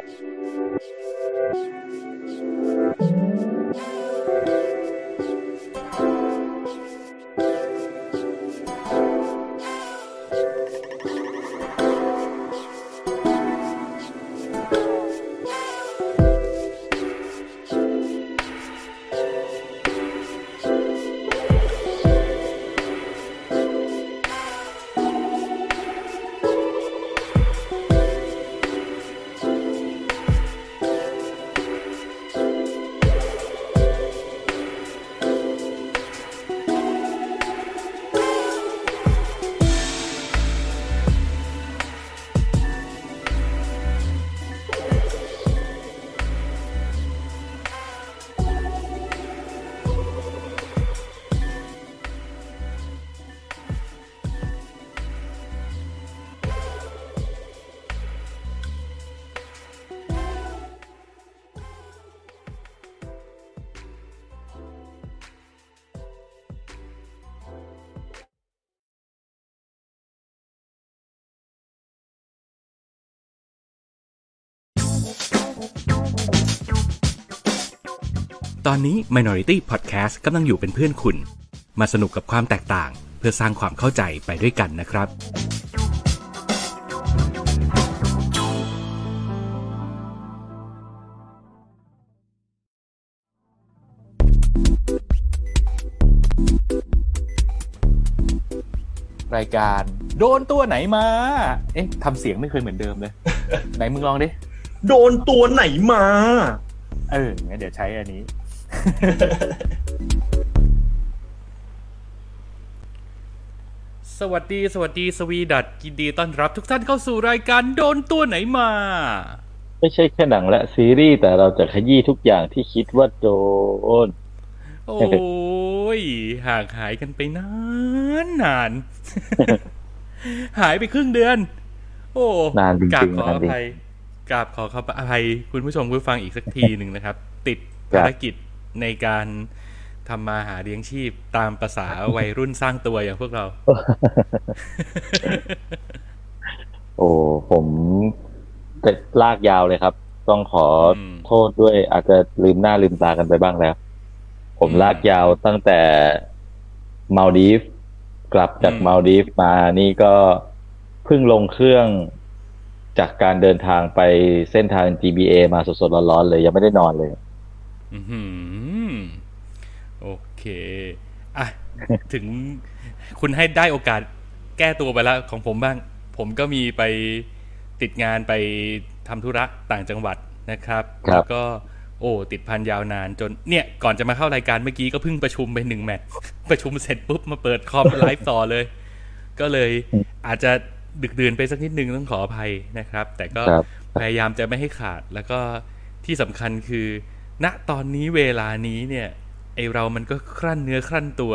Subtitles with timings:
[0.00, 0.33] ต
[78.74, 81.16] อนนี้ Minority Podcast กำลังอยู่เป็นเพื่อนคุณ
[81.80, 85.08] มาสนุกกับความแตกต่าง เพื่อสร้างความเข้าใจไปด้วยกันนะครับ
[99.36, 99.82] รายการ
[100.18, 101.06] โดนตัวไหนมา
[101.74, 103.12] เอ๊ะทำเสียงไม่เคยเหมือนเดิมเลย
[103.76, 104.28] ไหนมึงลองดิ
[104.88, 106.04] โดนตัวไหนมา
[107.12, 108.22] เอองั้นเดี๋ยวใช้อันนี้
[114.20, 118.70] สวัสดีสวัสดีสวีดัตยินดีต้อนรับทุกท่านเข้าสู่รายการโดนตัวไหนมา
[119.80, 123.28] ไม่ใช่แค่หนังและซีรีส์แต่เราจะขยี้ทุกอย่างที่คิดว่าโด
[124.06, 124.08] น
[124.88, 126.00] โอ้ย
[126.46, 127.50] ห่างหายกันไปนา
[128.24, 128.70] นนาน
[130.60, 131.38] หายไปครึ่งเดือน
[132.14, 132.26] โอ้
[132.60, 133.64] นานจริงๆกราบขอนาอนจริงภัย
[134.30, 137.16] กราบขอขออภัยคุณผู้ชมผู้ฟังอีกสักทีหนึ่งนะครับ
[137.48, 137.58] ติด
[137.92, 138.34] ครับภารกิจ
[138.80, 139.26] ในการ
[140.08, 143.44] ทำมาหาเลี้ยงชีพตามภาษาวัยรุ่นสร้างตัวอย่างพวกเรา
[146.96, 147.10] โอ้
[147.50, 147.66] ผม
[148.80, 149.94] เสร็จลากยาวเลยครับ
[150.28, 153.74] ต้องขออมโทษด้วยอาจจะลืมหน้าลืมตากันไปบ้างแล้ว
[154.58, 155.80] ผมอืมลากยาวตั้งแต่
[157.16, 157.60] มาลดีฟ
[158.34, 160.14] กลับจากอืมมาลดีฟมานี่ก็
[161.04, 161.86] เพิ่งลงเครื่อง
[162.98, 164.00] จากการเดินทางไป
[164.52, 167.23] เส้นทาง GBA มาสดๆร้อนๆเลย ยังไม่ได้นอนเลยอื้อหือ
[170.02, 170.44] โอเค
[171.38, 171.46] อะ
[172.12, 172.24] ถึง
[173.20, 174.00] คุณให้ได้โอกาส
[174.58, 175.76] แก้ตัวไปแล้วของผมบ้าง
[176.16, 176.82] ผมก็มีไป
[177.82, 178.32] ติดงานไป
[179.08, 180.16] ทำธุระต่างจังหวัด
[180.50, 181.42] นะครับครับแล้วก็
[182.00, 186.06] โอ้ ติดพันยาวนานจนเนี่ย ก่อนจะมาเข้ารายการเมื่อกี้ก็เพิ่งประชุมไปหนึ่งแมตช์
[186.50, 188.64] ประชุมเสร็จปุ๊บมาเปิดคอมไลฟ์ต่อเลย
[189.40, 189.70] ก็เลย
[190.26, 190.50] อาจจะ
[191.02, 193.64] ดึกดื่นไปสักนิดนึงต้องขออภัยนะครับ แต่ก็ครับ
[194.00, 195.38] พยายามจะไม่ให้ขาดแล้วก็
[196.04, 196.86] ที่สำคัญคือ
[197.44, 199.08] ณตอนนี้เวลานี้เนี่ย
[199.56, 201.34] ไอเรามันก็ครั่นเนื้อครั่นตัว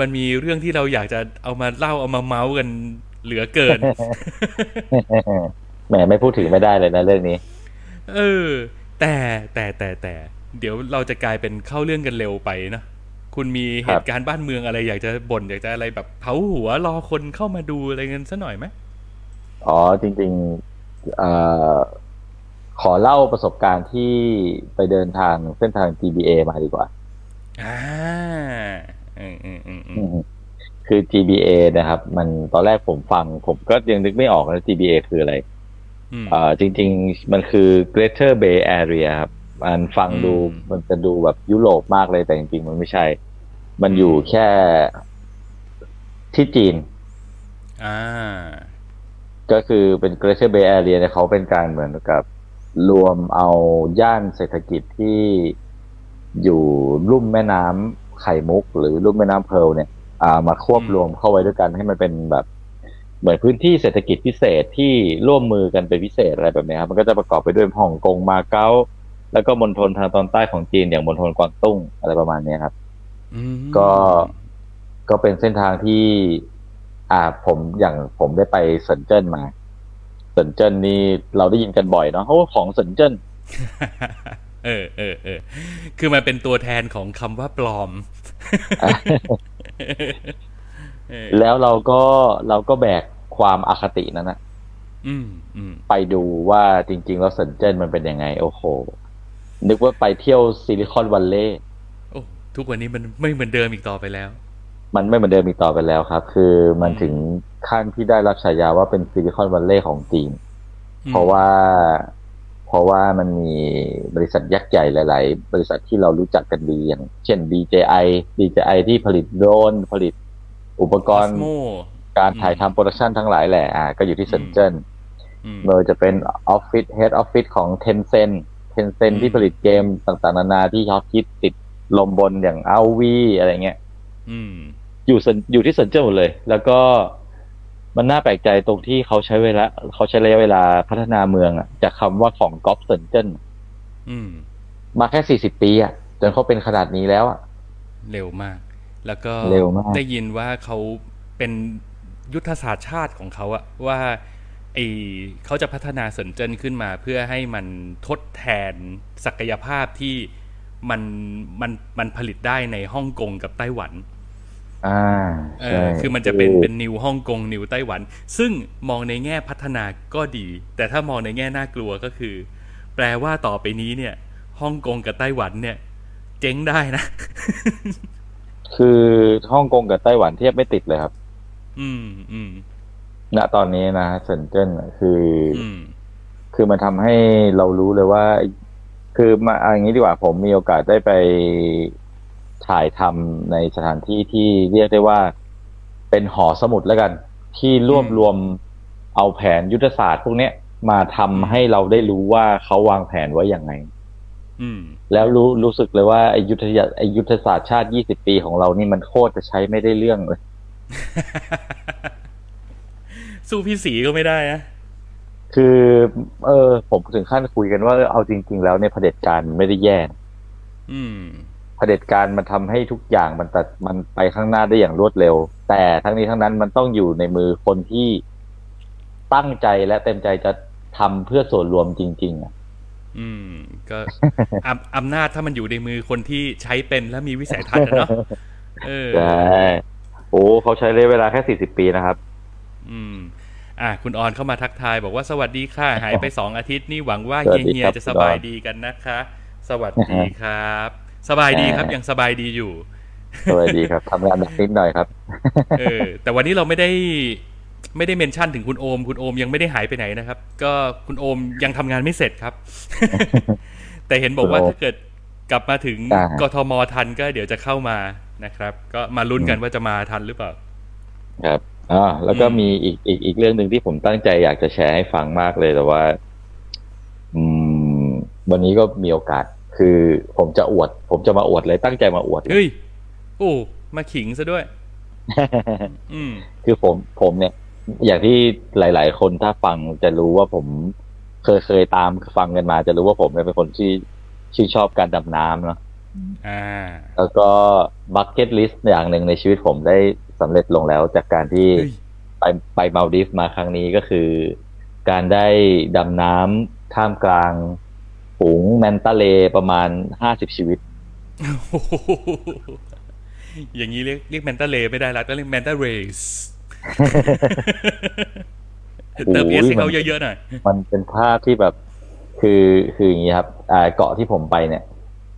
[0.00, 2.68] มันมีเรื่องที่เราอยากจะเอามาเล่าเอามาเมาส์กัน
[3.24, 3.78] เหลือเกิน
[5.88, 7.36] แหมไม่พูดถึงไม่ได้เลยนะเรื่องนี้
[8.14, 8.48] เออ
[9.00, 9.14] แต่
[9.54, 10.14] แต่แต่แต่
[10.60, 12.82] เดี๋ยวเราจะกลายเป็นเข้าเรื่องกันเร็วไปนะ
[13.36, 18.66] คุณมีเหตุการณ์บ้านเมืองอะไรอยากจะบ่นอยากจะอะไรแบบเผาหัวรอคนเข้ามาดูอะไรเงี้ยซะหน่อยไหม
[19.66, 21.30] อ๋อจริงๆเอ่
[21.74, 21.76] อ
[22.80, 24.12] ขอเล่าประสบการณ์ที่
[24.74, 26.86] ไปเดินทางเส้นทาง GBA มาดีกว่า
[27.60, 27.74] อ่า
[29.18, 30.06] อืมอืมอืมอืม
[30.86, 35.34] คือ GBA นะครับ มันตอนแรกผมฟัง ผมก็ยังนึกไม่ออกนะ GBA คืออะไร
[36.12, 39.30] อืมเอ่อจริง ๆ มันคือ Greater Bay Area ครับ
[39.64, 43.04] มันฟังดูอืมมันจะดูแบบยุโรปมากเลยแต่จริง ๆ มันไม่ใช่
[43.82, 44.48] มันอยู่แค่
[46.34, 46.74] ที่จีน
[47.82, 47.90] อ่า
[49.52, 52.22] ก็คือเป็น Greater Bay Area เนี่ยเขาเป็นการเหมือนกับ
[52.88, 53.48] รวมเอา
[54.00, 55.20] ย่านเศรษฐกิจที่
[56.42, 56.62] อยู่
[57.10, 59.88] ลุ่มแม่น้ำไข่มุก หรือลุ่มแม่น้ำเพร์ลเนี่ย
[60.22, 62.44] อ่ามาควบอืมรวมเข้าไว้ด้วยกันให้มันเป็นแบบ
[63.20, 64.92] เหมือนพื้นที่เศรษฐกิจพิเศษที่
[65.28, 68.66] ร่วมมือกันเป็นพิเศษอะไรแบบเนี้ยครับมันก็จะประกอบไปด้วยฮ่องกงมาเก๊า
[69.32, 72.74] แล้วก็มณฑลทางตอนใต้ของจีนอย่างมณฑลกวางตุ้งอะไรประมาณเนี้ยครับ
[73.32, 73.90] อืมก็
[75.08, 76.04] ก็เป็นเส้นทางที่
[77.10, 79.42] อ่าผมอย่างผมได้ไปเซินเจิ้นมา
[80.32, 81.00] เซินเจิ้นนี่
[81.38, 83.12] เราได้ยินกันบ่อยเนาะเพราะว่าของเซินเจิ้น
[84.64, 85.38] เออเออเออ
[85.98, 87.90] คือมันเป็นตัวแทนของคำว่าปลอม
[91.10, 92.00] เออแล้วเราก็
[92.48, 93.02] เราก็แบก
[93.36, 94.38] ความอคตินั้นนะ
[95.06, 98.62] อืมอืมไปดูว่าจริง ๆ แล้วเซนเจิ้นมันเป็นยังไง โอ้โห
[99.68, 101.58] นึกว่าไปเที่ยวซิลิคอนวัลเลย์
[102.10, 102.20] โอ้
[102.56, 104.28] ทุกวันนี้มันไม่เหมือนเดิมอีกต่อไปแล้ว
[104.96, 106.52] มันไม่เหมือนเดิมอีกต่อไปแล้วครับ คือ
[106.82, 107.14] มันอืมถึง
[107.68, 110.30] ขั้นที่ได้รับฉายาว่าเป็นซิลิคอนวัลเลย์ของจีน
[111.06, 111.46] อืมเพราะว่า
[112.66, 113.52] เพราะว่ามันมี
[114.14, 118.06] บริษัทยักษ์ใหญ่หลาย ๆ บริษัทที่เรารู้จักกันดีอย่าง เช่น DJI
[118.38, 120.14] DJI ที่ผลิตโดรนผลิต
[120.82, 121.54] อุปกรณ์ Osmo
[122.18, 124.72] การถ่ายทำ production ทั้งหลายแหละอ่าก็อยู่ที่เซินเจิ้น
[125.44, 126.14] อืมไม่ว่าจะเป็น
[126.50, 128.34] ออฟฟิศ head office ของ Tencent
[128.74, 131.54] Tencent อืมที่ผลิตเกมต่าง ๆ นานาที่ฮอตฮิตติด
[131.98, 133.76] ลมบนอย่างเอาวีอะไรเงี้ย
[135.10, 136.78] อืมอยู่เซินอยู่ที่เซินเจิ้นหมดเลย แล้วก็
[137.96, 139.64] มันน่าแปลกใจตรงที่เขาใช้เวลา
[139.94, 143.28] เขาใช้ระยะเวลาพัฒนาเมืองอะจากคำว่าของก๊อปเซินเจิ้น
[144.10, 144.30] อืม
[145.00, 147.38] มาแค่สี่สิบปีอะจนเขาเป็นขนาดนี้แล้วอะ
[148.12, 148.58] เร็วมาก
[149.06, 150.78] แล้วก็เร็วมากได้ยินว่าเขา
[151.38, 151.52] เป็น
[152.34, 153.98] ยุทธศาสตร์ชาติของเขาอะว่า
[154.74, 154.78] ไอ
[155.44, 157.66] เขาจะพัฒนาเซินเจิ้นขึ้นมา เพื่อให้มัน
[158.06, 158.74] ทดแทน
[159.24, 160.14] ศักยภาพที่
[160.90, 161.00] มัน
[161.60, 163.92] มันมันผลิตได้ในฮ่องกงกับไต้หวัน
[164.82, 164.88] อ่า
[165.60, 168.00] เอใช่อคือมันจะเป็นเป็นนิวฮ่องกงนิวไต้หวัน
[168.38, 168.52] ซึ่ง
[168.88, 169.84] มองในแง่พัฒนา
[170.14, 170.46] ก็ดี
[170.76, 172.34] แต่ถ้ามองในแง่น่ากลัวก็คือ
[172.96, 174.14] แปลว่าต่อไปนี้เนี่ย
[174.60, 175.76] ฮ่องกงกับไต้หวันเนี่ย
[176.40, 177.04] เจ๊งได้นะ
[178.74, 179.00] คือ
[179.52, 181.12] ฮ่องกงกับไต้หวันเทียบไม่ติดเลยครับ
[181.78, 182.50] อืมอืม
[183.36, 185.22] ณตอนนี้นะเซนเจิ้นอะคือ
[185.54, 185.76] อืม
[186.54, 187.14] คือมันทำให้
[187.56, 188.24] เรารู้เลยว่า
[189.16, 191.10] คือมาเอาอย่างนี้ดีกว่าผมมีโอกาสได้ไป
[192.66, 195.20] ถ่ายทำในสถานที่ที่เรียกได้ว่า
[196.10, 197.12] เป็นหอสมุดแล้วกัน
[197.58, 198.36] ที่รวบอืมรวม
[199.16, 200.52] เอาแผนยุทธศาสตร์พวกเนี้ย
[200.90, 203.72] มาทำให้เราได้รู้ว่าเขาวางแผนไว้อย่างไง
[204.62, 204.80] อืม
[205.12, 210.40] แล้วรู้รู้สึกเลยว่าไอยุทธศาสตร์ไอยุทธศาสตร์ชาติยี่สิบปีของเรานี่มันโคตรจะใช้ไม่ได้เรื่องเลย
[213.48, 214.60] สู้พี่สีก็ไม่ได้นะ
[215.54, 215.76] คือ
[216.46, 220.18] เออ ผมถึงขั้นคุยกันว่าเออเอาจริง ๆ แล้วเนี่ยเผด็จการมันไม่ได้แย่นะ
[220.92, 225.34] อืมเผด็จการมันทำให้ทุกอย่างมันตัดมันไปข้างหน้าได้อย่างรวดเร็ว
[225.68, 228.08] แต่ทั้งนี้ทั้งนั้นมันต้องอยู่ในมือคนที่
[229.34, 230.52] ตั้งใจและเต็มใจจะ
[230.98, 232.52] ทำเพื่อส่วนรวมจริง ๆอะ
[233.18, 233.52] อืม
[233.90, 233.98] ก็
[234.66, 238.10] อำอำนาจถ้ามันอยู่ในมือคนที่ใช้เป็นและมีวิสัยทัศน์อะเนาะ
[238.86, 239.22] เออใช่
[240.30, 242.16] โอ้เขาใช้ระยะเวลาแค่สี่สิบปีนะครับ
[242.90, 243.16] อืม
[243.80, 249.18] อะคุณออนเข้ามาทักทาย บอกว่าสวัสดีค่ะ หายไปสองอาทิตย์นี่หวังว่าสวัสเฮียดีเฮียครับจะสบายดีกันนะคะ
[249.68, 252.72] สวัสดีครับ สบายดีครับอ่ายัยังสบายดีอยู่
[253.50, 255.06] สวัสดีครับทำงานหนักนิดหน่อยครับ
[255.78, 256.88] เออ แต่วันนี้เราไม่ได้
[257.96, 260.72] ไม่ได้เมนชั่นถึงคุณโอม คุณโอมยังไม่ได้หายไปไหนนะครับ ก็
[261.06, 262.54] คุณโอมยังทำงานไม่เสร็จครับ
[264.06, 264.94] แต่เห็นบอกว่าคุณโอมถ้าเกิด
[265.50, 267.96] กลับมาถึงอ่ากทมทันก็เดี๋ยวจะเข้ามา
[268.44, 270.50] นะครับ ก็มาลุ้นกันว่าจะมาทันหรือเปล่า
[271.46, 271.60] ครับ
[271.92, 276.02] อ่าแล้วก็อืมมีอีกอีกอีกเรื่องหนึ่งที่ผมตั้งใจอยากจะแชร์ให้ฟังมากเลยแต่ว่า
[277.34, 277.42] อื
[278.02, 278.06] ม
[278.50, 279.44] วันนี้ก็มีโอกาส
[279.80, 279.98] คือ
[280.38, 282.68] ผมจะอวด ผมจะมาอวดเลยตั้งใจมาอวดเลยเฮ้ย
[283.38, 283.52] โอ้
[283.96, 284.64] มาขิงซะด้วย
[286.12, 286.32] อืม
[286.64, 287.52] คือผมผมเนี่ย
[288.06, 288.36] อย่างที่
[288.78, 290.66] หลาย ๆ คนถ้าฟังจะรู้ว่าผม
[291.44, 293.90] เคยเคยตามฟังกันมา จะรู้ว่าผมเนี่ยเป็นคนที่
[294.54, 295.78] ชื่นชอบการดำน้ำเนาะ
[296.46, 296.62] อ่า
[297.16, 297.50] แล้วก็
[298.14, 299.96] bucket list อย่างหนึ่งในชีวิตผมได้
[300.40, 301.90] สำเร็จลงแล้ว จากการที่เฮ้ย
[302.40, 302.44] ไป
[302.76, 304.28] ไปมาลดิฟส์มาครั้งนี้ก็คือ
[305.10, 305.46] การได้
[305.96, 307.52] ดำน้ำท่ามกลาง
[308.40, 309.24] ฝูง manta ray
[309.56, 309.88] ประมาณ
[310.22, 310.78] ห้าสิบชีวิต
[311.40, 312.00] โอ้โห
[313.76, 316.20] อย่างนี้เรียกเรียก manta ray ไม่ได้ละต้องเรียก manta rays
[319.32, 321.74] เติม s ให้เขาเยอะๆหน่อย มันเป็นภาพที่แบบ
[322.40, 322.62] คือ
[322.96, 324.82] คืออย่างนี้ครับอ่าเกาะที่ผมไปเนี่ย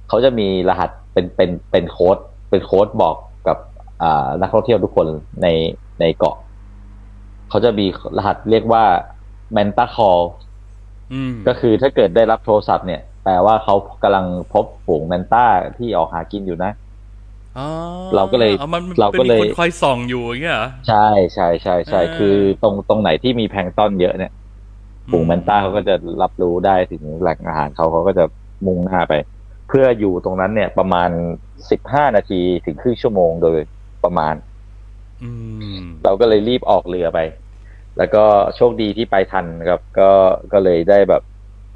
[0.09, 2.19] เขาจะมีรหัสเป็นเป็นเป็นโค้ด
[2.51, 3.17] เป็นโค้ดบอก
[3.49, 3.59] กับ
[4.03, 5.07] อ่านักท่องเที่ยวทุกคน
[5.43, 5.47] ใน
[6.01, 6.37] ในเกาะ
[7.49, 7.87] เขาจะมี
[8.19, 8.85] รหัสเรียกว่า
[9.57, 10.52] Manta Call อืม
[11.47, 15.47] ก็คือถ้าเกิดได้รับโทรศัพท์เนี่ยแปลว่าเขากำลังพบฝูงแมนต้า
[15.79, 16.73] ที่ออกหากินอยู่นะ
[17.59, 17.67] อ๋อ
[18.17, 24.33] เราก็เลยอามันเราก็เลยป็นมีคนคอยส่องอยู่อย่างเงี้ยเหรอใช่ใช่ใช่ใช่เออคือตรงตรงไหนที่มีแพลงก์ต้นเยอะเนี่ย
[25.11, 28.25] ฝูงแมนต้าเขาก็จะรับรู้ได้ถึงแหล่งอาหารเขาเขาก็จะ
[28.67, 29.13] มุ่งหน้าไป
[29.69, 31.11] เพื่ออยู่ตรงนั้นเนี่ย ประมาณ
[31.71, 33.57] สิบห้านาทีถึงครึ่งชั่วโมงโดย
[34.05, 34.35] ประมาณ
[35.23, 35.31] อื
[35.79, 37.19] มเราก็เลยรีบออกเรือไป
[37.99, 38.25] แล้วก็
[38.57, 40.11] โชคดีที่ไปทันครับ ก็
[40.53, 41.23] ก็เลยได้แบบ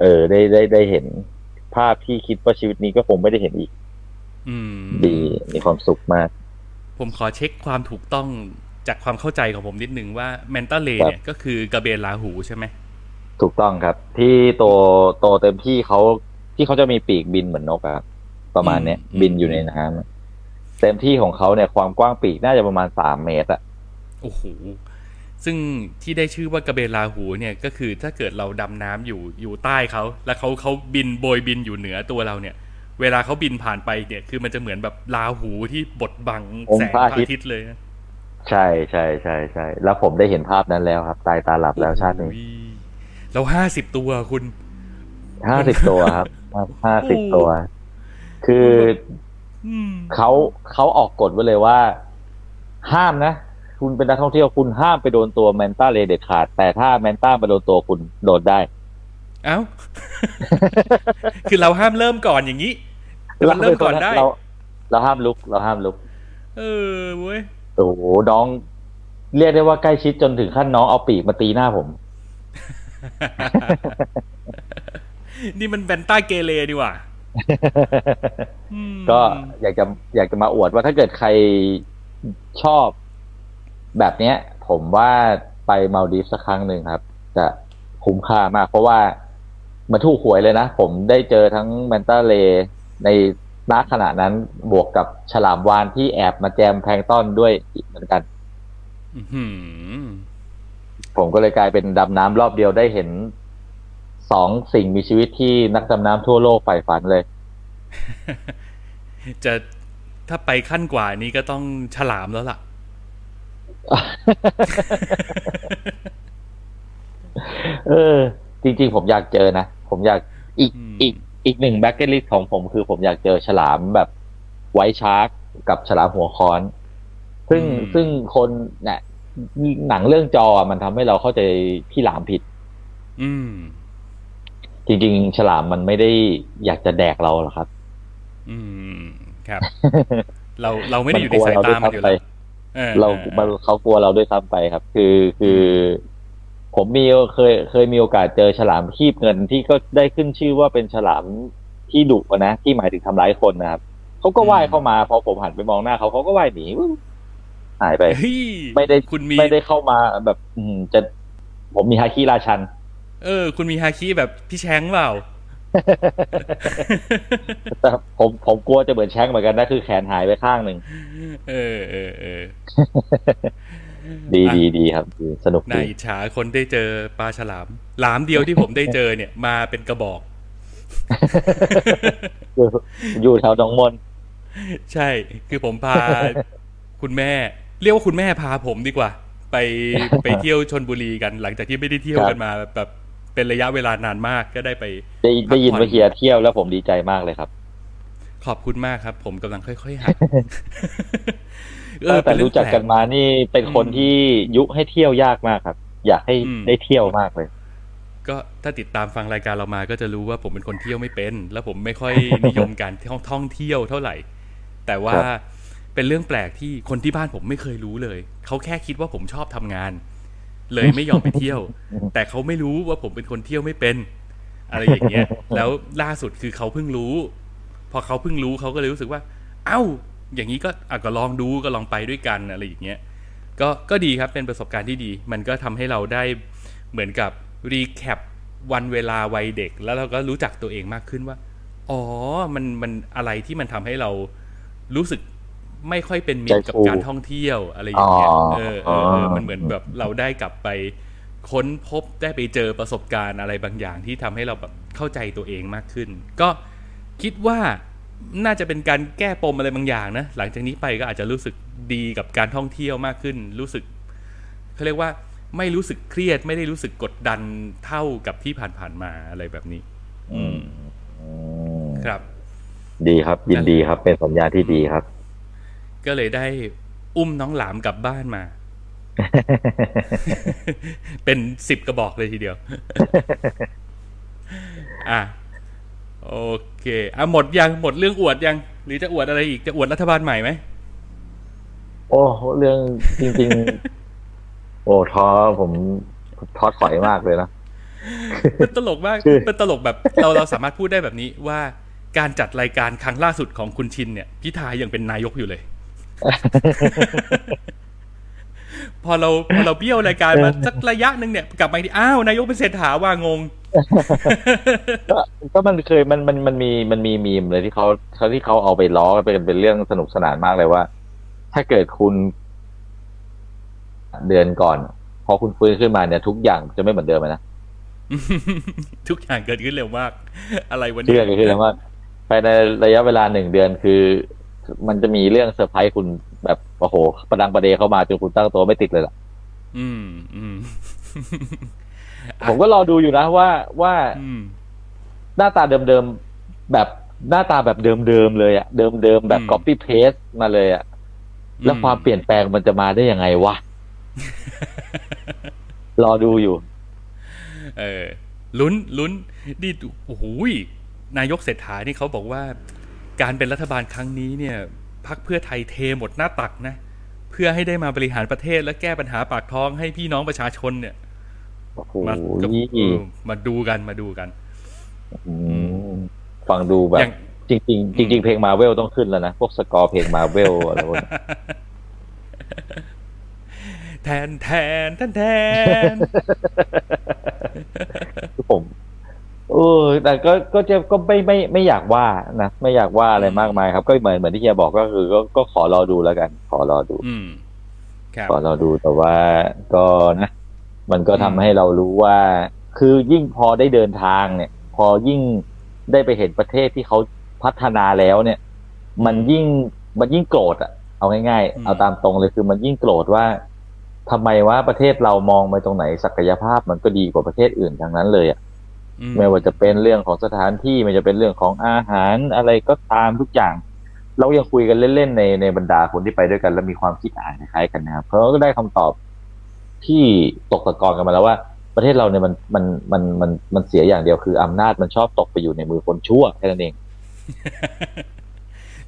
[0.01, 1.05] เออได้ได้ได้เห็น
[1.75, 3.71] ภาพที่คิดว่าชีวิตนี้ก็คงไม่ได้เห็นอีก
[4.49, 5.17] อืมดี
[5.53, 6.29] มีความสุขมาก
[6.99, 8.27] ผมขอเช็คความถูกต้อง
[8.87, 12.65] จากความเข้าใจของผมนิดนึงว่าแมนตาเลครับเนี่ยก็คือกระเบนลาหูใช่ไหม
[13.41, 14.65] ถูกต้องครับ ที่โต
[15.19, 15.99] โตเต็มที่เขา
[16.55, 18.05] ที่เขาจะมีปีกบินเหมือนนกอะครับ
[18.55, 20.07] ประมาณเนี้ยอืมบินอยู่ในน้ำอะ
[20.81, 23.61] เต็มที่ของเขาเนี่ยความกว้างปีกน่าจะประมาณสามเมตรอะ
[24.21, 24.41] โอ้โห
[25.45, 25.57] ซึ่ง
[26.03, 32.55] ที่ได้ชื่อว่ากระเบนลาหูเนี่ยก็คือถ้าเกิดเราดำน้ำอยู่อยู่ใต้เขาแล้วเขาเขาบินโบยบินอยู่เหนือตัวเราเนี่ย
[33.01, 37.77] เวลาเขาบินผ่านไปเนี่ยคือมันจะเหมือนแบบลาหูที่บดบังองค์แสงพพระระอาทิตย์อาทิตย์เลยนะ
[38.49, 42.43] ใช่ใช่ใช่ใช่แล้วผมได้เห็นภาพนั้นแล้วครับตายตาหลับแล้วชาตินี้โอ้ย
[43.33, 44.43] เราห้าสิบตัวคุณ
[45.49, 46.27] ห้าสิบตัวครับ
[46.85, 47.47] ห้าสิบตัว
[48.45, 48.67] คือ
[49.67, 50.29] อืมเขา
[50.73, 51.79] เขาออกกฎไว้เลยว่า
[52.93, 53.33] ห้ามนะ
[53.79, 58.59] คุณเป็นนักท่องเที่ยวคุณห้ามไปโดนตัวแมนต้าเลเด็ดขาด แต่ถ้าแมนต้ามาโดนตัวคุณโดนได้
[59.45, 59.59] เอ้า
[61.49, 62.73] คือเราห้ามเริ่มก่อนอย่างนี้
[63.35, 64.25] แต่มันเริ่มก่อนได้ เรา
[64.91, 65.95] เราห้ามลุก เราห้ามลุก
[66.57, 67.39] เออเว้ย
[67.75, 68.45] โอ้โหน้อง
[69.37, 71.87] เรียกได้ว่าใกล้ชิดจนถึงขั้นน้องเอาปีกมาตีหน้าผม
[75.59, 76.93] นี่มันแบนต้าเกเรดีกว่า
[78.73, 79.19] อืมก็
[79.61, 79.83] อยากจะ
[80.15, 81.27] อยากจะมาอวดว่าถ้าเกิดใคร
[82.63, 82.87] ชอบ
[83.99, 84.35] แบบเนี้ย
[84.67, 85.11] ผมว่า
[85.67, 87.03] ไปมาลดีฟสักครั้งหนึ่งครับ
[87.37, 87.45] จะ
[88.05, 88.99] คุ้มค่ามาก เพราะว่า
[89.91, 92.33] มันถูกหวยเลยนะ ผมได้เจอทั้งแมนตาเล
[93.03, 93.09] ใน
[93.71, 94.33] ณขณะนั้น
[94.71, 98.21] บวกกับฉลามวานที่แอบมาแจมแพลงก์ต้อนด้วยอีกเหมือนกัน
[99.15, 99.45] อื้อหื
[99.99, 100.03] อ
[101.17, 103.09] ผมก็เลยกลายเป็นดำน้ำรอบเดียวได้เห็น
[104.31, 107.23] สองสิ่งมีชีวิตที่นักดำน้ำทั่วโลกใฝ่ฝันเลย
[109.43, 109.53] จะ
[110.29, 111.63] ถ้าไปขั้นกว่านี้ก็ต้อง
[111.95, 112.57] ฉลามแล้วล่ะ
[117.89, 118.17] เออ
[118.63, 120.19] จริง ๆ ผมอยากเจอนะ ผมอยาก
[120.59, 121.13] อีกอืมอีก
[121.45, 124.09] อีกหนึ่ง bucket list ของผมคือผมอยากเจอฉลามแบบ
[124.73, 125.27] white shark
[125.69, 126.61] กับฉลามหัวค้อน
[127.49, 127.63] ซึ่ง
[127.93, 128.49] ซึ่งคน
[128.83, 128.99] เนี่ย
[129.89, 131.41] หนังเรื่อง Jaws มันทำให้เราเข้าใจ
[131.91, 132.41] พี่หลามผิด
[133.21, 133.51] อืม
[134.87, 136.09] จริง ๆ ฉลามมันไม่ได้
[136.65, 137.67] อยากจะแดกเราหรอกครับ
[138.49, 138.57] อื
[139.01, 139.03] ม
[139.49, 139.61] ครับ
[140.61, 142.36] เราเราไม่ได้อยู่ในสายตามันอยู่แล้วออ
[142.99, 145.61] เราออมันเขากลัวเราด้วยซ้ำไปครับ คือคือ
[146.75, 151.23] ผมมีเคยเคยมีโอกาสเจอฉลามคีบเงินที่ก็ได้ขึ้นชื่อว่าเป็นฉลาม
[151.91, 153.81] ที่ดุอะนะที่หมายถึงทำร้ายคนนะครับ
[154.19, 156.91] เขาก็ว่ายเข้ามาพอผมหันไปมองหน้าเขาเขาก็ว่ายหนีวึ้ง
[157.81, 158.41] หายไปเฮ้ย
[158.75, 160.99] ไม่ได้คุณมีไม่ได้เข้ามาแบบ อืมจะ
[161.75, 162.59] ผมมีฮาคิราชัน
[163.23, 165.09] เออ คุณมีฮาคิแบบพี่แชงเปล่า
[167.81, 170.77] แต่ผมผมกลัวจะเหมือนแช้งเหมือนกันนะคือแขนหายไปข้างหนึ่ง
[171.49, 172.41] เออเออเออ
[174.35, 176.87] ดีอะดีดีครับดีสนุกน่าดีอิจฉาคนได้เจอ
[177.19, 177.67] ปลาฉลาม
[177.99, 180.21] หลามเดียวที่ผมได้เจอเนี่ย มาเป็นกระบอก
[182.55, 182.67] อยู่
[183.23, 183.93] อยู่แถวหนองมน
[184.93, 185.07] ใช่
[185.49, 185.95] คือผมพา
[187.01, 187.31] คุณแม่
[187.81, 189.09] เรียกว่าคุณแม่พาผมดีกว่า
[189.51, 189.57] ไป
[190.23, 192.89] ไปเที่ยวชนบุรีกัน หลังจากที่ไม่ได้เที่ยวกันมาแบบแบบ
[193.37, 194.85] เป็นระยะเวลานานมากก็ได้ไป
[195.23, 197.49] ได้ได้ยินพักผ่อนว่าเฮียเที่ยวแล้วผมดีใจมากเลยครับ
[198.45, 200.15] ขอบคุณมากครับ ผมกำลังค่อยๆหัด
[202.09, 204.15] ตั้งแต่เป็นเองรู้จักกันแปลมานี่เป็นคนอืมที่
[204.55, 205.77] ยุให้เที่ยวยากมากครับ
[206.07, 207.47] อยากให้อืมได้เที่ยวมากเลย
[208.27, 212.13] ก็ถ้าติดตามฟังรายการเรามาก็จะรู้ว่าผมเป็นคนเที่ยวไม่เป็น แล้วผมไม่ค่อย
[212.47, 214.15] นิยมการท่องท่องเที่ยวเท่าไหร่
[214.87, 215.39] แต่ว่าครับ
[215.95, 219.91] เป็นเรื่องแปลกที่คนที่บ้านผมไม่เคยรู้เลย เขาแค่คิดว่าผมชอบทำงาน
[220.73, 221.59] เลยไม่ยอมไปเที่ยว
[222.13, 223.95] แต่เขาไม่รู้ว่าผมเป็นคนเที่ยวไม่เป็น
[224.71, 225.69] อะไรอย่างเงี้ย แล้ว
[226.01, 227.13] ล่าสุดคือเขาเพิ่งรู้
[227.91, 229.21] พอเขาเพิ่งรู้เขาก็เลยรู้สึกว่า
[229.67, 229.81] เอ้า
[230.35, 232.97] อย่างนี้ก็อะก็ลองดูก็ลองไปด้วยกันอะไรอย่างเงี้ย
[233.59, 236.23] ก็ก็ดีครับเป็นประสบการณ์ที่ดี มันก็ทำให้เราได้
[236.91, 237.31] เหมือนกับ
[237.71, 238.19] รีแคป
[238.71, 241.37] วันเวลาวัยเด็ก แล้วเราก็รู้จักตัวเองมากขึ้นว่า
[241.89, 242.01] อ๋อ
[242.55, 244.09] มันมันอะไรที่มันทำให้เรา
[244.95, 245.21] รู้สึก
[245.89, 250.69] ไม่ค่อยเป็นมิตรกับใจฟูการท่องเที่ยวอะไรอย่างเงี้ยอ๋อเออเออเอออ๋อมันเหมือนแบบเราได้กลับไป
[251.51, 256.09] ค้นพบได้ไปเจอประสบการณ์อะไรบางอย่างที่ทำให้เราแบบเข้าใจตัวเองมากขึ้น
[256.41, 256.49] ก็
[257.21, 257.59] คิดว่า
[258.45, 261.55] น่าจะเป็นการแก้ปมอะไรบางอย่างนะ หลังจากนี้ไปก็อาจจะรู้สึก
[261.93, 263.83] ดีกับการท่องเที่ยวมากขึ้น รู้สึก
[264.75, 265.09] เขาเรียกว่า
[265.57, 267.39] ไม่รู้สึกเครียด ไม่ได้รู้สึกกดดัน
[267.85, 269.81] เท่ากับที่ผ่านๆมาอะไรแบบนี้
[270.33, 270.57] อืม
[271.21, 271.29] อื
[271.87, 272.21] มครับ
[273.07, 275.03] ดีครับยินดีครับ เป็นสัญญาณที่ดีครับ
[276.07, 276.45] ก็เลยได้
[277.17, 278.43] อุ้มน้องหลามกลับบ้านมา
[281.25, 281.37] เป็น
[281.69, 282.55] สิบกระบอกเลยทีเดียว
[285.11, 285.21] อะ
[286.25, 286.35] โอ
[286.81, 286.87] เค
[287.17, 290.49] อะหมดยังหมดเรื่องอวดยัง หรือจะอวดอะไรอีกจะอวดรัฐบาลใหม่ไหม
[292.09, 292.21] โอ้
[292.57, 292.79] เรื่อง
[293.21, 293.49] จริง
[294.17, 295.25] ๆ โอ้ท้อ
[295.59, 295.71] ผม
[296.57, 297.49] ท้อถอยมากเลยนะ
[298.57, 301.59] เป็นตลกมากคือเป็นตลกแบบ เราเราสามารถพูดได้แบบนี้ว่า
[302.17, 305.61] การจัดรายการครั้งล่าสุดของคุณชินเนี่ย พิธายังเป็นนายกอยู่เลย
[309.05, 313.39] พอเราพอเราเบี้ยวรายการมาสักระยะหนึ่งเนี่ยกลับมาอีกทีอ้าวนายกเป็นเศรษฐาว่างง
[315.11, 315.17] ก็
[315.53, 320.81] ก็มันเคยมันมันมันมีมันมีมีมเลยที่เขาเขาที่เขาเอาไปล้อกันเป็นเป็นเรื่องสนุกสนานมากเลยว่า
[321.53, 322.13] ถ้าเกิดคุณ
[324.27, 324.77] เดือนก่อน
[325.25, 327.41] พอคุณฟื้นขึ้นมาเนี่ย ทุกอย่างจะไม่เหมือนเดิมเลยนะ
[329.09, 330.11] ทุกอย่างเกิดขึ้นเร็วมาก
[330.71, 331.71] อะไรวันเชื่นี้อกันคือว่า
[332.29, 332.47] ภายใน
[332.85, 334.01] ระยะเวลาหนึ่งเดือนคือ
[334.87, 336.05] มันจะมีเรื่องเซอร์ไพรส์คุณ
[336.45, 336.95] แบบโอ้โห
[337.29, 339.13] ประดังประเดเข้ามาจนคุณตั้งตัวไม่ติดเลยล่ะ
[339.77, 340.05] อืม
[340.35, 340.55] อืม
[342.47, 343.49] ผมก็รอดูอยู่นะว่า
[343.81, 344.41] ว่าอืม
[345.37, 346.87] หน้าตาเดิมๆแบบ
[347.29, 350.83] หน้าตาแบบเดิมๆเลยอะเดิมๆแบบอืม copy paste มาเลยอะ
[351.65, 353.55] แล้วความเปลี่ยนแปลงมันจะมาได้ยังไงวะ
[356.03, 356.55] รอดูอยู่
[357.79, 358.05] เออ
[358.59, 359.11] ลุ้นลุ้น
[359.61, 359.71] นี่
[360.05, 360.53] โอ้โหย
[361.17, 362.43] นายกเศรษฐานี่เขาบอกว่า
[363.21, 364.57] การเป็นรัฐบาลครั้งนี้เนี่ย
[365.07, 366.75] พักเพื่อไทยเทหมดหน้าตักนะ
[367.31, 370.95] เพื่อให้ได้มาบริหารประเทศและแก้ปัญหาปากท้องให้พี่น้องประชาชนเนี่ย
[371.75, 372.95] โอ้โหมากับเออ
[373.29, 374.27] มาดูกันมาดูกัน
[375.27, 375.33] อื
[375.91, 375.95] ม
[376.49, 377.13] ฟังดูแบบอย่าง
[377.49, 381.11] จริงๆจริงๆเพลงมาเวลต้องขึ้นแล้วนะ พวกสกอร์เพลงมาเวลอะไรพวกนี้
[384.03, 384.49] แทนแท
[384.87, 385.23] นแทนแท
[385.93, 385.95] น
[388.35, 388.61] คือผม
[389.51, 392.05] เออแต่ก็ก็จะก็ไม่ไม่ไม่อยากว่า
[392.41, 397.27] นะไม่อยากว่าอะไรมากมายครับ ก็เหมือนเหมือนที่เฮียบอกก็คือ ก็ก็ขอรอดูแล้วกัน ขอรอดูอืม
[398.15, 399.13] ครับขอรอดูแต่ว่า
[399.73, 399.85] ก็
[400.21, 400.29] นะ
[400.91, 402.17] มันก็ทำอืมให้เรารู้ว่า
[402.77, 405.21] คือยิ่งพอได้เดินทางเนี่ย พอยิ่ง
[405.91, 406.97] ได้ไปเห็นประเทศที่เขา
[407.43, 408.37] พัฒนาแล้วเนี่ย
[409.05, 409.45] มันยิ่ง
[409.99, 413.25] มันยิ่งโกรธอะเอาง่ายๆ เอาตามตรงเลยคือมันยิ่งโกรธว่า
[414.11, 418.46] ทำไมว่าประเทศเรามองไปตรงไหนศักยภาพมันก็ดีกว่าประเทศอื่นทั้งนั้นเลยอะอื
[419.17, 423.53] ไม่ว่าจะเป็นเรื่องของสถานที่ไม่ว่าจะเป็นเรื่องของอาหารอะไรก็ตามทุกอย่าง
[424.19, 428.91] เรายังคุยกันเล่นๆในในบรรดาคนที่ไปด้วยกัน แล้วมีความคิดอ่านคล้ายๆกันนะครับเพราะก็ได้คำตอบ
[429.85, 430.03] ที่
[430.51, 431.35] ตกตะกอนกันมาแล้วว่า
[431.75, 436.73] ประเทศเราเนี่ยมันมันมันมันมันเสียอย่างเดียวคืออำนาจมันชอบตกไปอยู่ในมือคนชั่วแค่นั้นเอง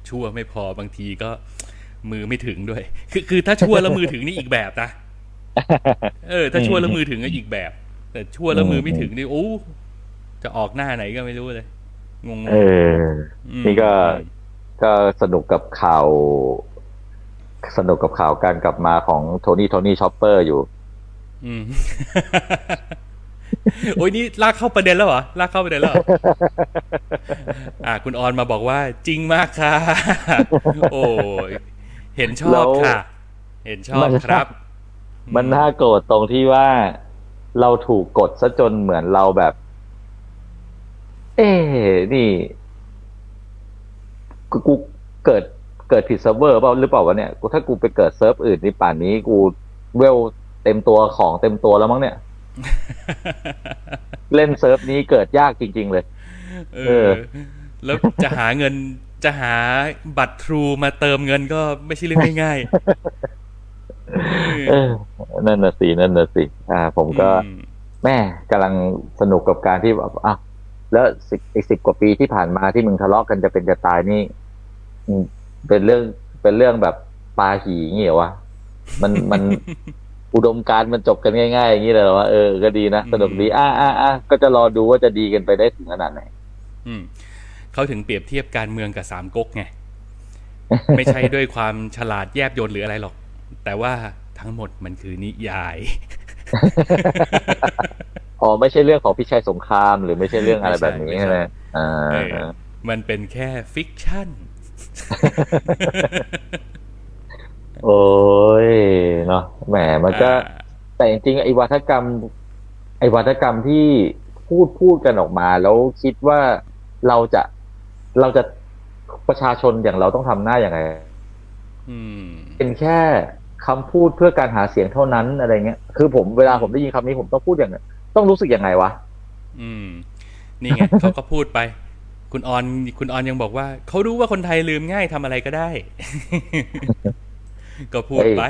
[0.08, 1.30] ชั่วไม่พอบางทีก็
[2.10, 4.88] มือไม่ถึงด้วย คือคือถ้าชั่วแล้วมือถึงนี่อีกแบบนะ
[6.30, 7.70] เออ ถ้าชั่วแล้วมือถึงก็อีกแบบ
[8.12, 9.44] แต่ชั่วแล้วมือไม่ถึงนี่โอ้
[10.42, 11.66] จะออกหน้าไหนก็ไม่รู้เลย
[12.26, 12.56] งงๆเอ
[12.94, 12.98] อ
[13.62, 13.92] มนี่ก็
[14.82, 14.92] ก็
[15.22, 16.06] สนุกกับข่าว
[17.76, 20.60] สนุกกับข่าวการกลับมาของโทนี่โทนี่ชอปเปอร์อยู่
[21.46, 21.64] อืม
[23.96, 26.04] โอ้ยนี่ลากเข้าประเด็นแล้วเหรอลากเข้าประเด็นแล้วเหรอ
[27.86, 29.74] อ่า คุณออนมาบอกว่า จริงมากค่ะ
[30.92, 31.02] โอ้
[31.48, 31.50] ย
[32.16, 32.96] เห็นชอบค่ะ
[33.66, 34.46] เห็นชอบครับ
[35.34, 36.68] มันน่าโกรธตรงที่ว่า
[37.60, 39.54] เราถูกกดซะจนเหมือนเราแบบ
[41.36, 42.28] เอ๊ะนี่
[44.50, 44.74] กูกู
[45.26, 45.42] เกิด
[45.90, 49.36] เกิดผิดเซิร์ฟเวอร์เปล่าหรือเปล่าวะเนี่ยกูถ้ากูไปเกิดเซิร์ฟอื่นในป่านนี้กู
[49.96, 50.16] เวล
[50.64, 52.16] เต็มตัวของเต็มตัวแล้วมั้งเนี่ย
[54.34, 56.04] เล่นเซิร์ฟนี้เกิดยากจริง ๆ เลย
[56.74, 57.08] เอเอออ
[57.84, 58.74] แล้วจะหาเงิน
[59.24, 59.54] จะหา
[60.18, 64.90] บัตรทรูมาเติมเงินก็ไม่ใช่เรื่องง่ายๆเออ
[65.46, 67.58] นั่นน่ะสินั่นน่ะสิอ่า ผมก็อืม
[68.04, 68.16] แม่
[68.50, 68.74] กำลัง
[69.20, 70.34] สนุกกับการที่แบบอะ
[70.92, 74.22] แล้วสิบอีกสิบกว่าปีที่ผ่านมาที่มึงทะเลาะกันจะเป็นจะตายนี่
[75.06, 75.22] อืม
[75.68, 76.02] เป็นเรื่อง
[76.42, 76.94] เป็นเรื่องแบบ
[77.38, 78.30] ปาหีอย่างงี้เหรอวะ
[79.02, 79.42] มันมัน
[80.34, 86.20] อุดมการณ์มันจบกันง่ายๆอย่างนี้เลยเหรอวะเออก็ดีนะสนุกดีอ่าอ่าอ่าก็จะรอดูว่าจะดีกันไปได้ถึงขนาดไหน
[86.86, 87.02] อืม
[87.72, 89.62] เขาถึงเปรียบเทียบการเมืองกับสามก๊กไง
[90.96, 93.14] ไม่ใช่ด้วยความฉลาดแยบยลหรืออะไรหรอก
[93.64, 93.92] แต่ว่า
[94.38, 95.76] ทั้งหมดมันคือนิยาย
[98.40, 101.36] อ๋อไม่ใช่เรื่องของพิชัยสงคราม หรือไม่ใช่เรื่องอะไรแบบนี้ไม่ใช่ใช่ไหม
[101.72, 102.48] อ่าเออ
[102.88, 104.28] มันเป็นแค่ fiction
[107.82, 107.90] โอ้
[108.66, 108.68] ย
[109.26, 112.04] เนาะแหมมันก็อ่าแต่จริงๆไอ้วัฒกรรม
[112.98, 113.86] ไอ้วัฒกรรมที่
[114.48, 116.40] พูดพูดกันออกมา แล้วคิดว่า
[117.08, 117.42] เราจะ
[118.20, 118.42] เราจะ
[119.28, 120.78] ประชาชนอย่างเราต้องทำหน้าอย่างไร
[121.88, 122.98] อืมเป็นแค่
[123.66, 127.76] คำพูดเพื่อการหาเสียงเท่านั้นอะไรเงี้ย คือผมเวลาผมได้ยินคำนี้ผมต้องพูดอย่างไง
[128.16, 128.90] ต้องรู้สึกยังไงวะ
[129.60, 129.86] อืม
[130.62, 131.58] นี่ไงเขาก็พูดไป
[132.32, 132.64] คุณออน
[132.98, 135.70] คุณออนยังบอกว่า เขารู้ว่าคนไทยลืมง่ายทำอะไรก็ได้
[137.94, 138.42] ก็พูดไป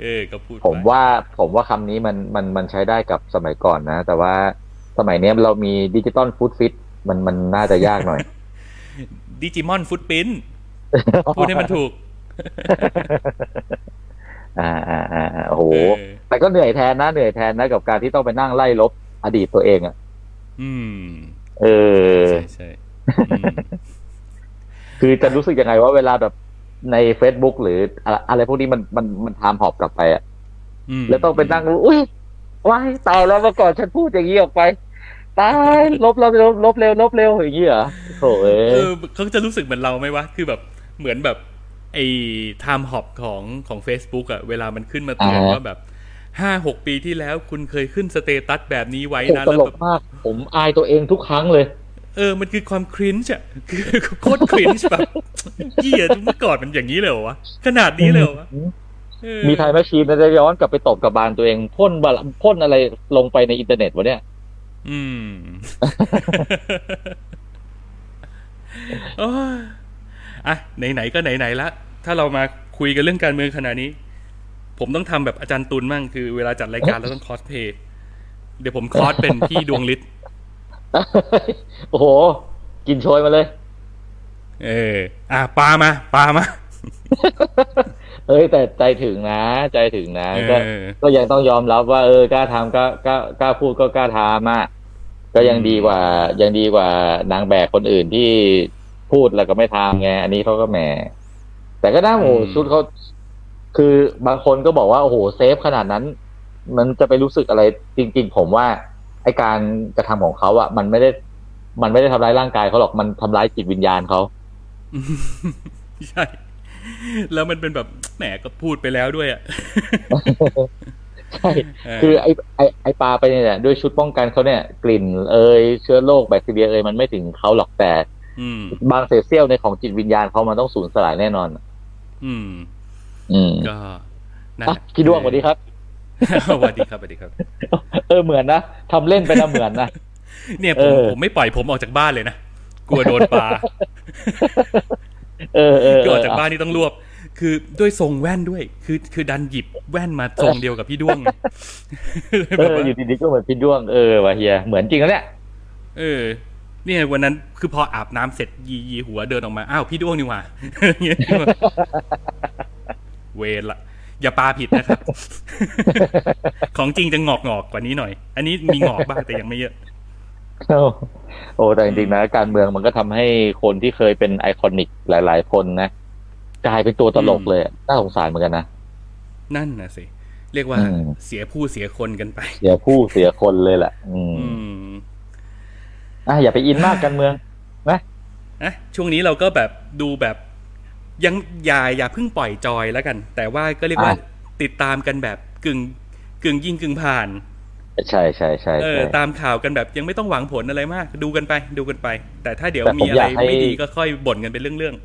[0.00, 1.02] เออ ก็พูดไปผมว่า
[1.38, 4.34] ผมว่าคำนี้มันมันมันใช้ได้กับสมัยก่อนนะ แต่ว่า
[4.98, 6.72] สมัยเนี้ยเรามีดิจิตอลฟู้ดฟิต
[7.08, 8.20] มันมันน่าจะยากหน่อย
[9.42, 10.28] ดิจิมอนฟุตปิ้น
[11.36, 11.90] พูดให้มันถูก
[14.60, 18.92] อ่าอ่าอ่าอ่าโอ้โหเออแต่ก็เหนื่อยแทนนะ เหนื่อยแทนนะ กับการที่ต้องไปนั่งไล่ลบ
[19.24, 19.94] อดีตตัวเองอะ
[20.60, 20.98] อืม
[21.60, 21.66] เอ
[22.20, 22.68] อ ใช่ใช่
[23.28, 23.54] อืม
[25.00, 26.32] คือจะรู้สึกยังไงว่าเวลาแบบ
[26.92, 30.22] ใน Facebook หรืออะอะไรพวกนี้มันมันมันทามหอบกลับไปอะ
[31.02, 31.98] มแล้วต้องไปนั่งรู้อุ้ย
[32.70, 34.60] ว้ายตายแล้วเมื่อก่อนฉันพูดอย่างนี้ออกไป
[35.40, 37.84] ตายลบลบลบลบเร็วลบเร็วอย่างนี้เหรอ
[38.18, 40.60] โถ่เอ้เอยอเขาจะรู้สึกเหมือนเราไหมวะ คือแบบ
[41.00, 41.36] เหมือนแบบ
[41.94, 42.04] ไอ้
[42.60, 45.78] ไทม์ฮอปของของ Facebook อะเวลามันขึ้นมาเตือนอ่าว่าแบบ
[46.40, 51.64] ห้าหกปีที่แล้วคุณเคยขึ้นสเตตัสแบบนี้ไว้โอ้นะตแล้วลแบกบมาก ผมอายตัวเองทุกครั้งเลย
[52.16, 53.82] เออ มันคือความครินช์อะคือ
[54.22, 55.00] โคตรครินช์แบบ
[55.76, 58.46] เหี้ยเมื่อก่อนมันอย่างนี้เลยเหรอวะ ขนาดนี้เลยเหรอวะ
[59.22, 62.76] เออมีไทม์แมชชีนจะย้อนกลับไปตบกับบานตัวเองพ่นบาลพ่นอะไร
[63.16, 64.20] ลงไปในอินเทอร์เน็ตวะเนี่ย
[64.90, 65.26] อืม
[69.18, 69.56] โอ้ย
[70.46, 70.56] อะ
[70.92, 71.68] ไหนๆก็ไหนๆละ
[72.04, 72.42] ถ้าเรามา
[72.78, 73.90] คุยกันเรื่องการเมืองขนาดนี้
[74.78, 77.76] ผมต้องทำแบบอาจารย์ตุลมั่งคือเวลาจัดรายการเราต้องคอสเพย์
[78.60, 80.06] เดี๋ยวผมคอสเป็นพี่ดวงฤทธิ์
[81.90, 82.06] โอ้โห
[82.88, 83.46] กินโชยมาเลย
[84.64, 84.98] เออ
[85.32, 86.44] อะปลามาปลามา
[88.28, 94.64] เอ้ยแต่ใจถึงนะ ใจถึงนะก็เออก็ยังต้องยอมรับว่า เออกล้าทำก็กล้ากล้าพูดก็กล้าทำอะ
[95.34, 96.00] ก็ยังดีกว่า
[96.40, 96.88] ยังดีกว่า
[97.32, 98.30] นางแบกคนอื่นที่
[99.12, 100.78] พูดแล้วก็ไม่ทำไงอันนี้เขาก็แหม
[101.80, 102.80] แต่ก็น่าโหอืมชุดเขา
[103.76, 103.94] คือ
[104.26, 106.04] บางคนก็บอกว่าโอ้โหเซฟขนาดนั้น
[106.76, 107.62] มันจะไปรู้สึกอะไร
[107.96, 108.66] จริง ๆ ผมว่า
[109.24, 109.58] ไอการ
[109.96, 111.10] กระทำของเขาอะมันไม่ได้
[111.82, 114.20] มันไม่ได้ทำร้ายร่างกายเขาหรอกมันทำร้ายจิตวิญญาณเขา
[116.10, 116.24] ใช่
[117.34, 119.40] แล้วมันเป็นแบบแหมก็พูดไปแล้วด้วยอะ
[121.38, 121.50] ใช่
[121.86, 127.92] เออคือไอไอไอปลาไปเนี่ยด้วยชุดป้องกันเขาเนี่ย กลิ่นเอยเชื้อโรคแบคทีเรียเอยมันไม่ถึงเขาหรอกแต่
[128.40, 131.48] อืมบางเศษเสี้ยวในของจิตวิญญาณเขามันต้องสูญสลายแน่นอน
[132.24, 132.73] อืมอืม
[133.68, 133.76] ก็
[134.58, 135.56] นั่นอะแหละพี่ด้วงสวัสดีครับ
[136.50, 137.30] สวัสดีครับสวัสดีครับ
[138.08, 138.60] เออเหมือนนะ
[138.92, 139.88] ทำเล่นไปนะเหมือนนะ
[140.60, 142.34] เนี่ยผมเออผมไม่ปล่อยผมออกจากบ้านเลยนะ
[142.88, 143.48] กลัวโดนปลา
[145.56, 146.92] เออเออคือออกจากบ้านนี่ต้องรวบ
[147.38, 151.26] คือด้วยทรงแว่นด้วย คือคือดันหยิบแว่นมาทรงเดียวกับพี่ด้วงไง
[152.56, 155.24] เอแบบอว่าอยู่ดีๆก็เหมือนพี่ด้วงเออว่ะเฮียเหมือนจริงแล้วเนี่ย
[155.98, 156.22] เออ
[156.86, 160.40] เนี่ยวันนั้นคือพออาบน้ำเสร็จยียีหัวเดินออกมาอ้าวพี่ด้วงนี่หว่า
[161.04, 161.18] อย่าง
[163.38, 163.78] เงี้ยเวรละ
[164.22, 165.00] อย่าปาผิดนะครับ
[166.76, 169.72] ของจริงจะงอกงอกๆกว่านี้หน่อย อันนี้มีงอกบ้างแต่ยังไม่เยอะ
[170.68, 170.80] โอ้
[171.56, 173.26] โอ้แต่จริงๆนะ การเมืองมันก็ทำให้
[173.62, 175.88] คนที่เคยเป็นไอคอนิกหลาย ๆ คนนะ
[176.66, 178.64] กลายเป็นตัวตลกเลยอะน่าสงสารเหมือนกันนะ
[179.56, 180.04] นั่นนะสิ
[180.54, 184.48] เรียกว่าอืมเสียผู้เสียคนกันไป เสียผู้เสียคนเลยแหละอืมอื
[184.88, 184.92] ม
[186.28, 187.32] อะอย่าไปอินมากการเมือง
[187.90, 187.98] นะ
[188.64, 189.70] นะช่วงนี้เราก็แบบ
[190.00, 190.36] ดูแบบ
[191.24, 191.34] ยัง
[191.66, 194.14] อย่าอย่าเพิ่งปล่อยจอยแล้วกัน แต่ว่าก็เรียกว่า
[194.62, 195.78] ติดตามกันแบบกึ่ง
[196.44, 197.28] กึ่งยิงกึ่งผ่าน
[198.10, 202.08] ใช่ใช่ใช่เออใช่ตามข่าวกันแบบยังไม่ต้องหวังผลอะไรมาก ดูกันไปดูกันไป
[202.42, 204.96] แต่ถ้าเดี๋ยวแต่ผมมีอะไรอยากให้ไม่ดีก็ค่อยบ่นกันเป็นเรื่อง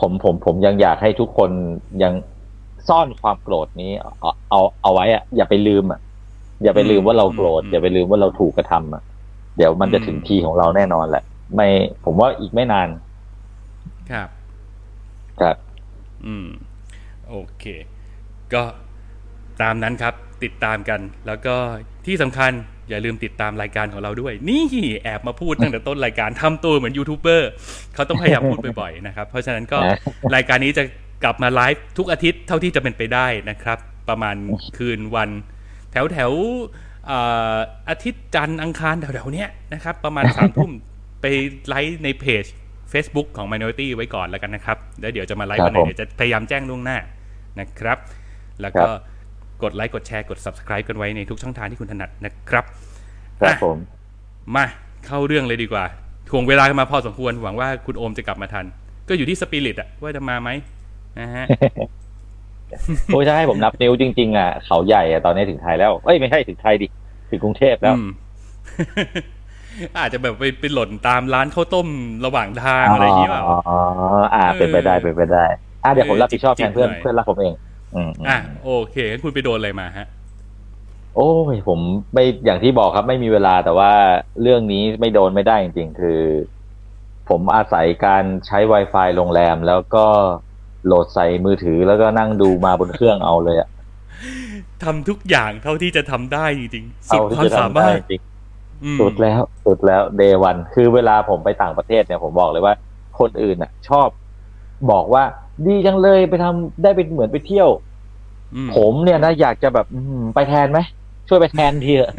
[0.00, 1.50] ผมผมผมยังอยากให้ทุกคน
[2.02, 2.12] ยัง
[2.88, 6.00] ซ่อนความโกรธนี้เอาเอาเอาไว้อะอย่าไปลืมอะ
[6.62, 9.02] อย่าไปลืมว่าเราโกรธอย่าไปลืมว่าเราถูกกระทำอะ
[9.56, 11.68] เดี๋ยวมันจะถึงทีของเราแน่นอนแหละ ไม่
[12.04, 14.28] ผมว่าอีกไม่นานๆครับ
[15.40, 15.56] ครับ
[16.26, 16.48] อืม
[17.28, 17.64] โอเค
[18.54, 18.62] ก็
[19.62, 21.54] ตามนั้นครับ ติดตามกัน แล้วก็
[22.06, 22.52] ที่สำคัญ
[22.88, 24.64] อย่าลืมติดตามรายการของเราด้วย นี่
[25.02, 27.50] แอบมาพูดตั้งแต่ต้นรายการทำตัวเหมือนยูทูบเบอร์
[27.94, 29.98] เขาต้องพยายามพูดบ่อยๆนะครับ เพราะฉะนั้นก็นะ
[30.34, 30.82] รายการนี้จะ
[31.24, 34.36] กลับมาไลฟ์ทุกอาทิตย์เท่าที่จะเป็นไปได้นะครับ ประมาณ
[34.76, 35.30] คืนวัน
[35.92, 37.18] แถวแถวๆเอ่
[37.54, 37.56] อ
[37.88, 40.70] อาทิตย์จันทร์อังคารแถวๆเนี้ยนะครับ ประมาณสามทุ่ม
[41.20, 41.26] ไป
[41.68, 42.44] ไลฟ์ในเพจ
[42.92, 46.98] Facebook ของ Minority ไว้ก่อนแล้วกันนะครับ แล้วเดี๋ยวจะมาไลฟ์ครับวันไหนผมเดี๋ยวจะพยายามแจ้งล่วงหน้า
[47.60, 47.98] นะครับ
[48.60, 48.90] แล้วครัก็บ
[49.62, 52.64] กดไลค์กดแชร์กด subscribe กันไว้ในทุกช่องทางที่คุณถนัดนะครับ
[53.40, 53.78] ครับอะผม
[54.54, 54.64] มา
[55.06, 55.84] เข้าเรื่องเลยดีกว่า
[56.28, 58.66] ทวงเวลากันมาพอสมควรหวังว่าคุณโอมจะกลับมาทัน
[59.08, 60.50] ก็อยู่ที่สปิริตอะว่าจะมาไหม
[61.20, 61.46] นะฮะ
[63.06, 66.86] โอ้ยถ้าให้ผมนับนิ้วจริง ๆอะเขาใหญ่อะตอนนี้ถึงไทยแล้วเอ้ยไม่ใช่ถึงไทยดิ
[67.30, 67.94] ถึงกรุงเทพแล้ว
[69.78, 71.88] อืมอาจจะแบบไปไปหล่นตามร้านข้าวต้ม
[72.24, 73.78] ระหว่างทางอะไรอย่างนี้เปล่าอ๋อ
[74.34, 75.44] อ่าเป็นไปได้เป็นไปได้
[75.84, 77.54] อ่าเดี๋ยวผมรับผิดชอบแทนเพื่อนจิบๆหน่อยเพื่อนรักผมเอง
[77.94, 80.06] อืมอืมอะโอเคงั้นคุณไปโดนอะไรมาฮะ
[81.14, 81.80] โอ้ยผม
[82.12, 83.92] ไม่อย่างที่บอกครับไม่มีเวลาแต่ว่า
[84.42, 86.20] เรื่องนี้ไม่โดนไม่ได้จริงๆ คือ
[87.28, 90.06] ผมอาศัยการใช้ Wi-Fi โรงแรม แล้วก็
[90.86, 93.68] โหลดใส่มือถือแล้วก็นั่งดูมาบนเครื่องเอาเลยอะ
[94.82, 98.35] ทำทุกอย่างเท่าที่จะทำได้จริงๆสุดเอาที่ความจะสาทำได้มารถจริงอืม
[99.00, 102.74] สุดแล้วสุดแล้วเดวันคือเวลาผมไปต่างประเทศเนี่ยผมบอกเลยว่า
[103.18, 104.08] คนอื่นอะ ชอบ
[104.90, 105.24] บอกว่า
[105.66, 107.68] ดีจังเลยไปทำได้เป็นเหมือนไปเที่ยว
[108.54, 110.78] อืมผมเนี่ยนะอยากจะแบบอืมไปแทนไหม
[111.28, 112.12] ช่วยไปแทนทีเถอะ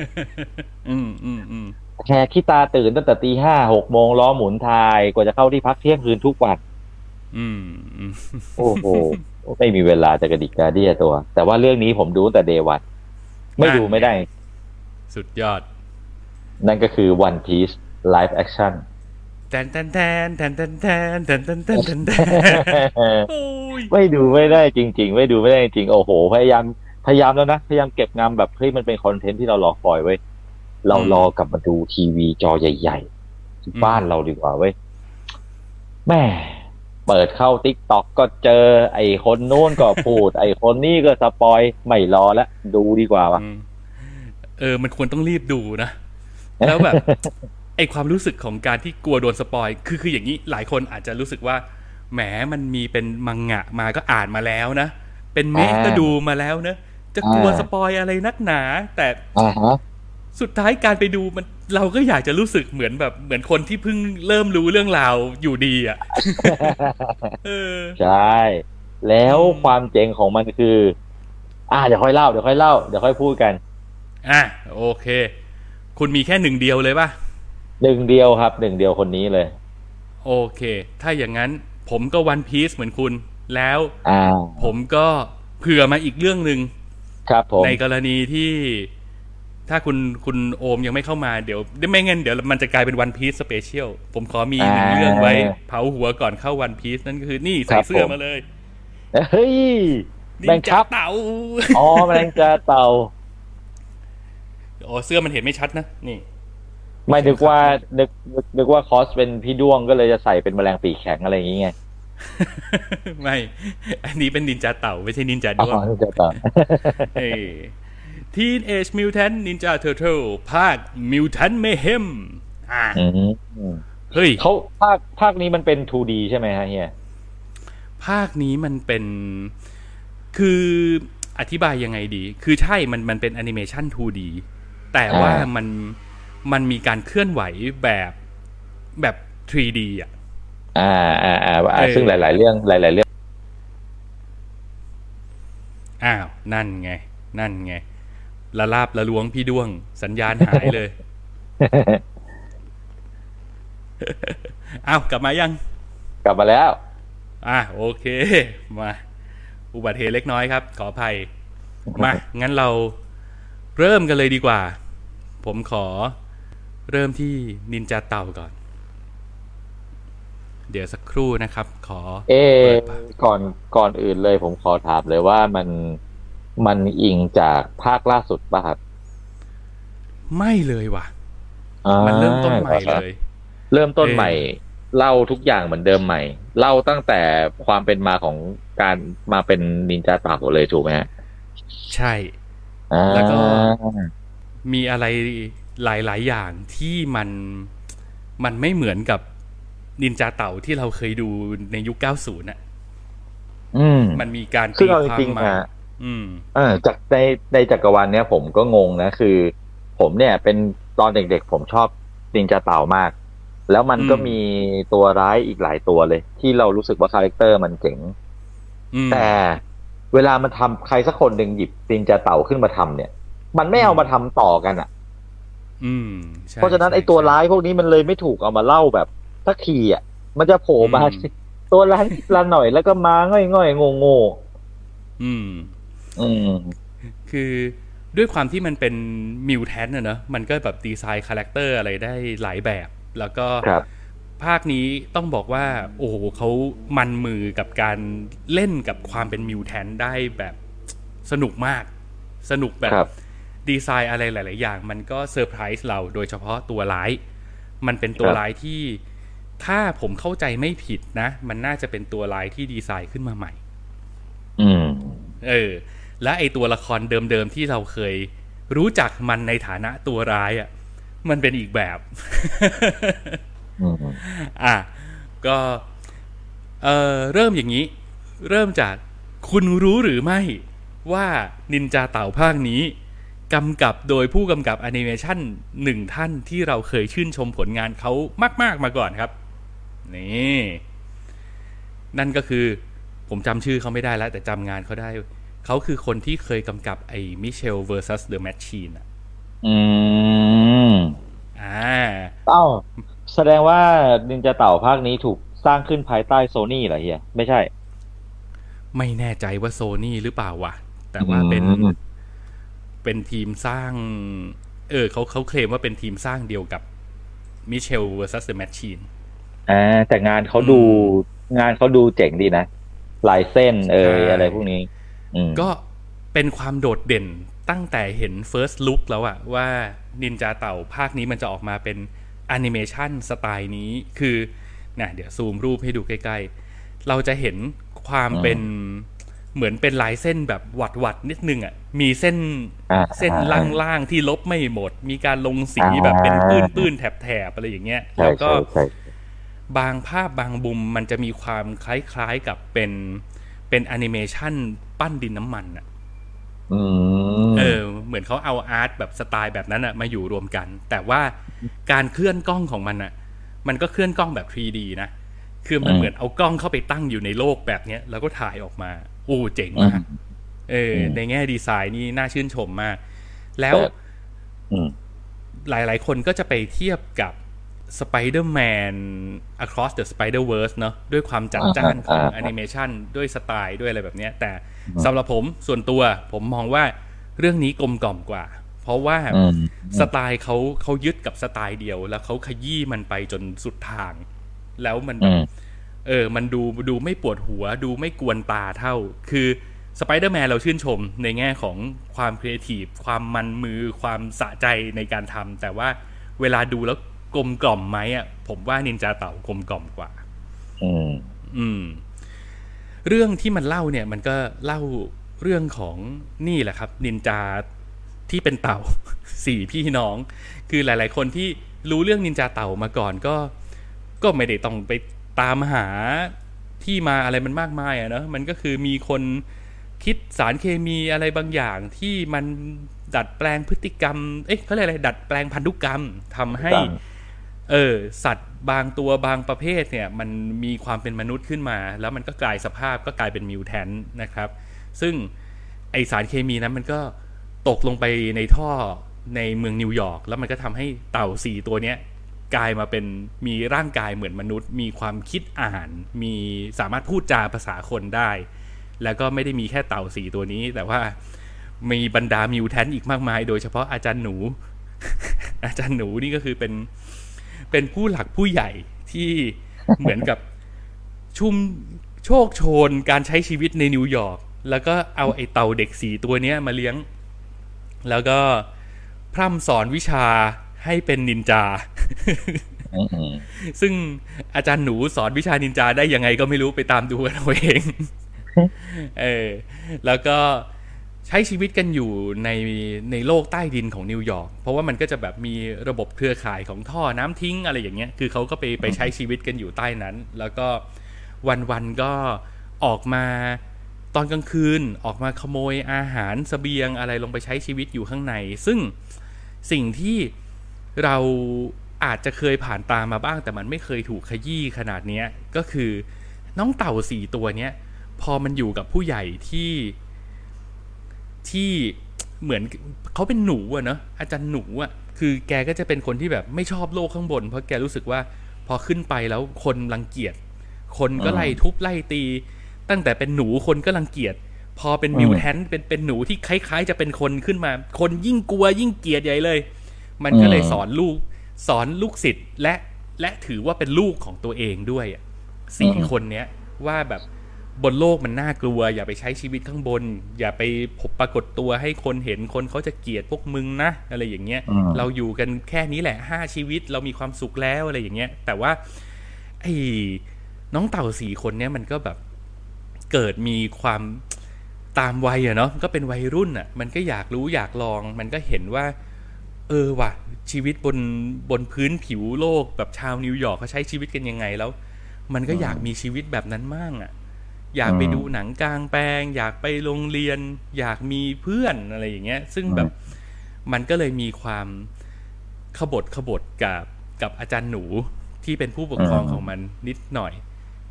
[0.90, 1.68] อืมอืมอืม
[2.08, 6.58] แชร์ขี้ตาตื่นตั้งแต่ตีห้าหกโมงล้อหมุนทายกว่าจะเข้าที่พักเที่ยงคืนทุกวัน
[7.38, 7.62] อืม
[7.98, 8.12] อืม
[8.58, 8.88] โอ้โห
[9.60, 12.82] ไม่มีเวลาจะกระดิกกระเดียตัว แต่ว่าเรื่องนี้ผมดูตั้งแต่เดวัน
[13.60, 14.12] ไม่ดูไม่ได้
[15.16, 15.62] สุดยอด
[16.68, 17.74] นั่นก็คือ One Piece
[18.14, 18.74] Live Action
[19.50, 22.12] แทนแทนแทนแทนแทนแทนแทนแทนแทนแทนแท
[23.20, 23.42] นโอ้
[23.80, 26.64] ยไม่ดูไม่ได้จริง ๆ ไม่ดูไม่ได้จริงๆโอ้โห พยายาม
[27.06, 30.18] พยายามแล้วนะพยายามเก็บงำแบบเฮ้ยมันเป็น content ที่เรารอคอยเว้ย
[30.88, 34.74] เรารอกลับมาดูทีวีจอใหญ่ๆที่บ้านเราดีกว่าเว้ย
[36.08, 36.24] แม่ง
[37.08, 43.58] เปิดเข้า TikTok ก็เจอ ไอ้คนนู้นก็พูด ไอ้คนนี้ก็ spoil ไม่รอแล้วดูดีกว่าวะอืม
[44.60, 45.90] เออ มันควรต้องรีบดูนะ
[46.66, 46.96] แล้วแบบ
[47.78, 51.56] ไอความรู้สึกของการที่กลัวโดน spoil คือคืออย่างนี้หลายคนอาจจะรู้สึกว่า
[52.14, 54.88] แหมมันมีเป็นมังงะมาก็อ่านมาแล้วนะ
[55.34, 56.76] เป็นเมะอ่าก็ดูมาแล้วนะ
[57.16, 58.62] จะกลัวอ่า spoil อะไรนักหนา
[58.96, 59.72] แต่อ่าฮะ
[60.40, 65.98] สุดท้ายการไปดูมันเราก็อยากจะรู้สึกเหมือนแบบเหมือนคนที่เพิ่งเริ่มรู้เรื่องราวอยู่ดีอะ
[67.46, 68.38] เออใช่
[69.10, 70.78] แล้วความเจ๋งของมันคือ
[71.72, 73.54] อ่าเดี๋ยวค่อยเล่าเดี๋ยวค่อยเล่าเดี๋ยวค่อยพูดกัน
[74.30, 74.42] อะ
[74.76, 75.08] โอเค
[76.00, 77.08] คุณมีแค่หนึ่งเดียวเลยป่ะ
[77.84, 79.48] หนึ่งเดียวครับหนึ่งเดียวคนนี้เลย
[80.26, 80.62] โอเค
[81.02, 81.52] ถ้าอย่างนั้น
[81.90, 83.14] ผมก็วันพี e เหมือนคุณ
[83.56, 83.80] แล้ว
[84.10, 84.22] อ่า
[84.64, 85.06] ผมก็
[85.60, 86.60] เผื่อมาอีกเรื่องหนึ่ง
[87.30, 88.52] ครับผมในกรณีที่
[89.70, 91.60] ถ้าคุณคุณโอมยังไม่เข้ามาเดี๋ยว
[91.92, 95.34] ไม่งั้นเดี๋ยวมันจะกลายเป็นวันพี e สเปเชียลผมขอมีหนึ่งเรื่องไว้
[95.68, 98.40] เผาหัวก่อนเข้าวันพี e นั่นก็คือนี่ใส่เสื้อมาเลย
[99.32, 99.56] เฮ้ย
[100.48, 101.08] แบงนินคัจาบเต่า
[101.78, 102.86] อ๋อแมลงจาเต่า
[104.88, 106.20] อ๋อเสื้อมันเห็นไม่ชัดนะ นี่
[107.10, 107.60] ไม่นึกว่า
[108.00, 111.76] นึกนึกนึกว่าคอสเป็นพี่ด้วงก็เลยจะใส่เป็นแมลงปีกแข็งอะไรอย่างเงี้ย
[113.22, 113.38] ไม่
[114.06, 116.30] อันนี้เป็นนินจาเต่า ไม่ใช่นินจาอ๋ด้วงอจาเต่า
[117.16, 117.30] เอ้
[118.36, 120.20] Teenage Mutant Ninja Turtles
[120.52, 120.78] ภาค
[121.12, 122.06] Mutant Mayhem
[122.74, 123.06] อ่าอื
[123.74, 123.76] ม
[124.14, 126.92] เฮ้ยเขาภาคภาคนี้มันเป็น 2D ใช่ไหมฮะเฮีย
[128.06, 129.04] ภาคนี้มันเป็น
[130.38, 130.62] คือ
[131.40, 134.20] อธิบายยังไงดี คือใช่มันมันเป็นแอนิเมชัน 2D
[134.94, 135.66] แต่ว่ามัน
[136.52, 137.42] มันมีการเคลื่อนไหว
[137.84, 138.12] แบบ
[139.02, 139.16] แบบ
[139.52, 140.12] 3D อะ
[140.80, 143.10] อ่าอ่าอ่าอ่าเออซึ่งหลาย ๆ เรื่องหลาย ๆ เรื่อง
[146.06, 146.92] อ้าว นั่นไง
[147.40, 147.74] นั่นไง
[148.60, 149.68] ละลาบละลวงพี่ด้วง
[150.04, 150.90] สัญญาณหายเลย
[154.88, 155.52] อ้าว กลับมายัง
[156.26, 156.70] กลับมาแล้ว
[157.48, 158.06] อะโอเค
[158.80, 158.92] มา
[159.76, 161.16] อุบัติเหตุเล็กน้อยครับ ขออภัย
[162.04, 162.68] มา งั้นเรา
[163.80, 164.60] เริ่มกันเลยดีกว่า
[165.46, 165.86] ผมขอ
[166.92, 167.34] เริ่มที่
[167.72, 168.52] นินจาเต่าก่อน
[170.72, 173.40] เดี๋ยวสักครู่นะครับ ขอ เอ๊เปิะดปากก่อน
[173.78, 175.68] ก่อนอื่นเลย ผมขอถามเลยว่ามัน
[176.66, 178.78] มันอิงจากภาคล่าสุดป่ะครับ
[180.38, 181.06] ไม่เลยว่ะ
[181.88, 183.12] อ่ามันเริ่มต้นใหม่เลย
[183.74, 184.32] เริ่มต้นเออใหม่
[184.98, 186.22] เล่าทุกอย่างเหมือนเดิมใหม่
[186.60, 187.22] เล่าตั้งแต่
[187.66, 188.38] ความเป็นมาของ
[188.82, 188.98] การ
[189.34, 189.60] มาเป็น
[189.90, 191.08] นินจาเต่าเลยถูกไหมฮะ
[191.96, 192.37] ใช่อ่า
[193.16, 193.38] แล้วก็
[194.74, 195.06] มีอะไร
[195.84, 197.30] หลาย ๆ อย่างที่มัน
[198.44, 199.20] มันไม่เหมือนกับ
[200.02, 201.30] นินจาเต่าที่เราเคยดู
[201.72, 202.60] ในยุค 90น่ะ
[203.78, 205.66] อืมมันมีการตีความใหม่ ซึ่งเอาจริงๆฮะ
[206.04, 207.18] อืมเออจากใน
[207.54, 209.38] ในจักรวาลเนี้ยผมก็งงนะ คือ
[210.00, 210.58] ผมเนี่ย เป็น
[211.00, 211.88] ตอนเด็กๆ ผมชอบ
[212.36, 213.12] นินจาเต่ามาก
[213.72, 214.40] แล้วมันก็อืมมี
[214.94, 218.00] ตัวร้ายอีกหลายตัวเลย ที่เรารู้สึกว่า character มันเจ๋ง
[218.96, 219.28] อืมแต่
[220.14, 223.10] เวลามันทำใครสักคนหนึ่งหยิบนินจาเต่าขึ้นมาทำเนี่ย
[223.58, 224.90] มันไม่เอามาทำต่อกันอะ
[225.86, 226.12] อืม
[226.52, 229.08] ใช่เพราะฉะนั้นใช่ไอ้ตัวใช่ร้ายพวกนี้มันเลยไม่ถูกเอามาเล่าแบบ
[229.48, 230.02] สักทีอะ
[230.40, 231.14] มันจะโผล่มาอืม
[231.72, 234.18] ตัวร้ายละหน่อยแล้วก็มาง่อยง่อยๆโง่โง่
[235.24, 236.50] อืมๆอืม
[237.32, 237.52] คือ
[238.18, 238.94] ด้วยความที่มันเป็น
[239.50, 242.90] mutant อะเนอะมันก็แบบดีไซน์ character อะไรได้หลายแบบ
[243.20, 243.82] แล้วก็ครับ
[244.44, 245.66] ภาคนี้ต้องบอกว่า
[245.98, 246.50] โอ้โหเขา
[246.98, 247.98] มันมือกับการ
[248.54, 250.56] เล่นกับความเป็น mutant ได้แบบ
[251.32, 251.84] สนุกมาก
[252.52, 253.10] สนุกแบบครับ
[253.70, 257.12] ดีไซน์อะไรหลาย ๆ อย่าง มันก็เซอร์ไพรส์เราโดยเฉพาะตัวร้าย
[257.88, 258.82] มันเป็นตัวครับร้ายที่
[259.66, 263.52] ถ้าผมเข้าใจไม่ผิดนะ มันน่าจะเป็นตัวร้ายที่ดีไซน์ขึ้นมาใหม่
[264.62, 264.86] อืม
[265.48, 265.72] เออ
[266.24, 268.16] และไอตัวละครเดิม ๆ ที่เราเคย
[268.76, 270.70] รู้จักมันในฐานะตัวร้ายอะ่ะ
[271.30, 271.98] มันเป็นอีกแบบ
[273.82, 273.96] อืม
[274.64, 274.76] อะ
[275.46, 275.58] ก็
[276.84, 277.86] เออเริ่มอย่างนี้
[278.50, 278.96] เริ่มจาก
[279.50, 280.40] คุณรู้หรือไม่
[281.14, 281.28] ว่า
[281.74, 282.82] นินจาเต่าภาคนี้
[283.54, 285.38] กำกับโดยผู้กำกับแอนิเมชัน
[285.84, 288.12] หนึ่งท่านที่เราเคยชื่นชมผลงานเขา
[288.62, 289.32] มาก ๆ มาก่อนครับ
[290.16, 290.60] นี่
[292.18, 292.66] นั่นก็คือ
[293.30, 295.10] ผมจำชื่อเขาไม่ได้แล้ว แต่จำงานเขาได้
[295.66, 299.06] เขาคือคนที่เคยกำกับไอ้มิเชล versus the machine อะ
[299.68, 299.76] อื
[300.92, 300.94] ม
[301.62, 302.00] อ่า
[302.50, 302.66] เอ้า
[303.38, 303.82] แสดงว่า
[304.30, 307.60] นินจาเต่าภาคนี้ถูกสร้างขึ้นภายใต้โซนี่เหรอเฮียไม่ใช่
[308.98, 310.74] ไม่แน่ใจว่าโซนี่หรือเปล่าวะ
[311.12, 311.96] แต่ว่าเป็นอืม
[313.04, 313.92] เป็นทีมสร้าง
[314.92, 316.82] เออเขาเขาเคลมว่าเป็นทีมสร้างเดียวกับ
[317.72, 319.02] มิเชล versus the machine
[319.70, 320.80] อ่าแต่งานเขาดู
[321.60, 322.66] งานเขาดูเจ๋งดีนะ
[323.30, 324.82] ลายเส้นเอ่ยใช่อะไรพวกนี้
[325.36, 325.68] อืมก็
[326.34, 327.26] เเป็นความโดดเด่น
[327.70, 329.68] ตั้งแต่เห็น First Look แล้วอะว่า
[330.22, 331.98] นินจาเต่าภาคนี้มันจะออกมาเป็น
[332.48, 334.38] แอนิเมชันสไตล์นี้คือ
[335.00, 337.56] นะเดี๋ยวซูมรูปให้ดูใกล้ๆ เราจะเห็น
[338.08, 338.60] ความเป็น
[339.56, 342.38] เหมือนเป็นลายเส้นแบบหวัดหวัดๆนิดนึงอะมีเส้น
[342.92, 343.40] อ่าเส้นอ่า
[343.82, 348.82] ล่างๆที่ลบไม่หมด มีการลงสีอ่าแบบเป็นปื้นๆแถบๆอะไรอย่างเงี้ยใช่แล้วก็ใช่ใช่
[349.78, 352.92] บางภาพบางบุมมันจะมีความคล้ายๆกับเป็น
[353.70, 354.54] เป็นแอนิเมชัน
[355.00, 355.97] ปั้นดินน้ำมันอะอืม
[357.60, 361.22] เออ เหมือนเขาเอาอาร์ตแบบสไตล์แบบนั้นอะมาอยู่รวมกัน แต่ว่า
[361.92, 363.12] การเคลื่อนกล้องของมันอะ
[363.68, 365.10] มันก็เคลื่อนกล้องแบบ 3D นะ
[365.68, 368.92] คือมันเหมือนเอากล้องเข้าไปตั้งอยู่ในโลกแบบเนี้ยแล้วก็ถ่ายออกมา
[369.26, 370.02] โอ้เจ๋งมาก
[370.72, 372.98] เออ ในแง่ดีไซน์นี่น่าชื่นชมมาก
[373.62, 373.90] แล้วแต่
[374.72, 374.88] อืม
[375.70, 377.34] หลายๆคนก็จะไปเทียบกับ
[378.00, 378.96] Spider-Man
[379.66, 384.52] Across the Spider-Verse เนอะด้วยความจัดจ้านของอ่าอ่าแอนิเมชันด้วยสไตล์ด้วยอะไรแบบเนี้ยแต่
[385.04, 386.84] สำหรับผมส่วนตัวผมมองว่า
[387.40, 388.46] เรื่องนี้กลมกล่อมกว่า
[388.82, 389.56] เพราะว่าอืม
[390.00, 394.14] สไตล์เขาเขายึดกับสไตล์เดียว แล้วเขาขยี้มันไปจนสุดทาง
[394.84, 395.42] แล้วมันแบอืม
[396.08, 398.96] เออ มันดูดูไม่ปวดหัว ดูไม่กวนตาเท่า
[399.32, 399.48] คือ
[400.00, 401.78] สไปเดอร์แมนเราชื่นชมในแง่ของ
[402.16, 405.88] ความครีเอทีฟความมันมือความสะใจในการทำแต่ว่า
[406.42, 406.98] เวลาดูแล้ว
[407.36, 410.10] กลมกล่อมไหมอะผมว่านินจาเต่ากลมกล่อมกว่า
[410.84, 411.10] อืม
[411.58, 411.84] อืม
[413.08, 414.36] เรื่องที่มันเล่าเนี่ย มันก็
[414.66, 414.82] เล่า
[415.44, 415.98] เรื่องของ
[416.48, 417.40] นี่แหละครับ นินจา
[418.32, 418.80] ที่เป็นเต่า
[419.46, 420.16] สี่พี่น้อง
[420.70, 421.48] คือหลาย ๆ คนที่
[421.92, 423.36] รู้เรื่องนินจาเต่ามาก่อนก็
[424.24, 424.92] ก็ไม่ได้ต้องไป
[425.42, 425.86] ตามหา
[426.84, 429.22] ที่มาอะไรมันมากมายอะเนอะมันก็คือมีคน
[430.04, 432.46] คิดสารเคมีอะไรบางอย่างที่มัน
[433.16, 436.02] ดัดแปลงพฤติกรรม เอ๊ะเขาเรียกอะไร ดัดแปลงพันธุกรรม
[436.38, 436.90] ทำให้ครับ
[437.72, 440.30] เออสัตว์บางตัวบางประเภทเนี่ยมัน
[440.64, 443.88] มีความเป็นมนุษย์ขึ้นมา แล้วมันก็กลายสภาพก็กลายเป็นมิวแทน
[444.22, 444.50] นะครับ
[445.02, 445.14] ซึ่ง
[445.92, 447.00] ไอสารเคมีนั้นมันก็
[447.70, 448.70] ตกลงไปในท่อ
[449.36, 451.98] ในเมืองนิวยอร์กแล้วมันก็ทำให้เต่าสี่ตัวเนี้ย
[452.56, 453.06] กลายมาเป็น
[453.48, 455.90] มีร่างกายเหมือนมนุษย์ มีความคิดอ่าน
[456.22, 456.34] มี
[456.80, 458.32] สามารถพูดจาภาษาคนได้
[459.04, 461.00] แล้วก็ไม่ได้มีแค่เต่าสี่ตัวนี้ แต่ว่า
[461.92, 464.36] มีบรรดามิวแทนอีกมากมาย โดยเฉพาะอาจารย์หนู
[465.66, 466.74] อาจารย์หนูนี่ก็คือเป็น
[467.72, 468.70] เป็นผู้หลักผู้ใหญ่
[469.12, 469.30] ที่
[470.00, 470.38] เหมือนกับ
[471.38, 471.56] ชุม
[472.26, 474.38] โชคโชนการใช้ชีวิตในนิวยอร์ก
[474.70, 476.96] แล้วก็เอาไอ้เต่าเด็กสีตัวเนี้ยมาเลี้ยง
[478.10, 478.40] แล้วก็
[479.34, 480.26] พร่ำสอนวิชา
[480.86, 481.64] ให้เป็นนินจา
[482.96, 483.34] อืมอืม
[483.82, 483.94] ซึ่ง
[484.56, 487.84] อาจารย์หนูสอนวิชานินจาได้ยังไงก็ไม่รู้ไปตามดูกันเอาเอง
[489.22, 489.48] เออ
[490.06, 490.38] แล้วก็
[491.28, 492.12] ใช้ชีวิตกันอยู่
[492.44, 492.50] ใน
[493.12, 495.56] ในโลกใต้ดินของนิวยอร์กเพราะว่ามันก็จะแบบมี
[495.90, 500.68] ระบบเครือข่ายของท่อน้ำทิ้งอะไรอย่างเงี้ยคือเขาก็ไปไปใช้ชีวิตกันอยู่ใต้นั้น แล้วก็
[501.48, 502.12] วันวันๆก็
[502.86, 503.26] ออกมา
[504.16, 508.34] ตอนกลางคืนออกมาขโมยอาหารสเสบียงอะไรลงไปใช้ชีวิตอยู่ข้างใน
[508.66, 508.80] ซึ่ง
[509.72, 510.18] สิ่งที่
[511.04, 511.18] เรา
[512.06, 515.22] อาจจะเคยผ่านตามาบ้าง แต่มันไม่เคยถูกขยี้ขนาดนี้
[515.56, 515.92] ก็คือ
[516.60, 517.74] น้องเต่าสี่ตัวเนี้ย
[518.22, 519.72] พอมันอยู่กับผู้ใหญ่ที่
[521.52, 521.72] ที่
[522.44, 522.62] เหมือน
[523.14, 528.20] เขาเป็นหนูอะเนอะอาจารย์หนูอะคือแกก็จะเป็นคนที่แบบไม่ชอบโลกข้างบน เพราะแกรู้สึกว่า
[528.68, 530.34] พอขึ้นไปแล้วคนรังเกียจ
[531.00, 532.24] คนก็ไล่ทุบไล่ตี
[532.90, 534.36] ตั้งแต่เป็นหนูคนก็รังเกียจ
[534.80, 539.60] พอเป็นมิวแทนเป็นเป็นหนูที่คล้ายๆ จะเป็นคนขึ้นมา คนยิ่งกลัวยิ่งเกลียดใหญ่เลย
[540.24, 541.16] มันก็เลยสอนลูก
[541.68, 542.74] สอนลูกศิษย์และ
[543.22, 545.22] และถือว่าเป็นลูกของตัวเองด้วยอะ
[545.80, 546.46] สี่คนเนี้ย
[546.86, 547.22] ว่าแบบ
[547.84, 550.04] บนโลกมันน่ากลัว อย่าไปใช้ชีวิตข้างบน
[550.40, 550.62] อย่าไป
[551.00, 558.72] พบปรากฏตัวให้คนเห็นคนเขาจะเกลียดพวกมึงนะอะไรอย่างเงี้ยอืมเราอยู่กันแค่นี้แหละห้าชีวิตเรามีความสุขแล้วอะไรอย่างเงี้ย แต่ว่า
[559.62, 559.74] ไอ้
[560.76, 562.18] น้องเต่าสี่คนเนี้ยมันก็แบบ
[563.12, 564.02] เกิดมีความ
[565.00, 568.86] ตามวัยอะเนาะก็เป็นวัยรุ่นอะมันก็อยากรู้อยากลอง มันก็เห็นว่า
[569.70, 570.12] เออว่ะ
[570.52, 570.98] ชีวิตบน
[571.52, 574.70] บนพื้นผิวโลกแบบชาวนิวยอร์กเขาใช้ชีวิตกันยังไงแล้ว
[575.34, 577.12] มันก็อยากมีชีวิตแบบนั้นมั่งอะ
[577.78, 580.40] อยากไปดูหนังกลางแปลง อยากไปโรงเรียน
[580.80, 582.90] อยากมีเพื่อนอะไรอย่างเงี้ย ซึ่งแบบ
[583.72, 584.68] มันก็เลยมีความ
[585.78, 586.84] ขบถขบถกับ
[587.22, 587.84] กับอาจารย์หนู
[588.44, 590.34] ที่เป็นผู้ปกครองอืมของมันนิดหน่อย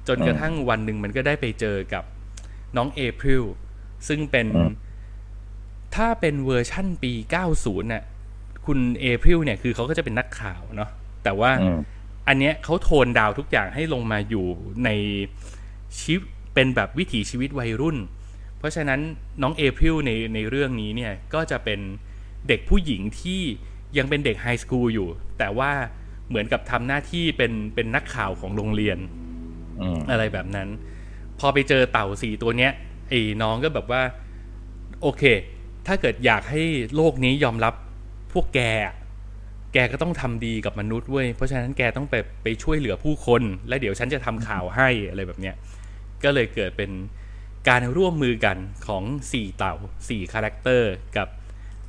[0.09, 2.05] จนอืมกระทั่งวันหนึ่งมันก็ได้ไปเจอกับ
[2.77, 3.45] น้องเอพริล
[4.09, 4.73] ซึ่งเป็นอืม
[5.95, 7.13] ถ้าเป็นเวอร์ชั่นปี
[7.53, 8.05] 90น่ะ
[8.67, 10.91] คุณเอพริลเนี่ยคือเขาก็จะเป็นนักข่าวเนาะ
[11.25, 11.79] แต่ว่าอืม
[12.29, 14.47] อันเนี้ยเขา tone down ทุกอย่างให้ลงมาอยู่
[14.85, 14.91] ใน
[15.99, 16.23] ชีวิต
[16.57, 17.97] เป็นแบบวิถีชีวิตวัยรุ่น
[18.59, 19.01] เพราะฉะนั้น
[19.43, 21.81] น้องเอพริลในในเรื่องนี้เนี่ยก็จะเป็น
[22.49, 23.43] เด็กผู้หญิงที่
[23.99, 25.71] ยังเป็นเด็กไฮสคูลอยู่ แต่ว่า
[26.29, 28.99] เหมือนกับทำหน้าที่เป็นเป็นนักข่าวของโรงเรียน
[29.81, 30.69] อืมอะไรแบบนั้น
[31.39, 32.73] พอไปเจอเต่าสี่ตัวเนี้ย
[33.09, 34.03] ไอ้น้องก็แบบว่า
[35.03, 35.23] โอเค
[35.87, 36.63] ถ้าเกิดอยากให้
[36.95, 37.75] โลกนี้ยอมรับ
[38.33, 38.95] พวกแกอะ
[39.73, 45.55] แกก็ต้องทำดีกับมนุษย์เว้ยเพราะฉะนั้นแกต้องไปไปช่วยเหลือผู้คน และเดี๋ยวฉันจะทำข่าวให้อะไรแบบเนี้ย
[46.27, 46.91] ก็เลยเกิดเป็น
[47.69, 49.03] การร่วมมือกันของ
[49.33, 49.75] สี่เต่า
[50.09, 51.29] สี่คาแรคเตอร์ กับ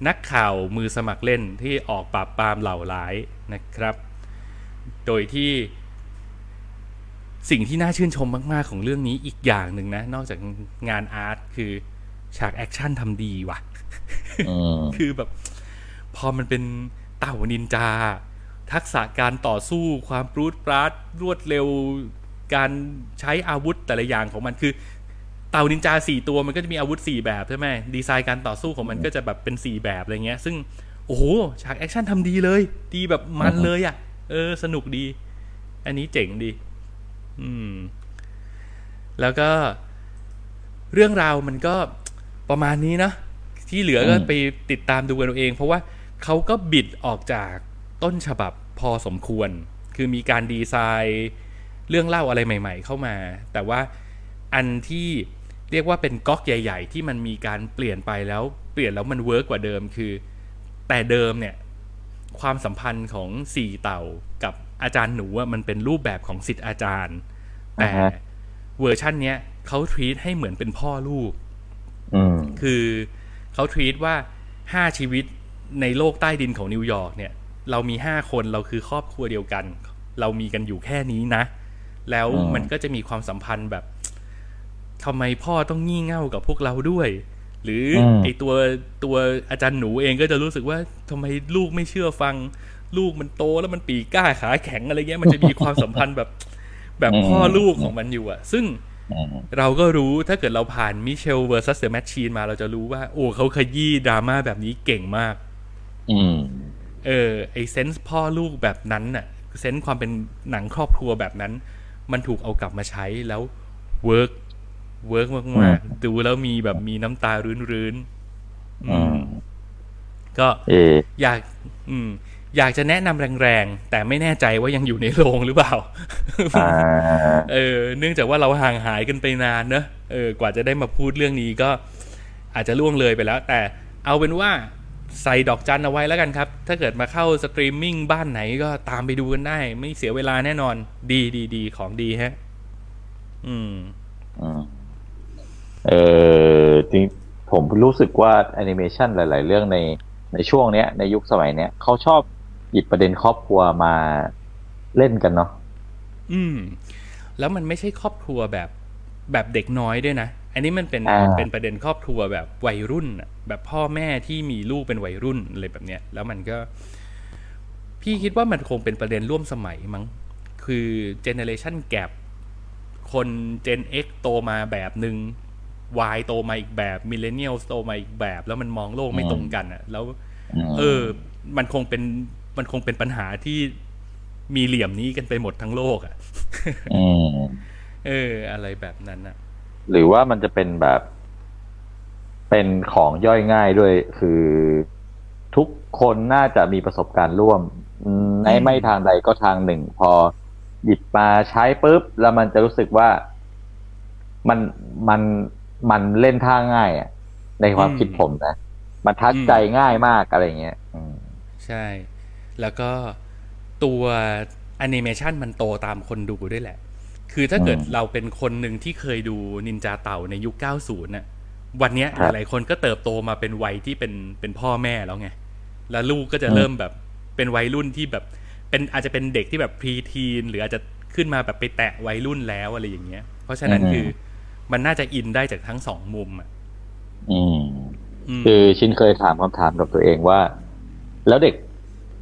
[0.08, 3.14] นักข่าวมือสมัครเล่นที่ออกปราบปรามเหล่าร้าย
[3.54, 3.96] นะครับ
[5.06, 5.52] โดยที่
[7.50, 10.40] สิ่งที่น่าชื่นชมมาก ๆ ของเรื่องนี้อีกอย่างหนึ่งนะ นอกจาก
[10.90, 11.72] งานอาร์ตคือ
[12.38, 13.60] ฉากแอคชั่นทำดีว่ะ
[14.50, 15.30] อืมคือแบบ
[16.16, 16.64] พอมันเป็น
[17.20, 17.88] เต่านินจา
[18.74, 21.68] ทักษะการต่อสู้ความปรูดปราดรวดเร็ว
[22.56, 22.70] การ
[23.20, 24.72] ใช้อาวุธแต่ละอย่างของมันคือ
[25.52, 30.56] เต่านินจาสี่ตัวมันก็จะมีอาวุธสี่แบบใช่ไหมดีไซน์การต่อสู้ของมันก็จะแบบเป็นสี่แบบอะไรเงี้ย ซึ่ง
[31.08, 31.24] โอ้โห
[31.64, 32.62] ฉากแอคชั่นทำดีเลย
[32.93, 33.95] ดีแบบมันเลยอะ่ะ
[34.32, 35.06] เออ สนุกดี
[35.86, 36.52] อันนี้เจ๋งดี
[37.41, 37.74] อืม
[39.22, 39.50] แล้วก็
[40.93, 41.76] เรื่องราวมันก็
[42.50, 43.14] ประมาณนี้เนอะ
[43.70, 44.32] ที่เหลือก็อืมไป
[44.72, 45.80] ติดตามดูกันเอาเอง เพราะว่า
[46.24, 47.54] เขาก็บิดออกจาก
[48.04, 49.50] ต้นฉบับพอสมควร
[49.95, 51.28] คือมีการดีไซน์
[51.90, 53.16] เรื่องเล่าอะไรใหม่ ๆ เข้ามา
[53.54, 53.80] แต่ว่า
[54.56, 55.10] อันที่
[55.72, 60.12] เรียกว่าเป็นก๊อกใหญ่ ๆ ที่มันมีการเปลี่ยนไปแล้วเปลี่ยนแล้วมัน work กว่าเดิมคือ
[60.90, 61.56] แต่เดิมเนี่ย
[62.40, 64.02] ความสัมพันธ์ของสี่เต่า
[64.44, 67.18] กับอาจารย์หนูอะมันเป็นรูปแบบของศิษย์อาจารย์
[67.76, 68.12] แต่อ่าฮะ
[68.80, 71.32] เวอร์ชันเนี้ยเขา treat ให้เหมือนเป็นพ่อลูก
[72.16, 72.84] อืมคือ
[73.54, 74.16] เขาทรีตว่า
[74.74, 75.26] ห้าชีวิต
[75.82, 77.32] ในโลกใต้ดินของนิวยอร์กเนี่ย
[77.72, 79.66] เรามีห้าคนเราคือครอบครัวเดียวกัน
[80.20, 81.44] เรามีกันอยู่แค่นี้นะ
[82.12, 83.84] แล้วอืมมันก็จะมีความสัมพันธ์แบบ
[85.05, 87.10] ทำไมพ่อต้องงี่เง่ากับพวกเราด้วย
[87.64, 88.53] หรืออไอตัว
[89.03, 89.16] ตัว
[89.51, 90.78] อาจารย์หนูเองก็จะรู้สึกว่า
[91.10, 92.36] ทำไมลูกไม่เชื่อฟัง
[92.97, 96.30] ลูกมันโตแล้วมันปีกกล้าขาแข็งอะไรเงี้ยมันจะมีความสัมพันธ์แบบ
[96.99, 98.66] แบบพ่อลูกของมันอยู่อะซึ่ง
[99.14, 105.36] อืมเราก็รู้ถ้าเกิดเราผ่าน Mitchells versus the Machines มาเราจะรู้ว่า โอ้เขาขยี้ดราม่าแบบนี้เก่งมาก
[106.12, 106.36] อืม
[107.08, 109.26] เออ ไอ้ sense พ่อลูกแบบนั้นน่ะ
[109.62, 110.12] sense ความเป็น
[110.51, 111.51] หนังครอบครัวแบบนั้น
[112.12, 113.41] มันถูกเอากลับมาใช้แล้ว
[114.05, 114.32] work
[115.10, 115.28] work
[115.62, 119.18] มากๆดูแล้วมีแบบมีน้ำตารื้นๆอืมอืม
[120.39, 121.39] ก็เอออยาก
[121.89, 122.10] อืม
[122.58, 125.74] อยากจะแนะนำแรงๆ แต่ไม่แน่ใจว่ายังอยู่ในโรงหรือเปล่า
[126.53, 126.62] อ่า
[127.51, 131.70] เออ เนื่องจากว่าเราห่างหายกันไปนานเนอะเออกว่าจะได้มาพูดเรื่องนี้ก็
[132.55, 133.60] อาจจะล่วงเลยไปแล้ว แต่
[134.05, 134.51] เอาเป็นว่า
[135.24, 140.76] ใส่ดอกจันเอาไว้แล้วกันครับ ถ้าเกิดมาเข้าสตรีมมิ่งบ้านไหนก็ตามไปดูกันได้ ไม่เสียเวลาแน่นอน
[141.11, 142.34] ดีดีดีของดีฮะ
[143.47, 143.74] อืม
[144.41, 144.61] อืม
[145.88, 145.91] เอ
[146.70, 147.03] อจริง
[147.51, 149.78] ผมรู้สึกว่าแอนิเมชันหลาย ๆ เรื่องใน
[150.34, 152.22] ในช่วงเนี้ย ในยุคสมัยเนี้ยเขาชอบ
[152.72, 153.93] หยิบประเด็นครอบครัวมา
[154.97, 155.49] เล่นกันเนาะ
[156.34, 156.55] อืม
[157.39, 158.70] แล้วมันไม่ใช่ครอบครัวแบบ
[159.32, 160.28] แบบเด็กน้อยด้วยนะ
[160.58, 166.58] อันนี้มันเป็นอ่าเป็นประเด็นครอบครัวแบบวัยรุ่นน่ะแบบพ่อแม่ที่มีลูกเป็นวัยรุ่นอะไรแบบเนี้ย แล้วมันก็
[168.01, 170.03] พี่คิดว่ามันคงเป็นประเด็นร่วมสมัยมั้ง
[170.66, 170.88] คือ
[171.24, 172.12] เจเนเรชันแก p
[173.14, 173.28] คน
[173.64, 175.16] เจน X โตมาแบบหนึ่ง
[176.16, 180.03] Y โตมาอีกแบบ Millennial โตมาอีกแบบ แล้วมันมองโลกไม่ตรงกันอะ แล้ว
[180.70, 181.01] มเออ
[181.58, 182.01] มันคงเป็น
[182.58, 183.60] มันคงเป็นปัญหาที่
[184.55, 186.16] มีเหลี่ยมนี้กันไปหมดทั้งโลกอะ่ะ
[186.95, 187.36] อืม
[188.08, 189.36] เออ อะไรแบบนั้นอะ
[189.92, 191.02] หรือว่ามันจะเป็นแบบ
[192.50, 194.44] เป็นของย่อยง่ายด้วย คือ
[195.56, 195.68] ทุก
[196.00, 197.62] คนน่าจะมีประสบการณ์ร่วม
[198.44, 200.12] ในไม่ทางใดก็ทางหนึ่ง พอ
[200.86, 203.10] หยิบมาใช้ปุ๊บ แล้วมันจะรู้สึกว่า
[204.50, 204.60] มัน
[205.10, 205.22] มัน
[205.92, 207.10] มันเล่นท่าง่ายอะ
[207.62, 208.56] ในความคิดผมนะ
[209.06, 210.78] มันทัดใจง่ายมากอะไรเงี้ย
[211.66, 211.86] ใช่
[212.62, 212.92] แล้วก็
[213.84, 214.02] ตัว
[214.78, 216.78] แอนิเมชันมันโตตามคนดูด้วยแหละ
[217.40, 221.26] คือถ้าเกิดอืมเราเป็นคนหนึ่งที่เคยดูนินจาเต่าในยุค 90น่ะ
[221.82, 225.30] วันเนี้ยครับหลายๆคนก็เติบโตมาเป็นวัยที่เป็นเป็นพ่อแม่แล้วไง
[225.92, 226.92] แล้วลูกก็จะอืมเริ่มแบบ
[227.36, 228.24] เป็นวัยรุ่นที่แบบ
[228.70, 230.80] เป็นอาจจะเป็นเด็กที่แบบพรีทีนหรืออาจจะ
[231.16, 234.06] ขึ้นมาแบบไปแตะวัยรุ่นแล้วอะไรอย่างเงี้ย เพราะฉะนั้นคือ
[234.72, 236.48] มันน่าจะอินได้จากทั้งสองมุมอะ
[237.32, 237.60] อืม
[238.30, 240.40] อืมคือชินเคยถามคำถามกับตัวเองว่า
[241.28, 241.56] แล้วเด็ก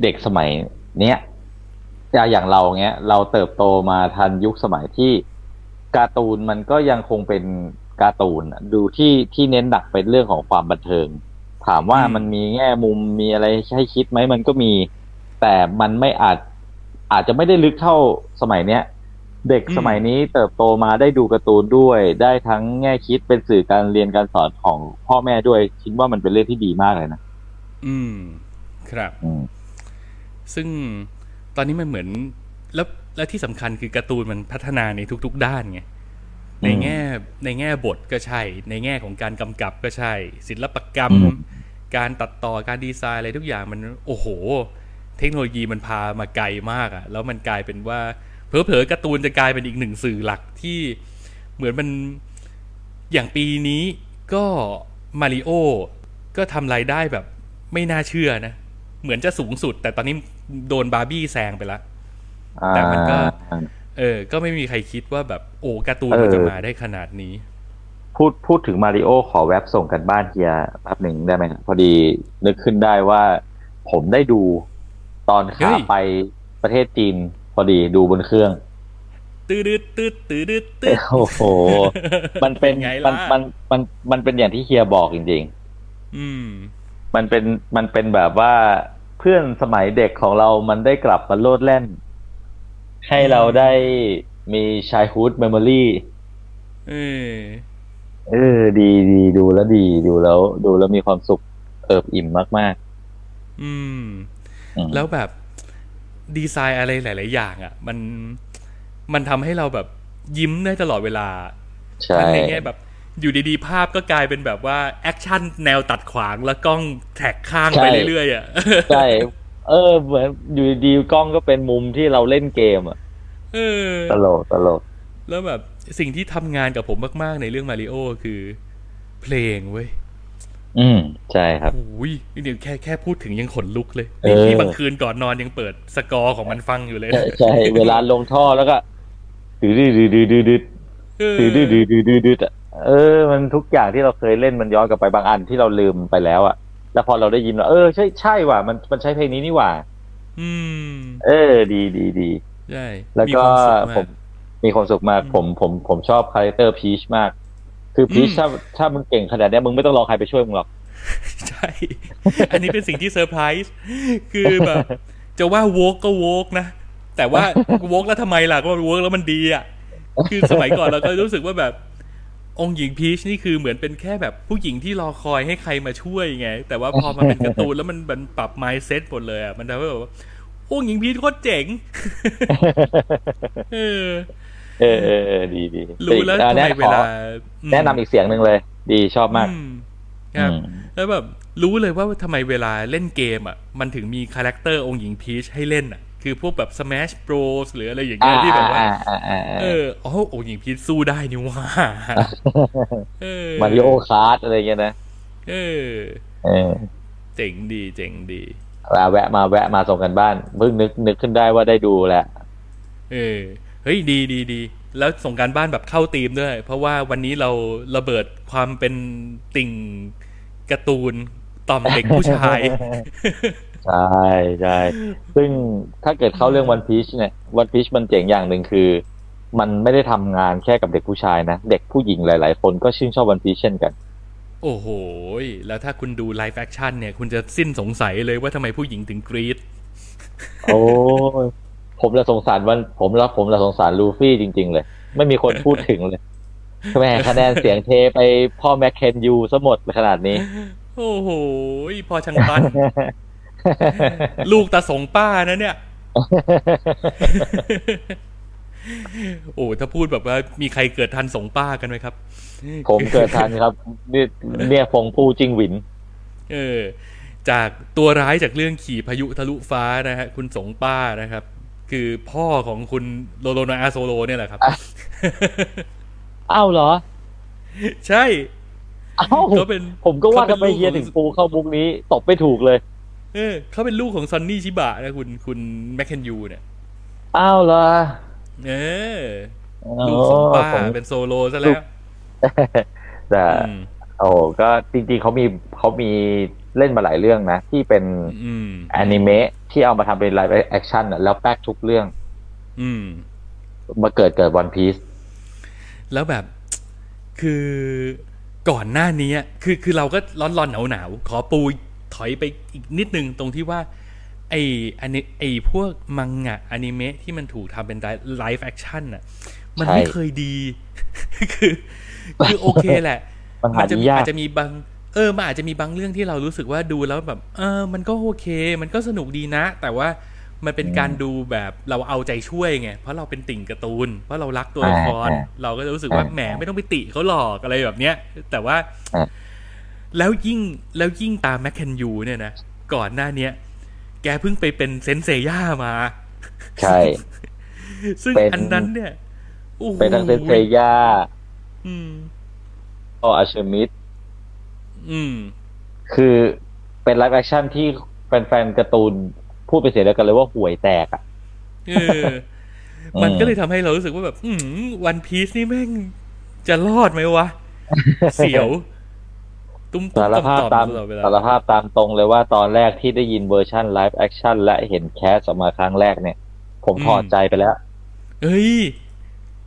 [0.04, 0.50] เด็กสมัย
[1.00, 1.35] เนี้ยจะ
[2.32, 5.12] อย่างเราเงี้ย เราเติบโตมาทันยุคสมัยที่
[5.96, 7.44] การ์ตูนมันก็ยังคงเป็น
[8.02, 11.08] การ์ตูนอะดูที่ที่เน้นหนักเป็นเรื่องของความบันเทิง
[11.68, 14.72] ถามว่าอืมมันมีแง่มุมมีอะไรให้คิดไหมมันก็มี
[15.42, 16.38] แต่มันไม่อาจ
[17.12, 17.96] อาจจะไม่ได้ลึกเท่า
[18.42, 18.84] สมัยเนี้ย
[19.50, 27.22] เด็กสมัยนี้เติบโตมาได้ดูการ์ตูนด้วย ได้ทั้งแง่คิดเป็นสื่อการเรียนการสอนของพ่อแม่ด้วย คิดว่ามันเป็นเรื่องที่ดีมากเลยนะ
[27.86, 28.16] อืม
[28.92, 29.42] ครับอืม
[30.54, 30.68] ซึ่ง
[31.56, 32.08] ตอนนี้มันเหมือน
[32.76, 32.88] แล้ว
[33.18, 35.80] แล้วที่สำคัญคือการ์ตูนมันพัฒนาในทุก ๆ ด้านไง
[36.64, 36.98] ในแง่
[37.46, 40.14] ในแง่บทก็ใช่ ในแง่ของการกำกับก็ใช่
[40.50, 41.36] ศิลปกรรมอืม
[41.98, 44.26] การตัดต่อการดีไซน์อะไรทุกอย่างมันโอ้โห
[45.20, 48.00] เทคโนโลยีมันพามาไกลมากอะแล้วมันกลายเป็นว่า
[48.48, 50.80] เผลอๆการ์ตูนจะกลายเป็นอีกหนึ่งสื่อหลักที่
[51.56, 51.88] เหมือนมัน
[53.14, 53.84] อย่างปีนี้
[54.34, 54.46] ก็
[55.22, 55.50] มาริโอ
[56.38, 57.26] ก็ทำรายได้แบบ
[57.74, 58.54] ไม่น่าเชื่อนะ
[59.04, 60.16] เหมือนจะสูงสุด แต่ตอนนี้
[60.68, 61.82] โดนบาร์บี้แซงไปแล้ว
[62.70, 63.18] แต่มันก็
[63.52, 63.60] อ่า
[63.98, 67.34] เออ ก็ไม่มีใครคิดว่าแบบโอ้การ์ตูนเออมันจะมาได้ขนาดนี้
[68.16, 71.92] พูดพูดถึงมาริโอขอแว็บส่งกันบ้านเฮียแป๊บหนึ่งได้ไหมครับพอดี
[72.46, 73.22] นึกขึ้นได้ว่า
[73.92, 74.42] ผมได้ดู
[75.30, 75.96] ตอนเฮ้ขายไป
[76.64, 77.16] ประเทศจีน
[77.54, 78.52] พอดีดูบนเครื่อง
[79.50, 81.42] ตืดตืดตืดตืดตืดโอ้โห
[82.44, 83.42] มันเป็นไงมัล่ะนมัน
[83.72, 83.82] มัน
[84.12, 85.44] มันเป็นอย่างที่เฮียบอกจริง
[86.18, 87.44] อืมๆมันเป็น
[87.76, 88.54] มันเป็นแบบว่า
[88.95, 91.86] เพื่อนสมัยเด็กของเรามันได้กลับมาโลดแล่น
[93.10, 93.72] ให้เราได้
[94.54, 95.84] มี childhood memory
[96.90, 96.94] เอ
[97.28, 97.32] อ
[98.30, 101.42] เออ ดีดีดูแล้วดีดูแล้ว ดูแล้วมีความสุข
[101.86, 102.76] เอิบอิ่มมาก
[103.62, 105.30] อืมๆอืม แล้วแบบ
[106.38, 107.98] ดีไซน์อะไรหลาย ๆ อย่างอะ่ะ มัน
[109.14, 109.88] มันทำให้เราแบบ
[110.38, 111.28] ยิ้มได้ตลอดเวลา
[112.04, 112.78] ใช่ทั้งในแง่แบบ
[113.22, 116.82] อยู่ดีๆ ภาพก็กลายเป็นแบบว่าแอคชั่นแนวตัดขวางแล้วกล้อง
[117.16, 118.46] track ข้างไปเรื่อยๆอะ
[118.94, 119.06] ใช่
[119.70, 122.98] เออ เหมือนอยู่ดีๆกล้องก็เป็นมุมที่เราเล่นเกมอะ
[123.54, 123.58] เอ
[123.90, 124.82] อตลกตลก
[125.30, 125.62] แล้วแบบ
[126.00, 128.40] สิ่งที่ทำงานกับผมมากๆในเรื่องมาริโอคือ
[129.22, 129.88] เพลงเว้ย
[130.80, 131.00] อืม
[131.34, 132.14] ใช่ครับโอ้ย
[132.44, 138.76] เดี๋ยวแค่แค่พูดถึงยังขนลุกเลยเออนี่บางคืนก่อนนอนยังเปิดสกอร์ของมันฟังอยู่เลย ใช่ใช่เวลาลงท่อแล้วก็
[139.62, 140.62] ดืดดืดดืดดืดดืดดืด
[141.20, 142.54] เออดืดดืดดืดดืดดืดอะ
[142.86, 146.56] เออ มันทุกอย่างที่เราเคยเล่นมันย้อนกลับไปบางอันที่เราลืมไปแล้วอะ
[146.94, 149.72] แล้วพอเราได้ยินว่าเออใช่ใช่ว่ะมันมันใช้เพลงนี้นี่หว่า
[150.40, 150.50] อื
[150.90, 150.92] ม
[151.26, 152.30] เออ ดีดีดี
[152.72, 154.08] ใช่แล้วมีก็ความสุขผมามก
[154.64, 157.30] มีความสุขมากอืมผมผมผมชอบคาแรคเตอร์พีชมาก
[157.96, 158.48] คือพีชอืมถ้า
[158.78, 160.68] ถ้ามึงเก่งขนาดเนี้ยมึงไม่ต้องรอใครไปช่วยมึงหรอก
[161.48, 161.68] ใช่
[162.52, 163.72] อันนี้เป็นสิ่งที่เซอร์ไพรส์
[164.34, 164.78] คือแบบ
[165.40, 166.66] จะว่า woke ก็ woke นะ
[167.18, 167.44] แต่ว่า
[167.90, 169.64] woke แล้วทำไมล่ะก็ woke แล้วมันดีอะ
[170.30, 171.74] คือสมัยก่อนเราก็รู้สึกว่าแบบ
[172.60, 180.12] องค์หญิงพีชนี่คือเหมือนเป็นแค่แบบผู้หญิงที่รอคอยให้ใครมาช่วยไง แต่ว่าพอมาเป็นการ์ตูนแล้วมันมันปรับ mindset หมดเลยอะมันทำให้แบบว่า
[180.72, 181.66] องค์หญิงพีชโคตรเจ๋ง
[183.74, 184.06] เออ
[184.82, 187.02] เออเออเออดีดีรู้แล้วอะทำไมแนะเวขอลา
[187.72, 188.58] แนะนำอีกเสียงหนึ่งเลย
[188.92, 189.68] ดีชอบมากอืม
[190.38, 190.60] ครับอืม
[190.96, 191.26] แล้วแบบ
[191.64, 201.66] รู้เลยว่าทำไมเวลาเล่นเกมอะ มันถึงมีคาแรคเตอร์องค์หญิงพีชให้เล่นอะ คือพวกแบบ Smash Bros หรืออะไรอย่างเงี้ยที่แบบว่าอ่าอ่าอ่าเอออ๋อองค์หญิงพีชสู้ได้นี่หว่า
[203.22, 204.94] เออ Mario Kart อะไรเงี้ยนะ
[205.50, 205.56] เอ
[205.88, 205.90] อ
[206.46, 206.72] เออ
[207.36, 208.42] เจ๋งดีเจ๋งดี
[208.96, 212.26] มาแวะมาแวะมาส่งการบ้านเพิ่งนึกนึกขึ้นได้ว่าได้ดูแหละ
[213.14, 213.40] เออ
[213.84, 214.62] เฮ้ยดีดีดี
[214.98, 217.50] แล้วส่งการบ้านแบบเข้าธีมด้วย เพราะว่าวันนี้เรา
[217.96, 218.94] ระเบิดความเป็น
[219.56, 219.70] ติ่ง
[220.72, 221.14] การ์ตูน
[221.70, 222.60] ต่อมเด็กผู้ชาย
[223.88, 224.28] ใช่
[224.62, 224.78] ใช่
[225.36, 225.50] ซึ่ง
[226.04, 228.90] ถ้าเกิดเข้าเรื่องวันพีชเนี่ยวันพีชมันเจ๋งอย่างหนึ่งคือ
[229.60, 233.92] มันไม่ได้ทำงานแค่กับเด็กผู้ชายนะ เด็กผู้หญิงหลาย ๆ คนก็ชื่นชอบ One Piece เช่นกัน
[234.64, 234.88] โอ้โห
[235.68, 239.58] แล้วถ้าคุณดู live action เนี่ย คุณจะสิ้นสงสัยเลยว่าทำไมผู้หญิงถึงกรี๊ด
[240.66, 240.82] โอ้
[241.44, 241.46] ย
[242.02, 246.22] ผมละสงสารวันผมละผมละสงสารลูฟี่จริง ๆ เลย ไม่มีคนพูดถึงเลย
[247.00, 248.20] แม่คะแนนเสียงเทไป
[248.62, 250.38] พ่อแม็กเคนยูซะหมดขนาดนี้
[250.98, 251.30] โอ้โห
[252.10, 252.62] พ่อช่างปั้น
[254.52, 255.76] ลูกตาสงป้านะเนี่ย
[259.56, 262.14] โอ้ถ้าพูดแบบว่า มีใครเกิดทันสงป้ากันไหมครับ
[262.90, 263.74] ผมเกิดทันครับ
[264.12, 264.28] เนี่ย
[264.70, 265.74] เนี่ยฟงผู้จิงหวิน
[266.54, 266.80] เออ
[267.50, 271.44] จากตัวร้ายจากเรื่องขี่พายุทะลุฟ้านะฮะ คุณสงป้านะครับ
[271.92, 273.04] คือพ่อของคุณ
[273.42, 274.74] โลโลนาอาโซโลเนี่ยแหละครับอะ
[276.54, 276.90] อ้าวเหรอ
[278.08, 278.24] ใช่
[279.20, 282.78] อ้าวเขาเป็นผมก็ว่าเขาทำเป็นไมเฮียลูกของถึงปูเข้ามุกนี้ ตบไม่ถูกเลย
[283.36, 285.60] เออเขาเป็นลูกของซอนนี่ชิบะนะคุณคุณ
[285.96, 286.64] แมคเคนยูเนี่ย
[287.38, 287.88] อ้าวเหรอ
[288.68, 288.74] เอ
[289.20, 289.22] อ
[290.08, 291.82] ลูกสงป้าผมเป็นโซโรซะแล้ว
[293.32, 293.80] แต่อืม
[294.20, 295.46] โอ้โหก็จริงๆเขามี
[295.78, 296.10] เขามี
[296.78, 298.04] เล่นมาหลายเรื่องนะ ที่เป็น
[298.44, 302.06] อืมอนิเมะที่เอามาทำเป็น live action แล้วแป๊กทุกเรื่อง
[302.82, 303.04] อืม
[304.04, 304.96] มาเกิดเกิด One Piece
[306.14, 306.44] แล้วแบบ
[307.42, 307.66] คือ
[308.70, 311.62] ก่อนหน้านี้อะคือคือเราก็ร้อนร้อนหนาวหนาวๆขอปู
[312.16, 312.44] ถอยไป
[312.74, 313.80] อีกนิดนึงตรงที่ว่า
[314.52, 314.56] ไอ
[315.02, 318.00] อันนี้ไอพวกมังงะอนิเมะที่มันถูกทำเป็น
[318.38, 319.24] live action อะ
[319.80, 320.56] มันไม่เคยดี
[321.54, 321.74] คือ
[322.46, 323.20] คือโอเคแหละ
[323.64, 324.70] มันหาจะดูมียากอาจจะมีบาง
[325.14, 328.48] เออมันอาจจะมีบางเรื่องที่เรารู้สึกว่าดูแล้วแบบ เออ มันก็โอเค
[328.82, 330.08] มันก็สนุกดีนะ แต่ว่า
[330.66, 338.16] มันเป็นการดูแบบเราเอาใจช่วยไง เพราะเราเป็นติ่งการ์ตูน เพราะเรารักตัวละครอ่าเราก็จะรู้สึกว่าอ่าแหมไม่ต้องไปติเขาหรอกอะไรแบบเนี้ย
[338.52, 338.76] แต่ว่า
[339.16, 339.28] อ่า
[340.18, 340.60] แล้วยิ่ง
[340.98, 342.52] แล้วยิ่งตามแมคเคนยูเนี่ยนะ
[342.94, 343.52] ก่อนหน้าเนี้ย
[344.24, 345.94] แกเพิ่งไปเป็นเซนเซย่ามา
[346.82, 347.00] ใช่
[348.24, 349.12] ซึ่งเป็นอันนั้นเนี่ย
[349.78, 350.94] โอ้โหเป็นทั้งเซนเซย่า
[351.86, 352.10] อืม
[353.20, 353.90] โอ Alchemist
[355.12, 355.34] อืม
[356.14, 356.36] คือ
[357.04, 357.88] เป็น live action ที่
[358.28, 359.14] แฟนๆการ์ตูน
[359.70, 361.22] พูดไปเสียแล้วกันเลยว่าห่วยแตกอะ
[361.88, 362.32] เออ
[363.24, 364.52] มันก็เลยทำให้เรารู้สึกว่าแบบ อื
[365.06, 365.90] One Piece นี่แม่ง
[366.68, 367.48] จะรอดไหมวะ
[368.36, 368.68] เสียว
[369.96, 376.38] ตุ้มตุ้มสารภาพต่อมตามตลอดเวลาสารภาพตามตรงเลยว่าตอนแรกที่ได้ยิน version live action และเห็น cast ออกมาครั้งแรกเนี่ย
[376.86, 377.76] ผมถอดใจไปแล้ว
[378.44, 378.76] เฮ้ย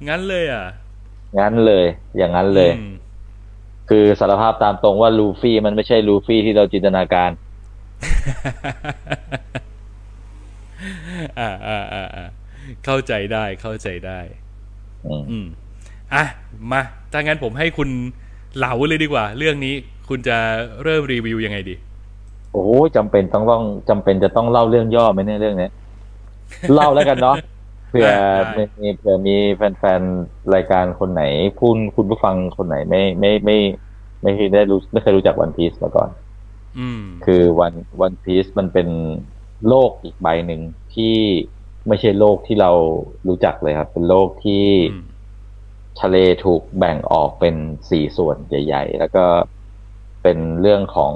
[0.09, 0.67] งั้นเลยอะ
[1.39, 1.85] งั้นเลย
[2.17, 2.95] อย่างนั้นเลยอืม
[3.91, 7.31] คือสารภาพตามตรงว่าลูฟี่มันไม่ใช่ลูฟี่ที่เราจินตนาการ
[11.39, 12.27] อ่าอ่าอ่าอ่า
[12.85, 14.21] เข้าใจได้เข้าใจได้
[15.07, 15.47] อืมอืม
[16.15, 16.25] อะ
[16.71, 16.81] มา
[17.13, 17.89] ถ้างั้นผมให้คุณ
[18.57, 19.75] เหลาเลยดีกว่า เรื่องนี้
[20.09, 20.39] คุณจะ
[20.83, 21.75] เริ่มรีวิวยังไงดี
[22.53, 25.73] โอ้ยจำเป็นต้องต้องจำเป็นจะต้องเล่าเรื่องย่อไหมเนี่ยเรื่องเนี้ย
[26.75, 27.37] เล่าแล้วกันเนาะ
[27.89, 28.09] เผื่อ
[28.55, 31.23] ได้มีเผื่อมีแฟนๆรายการคนไหน
[31.59, 33.57] พูดคุณผู้ฟังคนไหนไม่ไม่ไม่
[34.23, 36.11] ไม่เคยได้รู้ไม่เคยรู้จักวันพีซมาก่อน
[36.79, 38.89] อืมคือวันวันพีซมันเป็น
[39.69, 40.61] โลกอีกใบหนึ่ง
[40.95, 41.17] ที่
[41.89, 42.71] ไม่ใช่โลกที่เรา
[43.29, 45.05] รู้จักเลยครับ เป็นโลกที่อืม
[46.01, 47.55] ทะเลถูกแบ่งออกเป็น
[47.91, 49.25] สี่ส่วนใหญ่ ๆ แล้วก็
[50.23, 51.15] เป็นเรื่องของ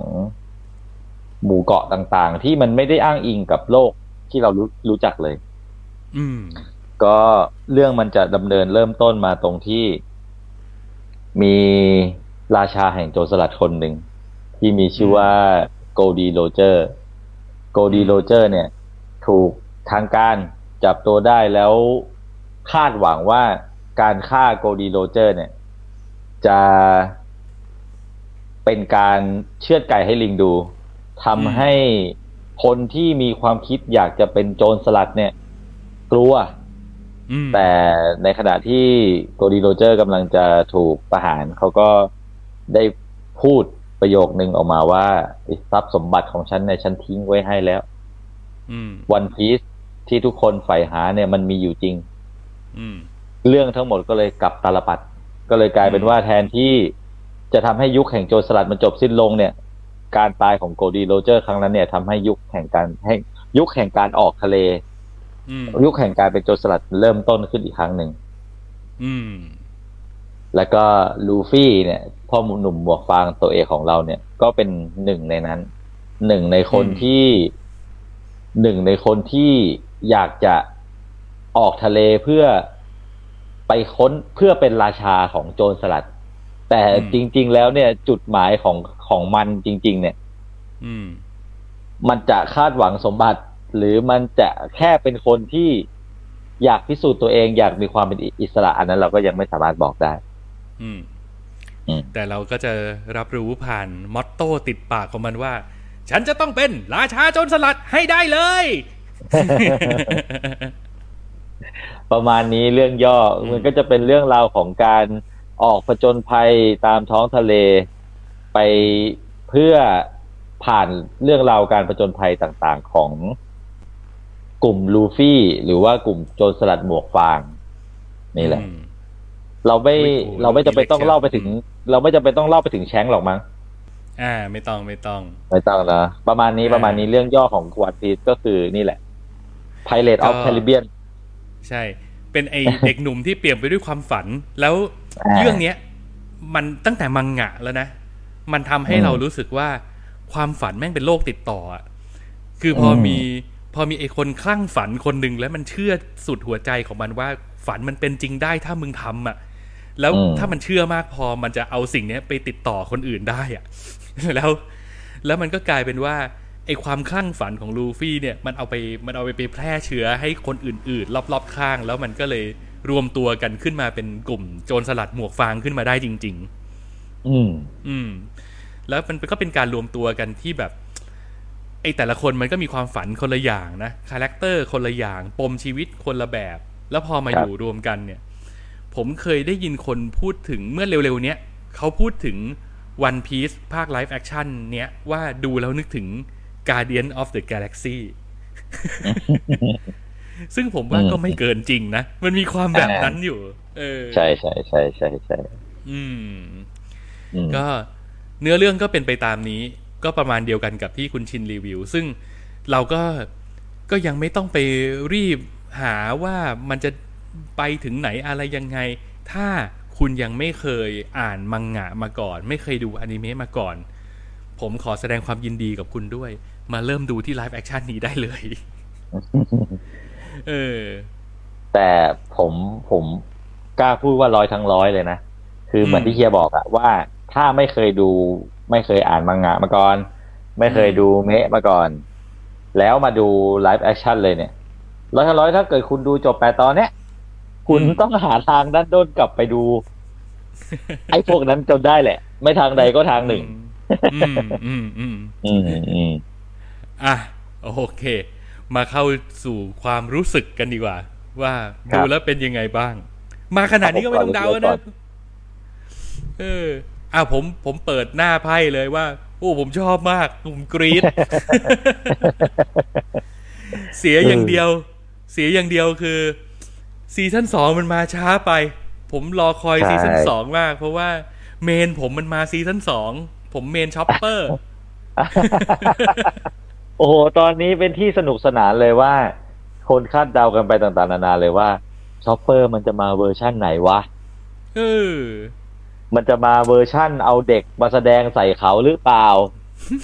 [1.45, 3.91] หมู่เกาะต่างๆ ที่มันไม่ได้อ้างอิงกับโลก
[4.31, 5.35] ที่เรารู้รู้จักเลย
[6.17, 6.41] อืม
[7.05, 7.19] ก็
[7.73, 9.85] เรื่องมันจะดำเนินเริ่มต้นมาตรงที่
[11.43, 11.57] มี
[12.57, 13.95] ราชาแห่งโจรสลัดคนหนึ่ง
[14.59, 15.33] ที่มีชื่อว่า
[15.95, 16.85] โกลดีโรเจอร์
[17.73, 18.69] โกลดีโรเจอร์ เนี่ย
[19.27, 19.51] ถูก
[19.91, 20.37] ทางการ
[20.85, 21.73] จับตัวได้แล้ว
[22.73, 23.43] คาดหวังว่า
[24.01, 25.51] การฆ่าโกลดีโรเจอร์ เนี่ย
[26.47, 26.61] จะ
[28.65, 29.21] เป็นการ
[29.61, 30.53] เชือดไก่ให้ลิงดู
[31.25, 31.73] ทำให้
[32.65, 35.33] คนที่มีความคิดอยากจะเป็นโจรสลัดเนี่ย
[36.13, 36.33] กลัว
[37.33, 37.71] อืมแต่
[38.23, 38.87] ในขณะที่
[39.37, 40.45] โกลดีโรเจอร์กำลังจะ
[40.75, 41.89] ถูกประหาร เขาก็
[42.75, 42.85] ได้
[43.43, 43.65] พูด
[44.01, 45.07] ประโยคนึงออกมาว่า
[45.71, 47.81] ทรัพย์สมบัติของฉันเนี่ยฉันทิ้งไว้ให้แล้ว
[48.73, 49.61] อืม One Piece
[50.09, 51.95] ที่ทุกคนใฝ่หาเนี่ยมันมีอยู่จริง
[52.79, 52.97] อืม
[53.49, 54.99] เรื่องทั้งหมดก็เลยกลับตาลปัตร
[55.51, 56.73] ก็เลยกลายเป็นว่าแทนที่
[57.55, 59.53] จะทำให้ยุคแห่งโจรสลัดมันจบสิ้นลงเนี่ย
[60.17, 63.15] การตายของโกลดีโรเจอร์ครั้งนั้นเนี่ยทำให้ยุคแห่งการให้
[63.59, 64.57] ยุคแห่งการออกทะเล
[65.51, 68.11] อืมยุคแห่งการเป็นโจรสลัดเริ่มต้นขึ้นอีกครั้งหนึ่ง
[69.05, 69.33] อืม
[70.57, 70.85] แล้วก็
[71.27, 74.69] ลูฟี่เนี่ยพ่อหนุ่มหมวกฟางตัวเอกของเราเนี่ย ก็เป็น
[75.05, 75.61] หนึ่งในนั้น
[76.27, 77.25] หนึ่งในคนอืมที่
[78.63, 79.53] หนึ่งในคนที่
[80.11, 80.55] อยากจะ
[81.59, 82.45] ออกทะเลเพื่อ
[83.69, 86.05] ไปค้นเพื่อเป็นราชาของโจรสลัด
[86.75, 88.77] แต่จริง ๆ แล้วเนี่ย จุดหมายของ
[89.09, 90.17] ของมันจริง ๆ เนี่ย
[90.85, 91.07] อืม
[92.09, 93.41] มันจะคาดหวังสมบัติ
[93.77, 95.71] หรือมันจะแค่เป็นคนที่
[96.65, 100.13] อยากพิสูจน์ตัวเอง อยากมีความเป็นอิสระอันนั้นเราก็ยังไม่สามารถบอกได้
[100.83, 101.01] อืม
[101.89, 102.73] อืมแต่เราก็จะ
[103.17, 105.53] รับรู้ผ่านมอตโต้ติดปากของมันว่า
[106.11, 108.65] ฉันจะต้องเป็นราชาโจรสลัดให้ได้เลย
[112.13, 115.07] ประมาณนี้เรื่องย่ออมมันก็จะเป็นเรื่องราวของการ
[115.65, 116.51] ออกผจญภัย
[116.87, 117.53] ตามท้องทะเล
[118.55, 118.59] ไป
[119.49, 119.75] เพื่อ
[120.65, 120.89] ผ่าน
[121.25, 123.11] เรื่องราวการผจญภัยต่างๆ ของ
[124.65, 127.41] กลุ่มลูฟี่ หรือว่ากลุ่มโจรสลัดหมวกฟาง
[128.39, 128.79] นี่แหละอืม
[129.67, 133.39] เราไม่โอ้โหเราไม่จำเป็นต้องเล่าไปถึงอืมเราไม่จำเป็นต้องเล่าไปถึงแชงค์หรอกมั้ง
[134.23, 138.99] อ่า ไม่ต้องไม่ต้อง ไม่ต้องนะประมาณนี้อ่าประมาณนี้เรื่องย่อของวันพีซก็คือนี่แหละ
[139.87, 140.85] Pirate of ก็ Caribbean
[141.69, 141.83] ใช่
[142.33, 142.57] เป็นไอ
[142.87, 144.27] เด็กหนุ่มที่เปลี่ยนไปด้วยความฝัน
[144.61, 145.02] แล้วอ่า
[145.39, 145.75] เรื่องเนี้ย
[146.55, 147.87] มันตั้งแต่มังงะแล้วนะ
[148.53, 149.69] มันทำให้อืมเรารู้สึกว่า
[150.33, 151.83] ความฝันแม่งเป็นโรคติดต่ออะ
[152.63, 153.19] คือพออมมี
[153.75, 155.93] พอมีไอคนคลั่งฝันคนหนึ่งแล้วมันเชื่อ
[156.27, 157.29] สุดหัวใจของมันว่า
[157.67, 159.37] ฝันมันเป็นจริงได้ถ้ามึงทำอะ
[160.01, 163.65] แล้วอืมถ้ามันเชื่อมากพอมันจะเอาสิ่งเนี้ยไปติดต่อคนอื่นได้อะ
[164.37, 164.51] แล้ว
[165.27, 166.17] แล้วมันก็กลายเป็นว่า
[166.67, 168.75] ไอความคลั่งฝันของลูฟี่เนี่ย มันเอาไป
[169.07, 172.45] มันเอาไปไปแพร่เชื้อให้คนอื่น ๆ รอบๆข้าง แล้วมันก็เลย
[172.91, 176.37] รวมตัวกันขึ้นมาเป็นกลุ่มโจรสลัดหมวกฟางขึ้นมาได้จริง
[176.83, 177.51] ๆ อืม
[177.89, 178.11] อืม
[178.89, 180.73] แล้วมันก็เป็นการรวมตัวกันที่แบบ
[181.83, 186.59] ไอแต่ละคนมันก็มีความฝันคนละอย่างนะ character คนละอย่าง ปมชีวิตคนละแบบ
[186.91, 188.21] แล้วพอมาครับยู่รวมกันเนี่ย
[188.97, 191.37] ผมเคยได้ยินคนพูดถึงเมื่อเร็วๆเนี้ย
[191.77, 192.37] เขาพูดถึง
[193.09, 196.07] One Piece ภาค live actionเนี้ยว่าดูแล้วนึกถึง
[196.69, 197.97] Guardian of the Galaxy
[200.57, 203.39] ซึ่งผมว่าอืมก็ไม่เกินจริงนะ มันมีความแบบนั้นอยู่
[203.79, 205.39] เออ ใช่ใช่ใช่ใช่ใช่
[205.91, 206.25] อืม
[207.35, 207.65] อืม ก็
[208.43, 209.63] เนื้อเรื่องก็เป็นไปตามนี้
[210.05, 212.05] ก็ประมาณเดียวกันกับที่คุณชินรีวิว ซึ่ง
[212.71, 213.03] เราก็
[213.91, 214.59] ก็ยังไม่ต้องไป
[215.15, 215.39] รีบ
[215.81, 216.37] หาว่า
[216.71, 216.91] มันจะ
[217.57, 218.79] ไปถึงไหนอะไรยังไง
[219.33, 219.47] ถ้า
[219.99, 223.77] คุณยังไม่เคยอ่านมังงะมาก่อน ไม่เคยดูอนิเมะมาก่อน
[224.61, 226.31] ผมขอแสดงความยินดีกับคุณด้วย
[226.73, 228.43] มาเริ่มดูที่ live action นี้ได้เลย
[230.47, 230.83] เออ
[231.73, 231.81] แต่
[232.37, 232.53] ผม
[232.91, 233.05] ผม
[233.81, 235.17] กล้าพูดว่าร้อยทั้งร้อยเลยนะ
[235.71, 236.89] คือเหมือนอืมที่เฮียบอกอะว่า
[237.31, 238.11] ถ้าไม่เคยดู
[238.71, 239.97] ไม่เคยอ่านมังงะมาก่อน
[240.59, 241.89] ไม่เคยดูเมะมาก่อน
[242.79, 243.29] แล้วมาดู
[243.61, 244.51] live action เลยเนี่ย
[245.15, 246.89] ร้อยทั้งร้อยถ้าเกิดคุณดูจบแปดตอนเนี้ย
[247.69, 249.63] คุณอืมต้องหาทางด้านด้นกลับไปดู
[251.11, 253.43] ไอ้พวกนั้นจนได้แหละ ไม่ทางใดก็ทางหนึ่ง
[254.13, 255.61] อืมอืมอืมอืม
[255.93, 256.13] อืม
[257.05, 257.15] อะ
[257.63, 258.03] โอเค
[258.77, 259.05] มาเข้า
[259.45, 260.97] สู่ความรู้สึกกันดีกว่า
[261.43, 261.55] ว่า
[261.95, 262.95] ดูแล้วเป็นยังไงบ้าง
[263.57, 264.79] มาขนาดนี้ก็ไม่ต้องเดาแล้วนะ
[266.41, 266.67] เออ
[267.15, 269.07] อะผมผมเปิดหน้าไพ่เลยว่า
[269.39, 271.03] โอ้ผมชอบมากผมกรี๊ด
[273.99, 274.69] เสียอย่างเดียว
[275.33, 276.21] เสียอย่างเดียวคือ
[277.15, 278.53] season สองมันมาช้าไป
[279.13, 281.09] ผมรอคอยใช่ซีซั่นสองมาก เพราะว่า
[281.65, 283.13] main ผมมันมา season สอง
[283.55, 284.49] ผม main ช็อปเปอร์
[286.97, 289.15] โอ้โห ตอนนี้เป็นที่สนุกสนานเลยว่า
[289.89, 291.69] คนคาดเดากันไปต่างๆ นานาเลยว่า
[292.25, 294.01] ชอปเปอร์มันจะมาเวอร์ชั่นไหนวะ
[294.77, 294.81] เอ
[295.15, 295.19] อ
[296.15, 299.29] มันจะมาเวอร์ชั่นเอาเด็กมาแสดงใส่เขาหรือเปล่า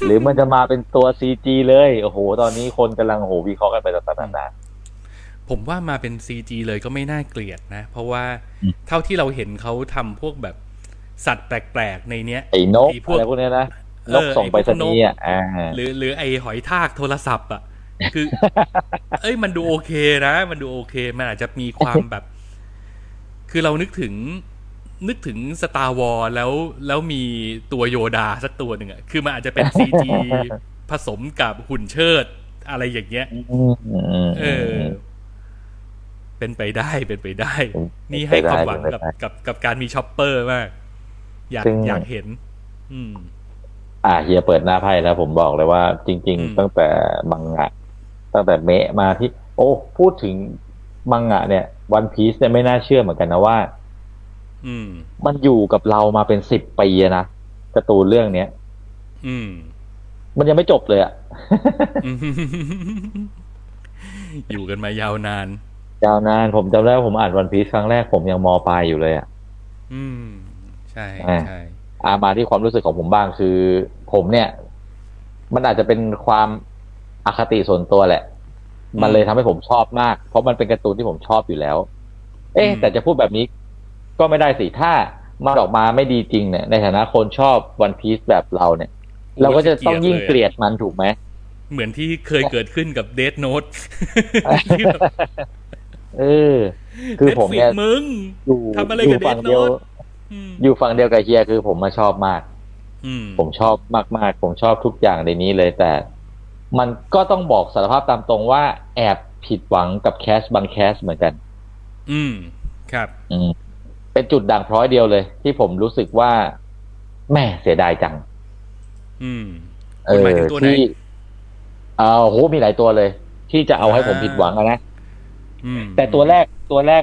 [0.06, 4.46] หรือมันจะมาเป็นตัวซีจีเลยโอ้โห ตอนนี้คนกำลังโหวิเคราะห์กันไปต่างๆนานา
[5.48, 8.24] ผมว่ามาเป็น CG เลยก็ไม่น่าเกลียดนะ เพราะว่า
[8.62, 10.56] อืมเท่าที่เราเห็นเขาทำพวกแบบ
[11.26, 15.40] สัตว์แปลกๆ ในเนี้ยไอ้นกไอ้พวกอะไรพวกเนี้ยนะเออ นกส่งไปรษณีย์อะอ่า
[15.74, 17.62] หรือหรือไอหอยทากโทรศัพท์อะ
[18.14, 18.26] คือ
[19.22, 19.92] เอ้ยมันดูโอเค
[20.26, 22.24] นะ มันดูโอเค มันอาจจะมีความแบบ
[23.50, 24.14] คือเรานึกถึง
[25.08, 26.50] นึกถึง Star Wars แล้ว
[26.86, 27.22] แล้วมี
[27.72, 30.04] ตัวโยดาสักตัวหนึ่งอะคือมันอาจจะเป็น CG
[30.90, 32.24] ผสมกับหุ่นเชิด
[32.70, 34.72] อะไรอย่างเงี้ยอืมอืมอืมเออ
[36.38, 40.68] เป็นไปได้เป็นไปได้เป็นนี่ให้ความหวังเป็นไปกับได้กับกับการมีช็อปเปอร์มาก
[41.52, 42.26] อยากซึ่งอยากเห็น
[42.92, 43.12] อืม
[44.06, 46.88] อ่าเฮียเปิดหน้าไพ่แล้วผมบอกเลยว่า จริงอืมๆตั้งแต่
[47.30, 47.68] มังงะ
[48.34, 49.68] ตั้งแต่เมะมาที่ โอ้
[49.98, 50.34] พูดถึง
[51.12, 53.56] มังงะ เนี่ย วันพีซเนี่ยไม่น่าเชื่อเหมือนกันนะว่า
[54.66, 54.88] อืม
[55.26, 57.24] มันอยู่กับเรามาเป็นสิบปีอะนะ
[57.74, 58.48] การ์ตูนเรื่องเนี้ย
[59.26, 59.48] อืม
[60.38, 61.12] มันยังไม่จบเลยอะ
[62.06, 62.16] อืม
[64.50, 65.46] อยู่กันมายาวนาน
[66.04, 69.26] ยาวนานผมจำได้ว่าผมอ่านวันพีซครั้งแรกผมยังมปลายอยู่เลยอะ
[69.94, 70.26] อืม
[70.92, 71.60] ใช่อ่าใช่
[72.06, 73.56] อามาที่ความรู้สึกของผมบ้างคือ
[74.12, 74.48] ผมเนี่ย
[75.54, 76.48] มันอาจจะเป็นความ
[77.26, 78.22] อคติส่วนตัวแหละ
[79.02, 81.76] มันเลยทำให้ผมชอบมาก เพราะมันเป็นการ์ตูนที่ผมชอบอยู่แล้ว
[82.54, 83.44] เอ๊ะแต่จะพูดแบบนี้
[84.18, 84.92] ก็ไม่ได้สิถ้า
[85.44, 88.90] มันออกมาไม่ดีจริงเนี่ย ในฐานะคนชอบวันพีซแบบเราเนี่ย
[89.42, 91.04] เราก็จะต้องยิ่งเกลียดมันถูกไหม
[91.72, 93.64] เหมือนที่เคยเกิดขึ้นกับเด t โน t
[96.18, 96.24] เอ
[96.54, 96.56] อ
[97.20, 98.02] คือผมเนี่ยมึง
[98.46, 99.97] อยู่ทำอะไรอกับยู่ฝั่ง Death เดียว Note อืม
[100.62, 102.42] อยู่ฝั่งเดียวกับเฮียคือผมมาชอบมาก
[103.06, 103.74] อืมผมชอบ
[104.16, 105.92] มากๆ ผมชอบทุกอย่างในนี้เลยแต่
[106.78, 108.62] มันก็ต้องบอกสารภาพตามตรงว่า
[108.96, 111.32] แอบผิดหวังกับแคสบางแคสเหมือนกัน
[112.10, 112.34] อืม
[112.92, 113.48] ครับ อืม
[114.12, 116.30] เป็นจุดด่างพร้อยเดียวเลย ที่ผมรู้สึกว่า
[117.32, 118.14] แม่เสียดายจัง
[119.24, 119.46] อืม
[120.06, 120.76] เอคุณหอมายถึงตัวไหนที่
[121.98, 123.10] เออโหมีหลายตัวเลย
[123.50, 124.78] ที่จะเอาให้ผมผิดหวังอะนะ
[125.66, 127.02] อืมแต่ตัวแรกตัวแรก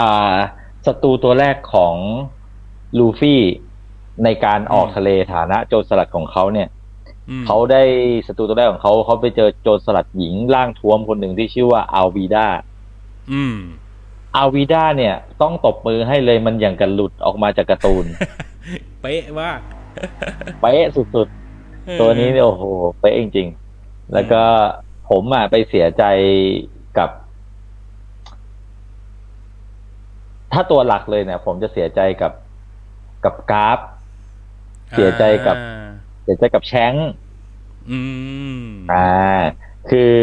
[0.00, 0.36] อ่า
[0.86, 1.94] ศัตรูตัวแรกของ
[2.98, 3.42] ลูฟี่
[4.24, 6.68] ในการออกทะเลฐานะโจรสลัดของเขาเนี่ย
[7.30, 7.82] อืมเขาได้
[8.26, 12.46] ศัตรูตัวแรกของเขาเขาไปเจอโจรสลัดหญิงร่างท้วมคนหนึ่งที่ชื่อว่าอัลวีดา
[13.32, 13.56] อืม
[14.36, 18.04] อัลวีดาเนี่ย ต้องตบมือให้เลยมันอย่างกันหลุดออกมาจากการ์ตูน
[19.00, 19.60] เป๊ะมาก
[20.60, 22.62] เป๊ะสุดๆ ตัวนี้เนี่ยโอ้โห
[23.00, 24.42] เป๊ะจริงๆ แล้วก็
[25.10, 26.04] ผมอะไปเสียใจ
[26.98, 27.10] กับ
[30.54, 32.32] ถ้าตัวหลักเลยเนี่ย ผมจะเสียใจกับ
[33.24, 33.78] กับกราฟ
[34.92, 35.88] เสียใจกับอ่า
[36.22, 37.10] เสียใจกับแชงค์
[37.90, 37.98] อื
[38.60, 39.40] มอ่า
[39.90, 40.14] คือ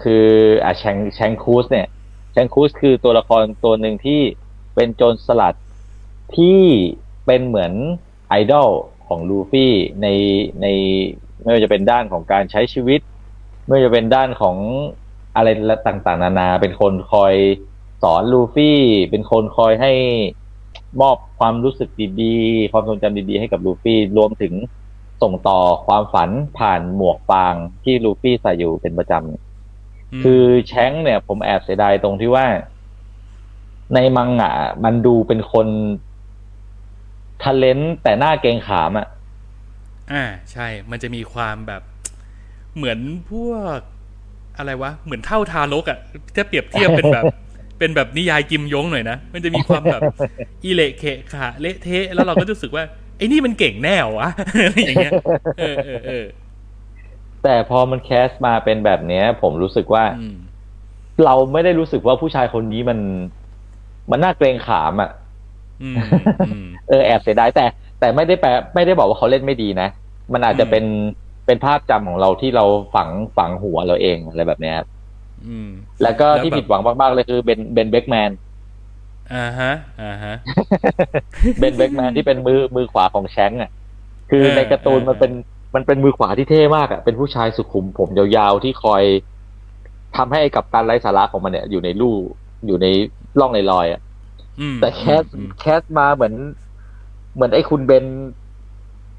[0.00, 0.26] คือ
[0.64, 1.86] อะแชงแชงคูสเนี่ย
[2.32, 4.20] แชงคูสคือตัวละครตัวหนึ่งที่
[4.74, 5.54] เป็นโจรสลัด
[6.36, 6.60] ที่
[7.26, 7.72] เป็นเหมือน
[8.28, 8.68] ไอดอล
[9.06, 9.72] ของลูฟี่
[10.02, 10.06] ใน
[10.60, 10.66] ใน
[11.42, 13.00] ไม่ว่าจะเป็นด้านของการใช้ชีวิต
[13.66, 14.56] ไม่ว่าจะเป็นด้านของ
[15.36, 15.48] อะไร
[15.86, 17.34] ต่างๆ นานา เป็นคนคอย
[18.02, 18.78] สอนลูฟี่
[19.10, 19.92] เป็นคนคอยให้
[21.00, 21.88] มอบความรู้สึก
[22.22, 24.54] ดีๆ ความทรงจำดีๆ ให้กับลูฟี่ รวมถึง
[25.22, 29.42] ส่งต่อความฝันผ่านหมวกฟางที่ลูฟี่ใส่อยู่เป็นประจำเนี่ย
[30.20, 32.46] มคือแชงค์เนี่ย ผมแอบเสียดายตรงที่ว่า
[33.94, 34.52] ในมังงะ
[34.84, 35.66] มันดูเป็นคน
[37.44, 39.06] ทะเลนแต่หน้าเกรงขามอะ
[40.12, 41.82] อ่า ใช่ มันจะมีความแบบ
[42.76, 42.98] เหมือน
[43.30, 43.78] พวก
[44.58, 45.98] อะไรวะ เหมือนเท่าทารกอะ่ะ
[46.34, 47.24] ถ้าเปรียบเทียบเป็นแบบ
[47.78, 50.02] เป็นแบบนิยายกิมยงหน่อยนะมันจะมีความแบบ
[50.64, 52.84] อีเละเขะขะเละเทะแล้วเราก็รู้สึกว่า
[53.18, 54.30] ไอ้นี่มันเก่งแน่เหรอวะ
[54.64, 55.12] อะไรอย่างเงี้ย
[55.58, 56.26] เออเออเออ
[57.42, 60.36] แต่พอมันแคสมาเป็นแบบเนี้ย ผมรู้สึกว่าอืม
[61.24, 62.98] เราไม่ได้รู้สึกว่าผู้ชายคนนี้มัน
[64.10, 65.10] มันน่าเกรงขามอะ่ะ
[65.82, 65.96] อืม
[66.48, 67.64] อืมเออแอบเสียดายแต่
[68.00, 69.88] แต่ไม่ได้แปลไม่ได้บอกว่าเขาเล่นไม่ดีนะ
[70.32, 70.84] มันอาจจะอืมเป็น
[71.46, 72.64] เป็นภาพจำของเราที่เรา
[72.94, 74.97] ฝังฝังหัวเราเองอะไรแบบเนี้ยครับอืม
[76.02, 78.30] แล้วก็แล้วที่แบบผิดหวังมากๆเลยคือเบนเบนเบกแมน
[79.34, 79.72] อ่าฮะ
[80.02, 80.34] อ่าฮะ
[81.58, 83.70] เบนเบกแมนที่เป็นมือมือขวาของแชงก์อะ
[84.30, 85.32] คือเออในการ์ตูนเออมันเป็น
[85.74, 89.02] มันเป็นมือขวาที่เท่มากอะเป็นผู้ชายสุขุมผมยาวๆที่คอย
[90.16, 92.16] ทำให้กับการไร้สาระของมันเนี่ย อยู่ในลู่
[92.66, 92.86] อยู่ใน
[93.38, 94.00] ร่องในรอยอะ
[94.60, 96.34] อืมแต่แคสอืมแคสมาเหมือน
[97.34, 98.04] เหมือนไอ้คุณเบน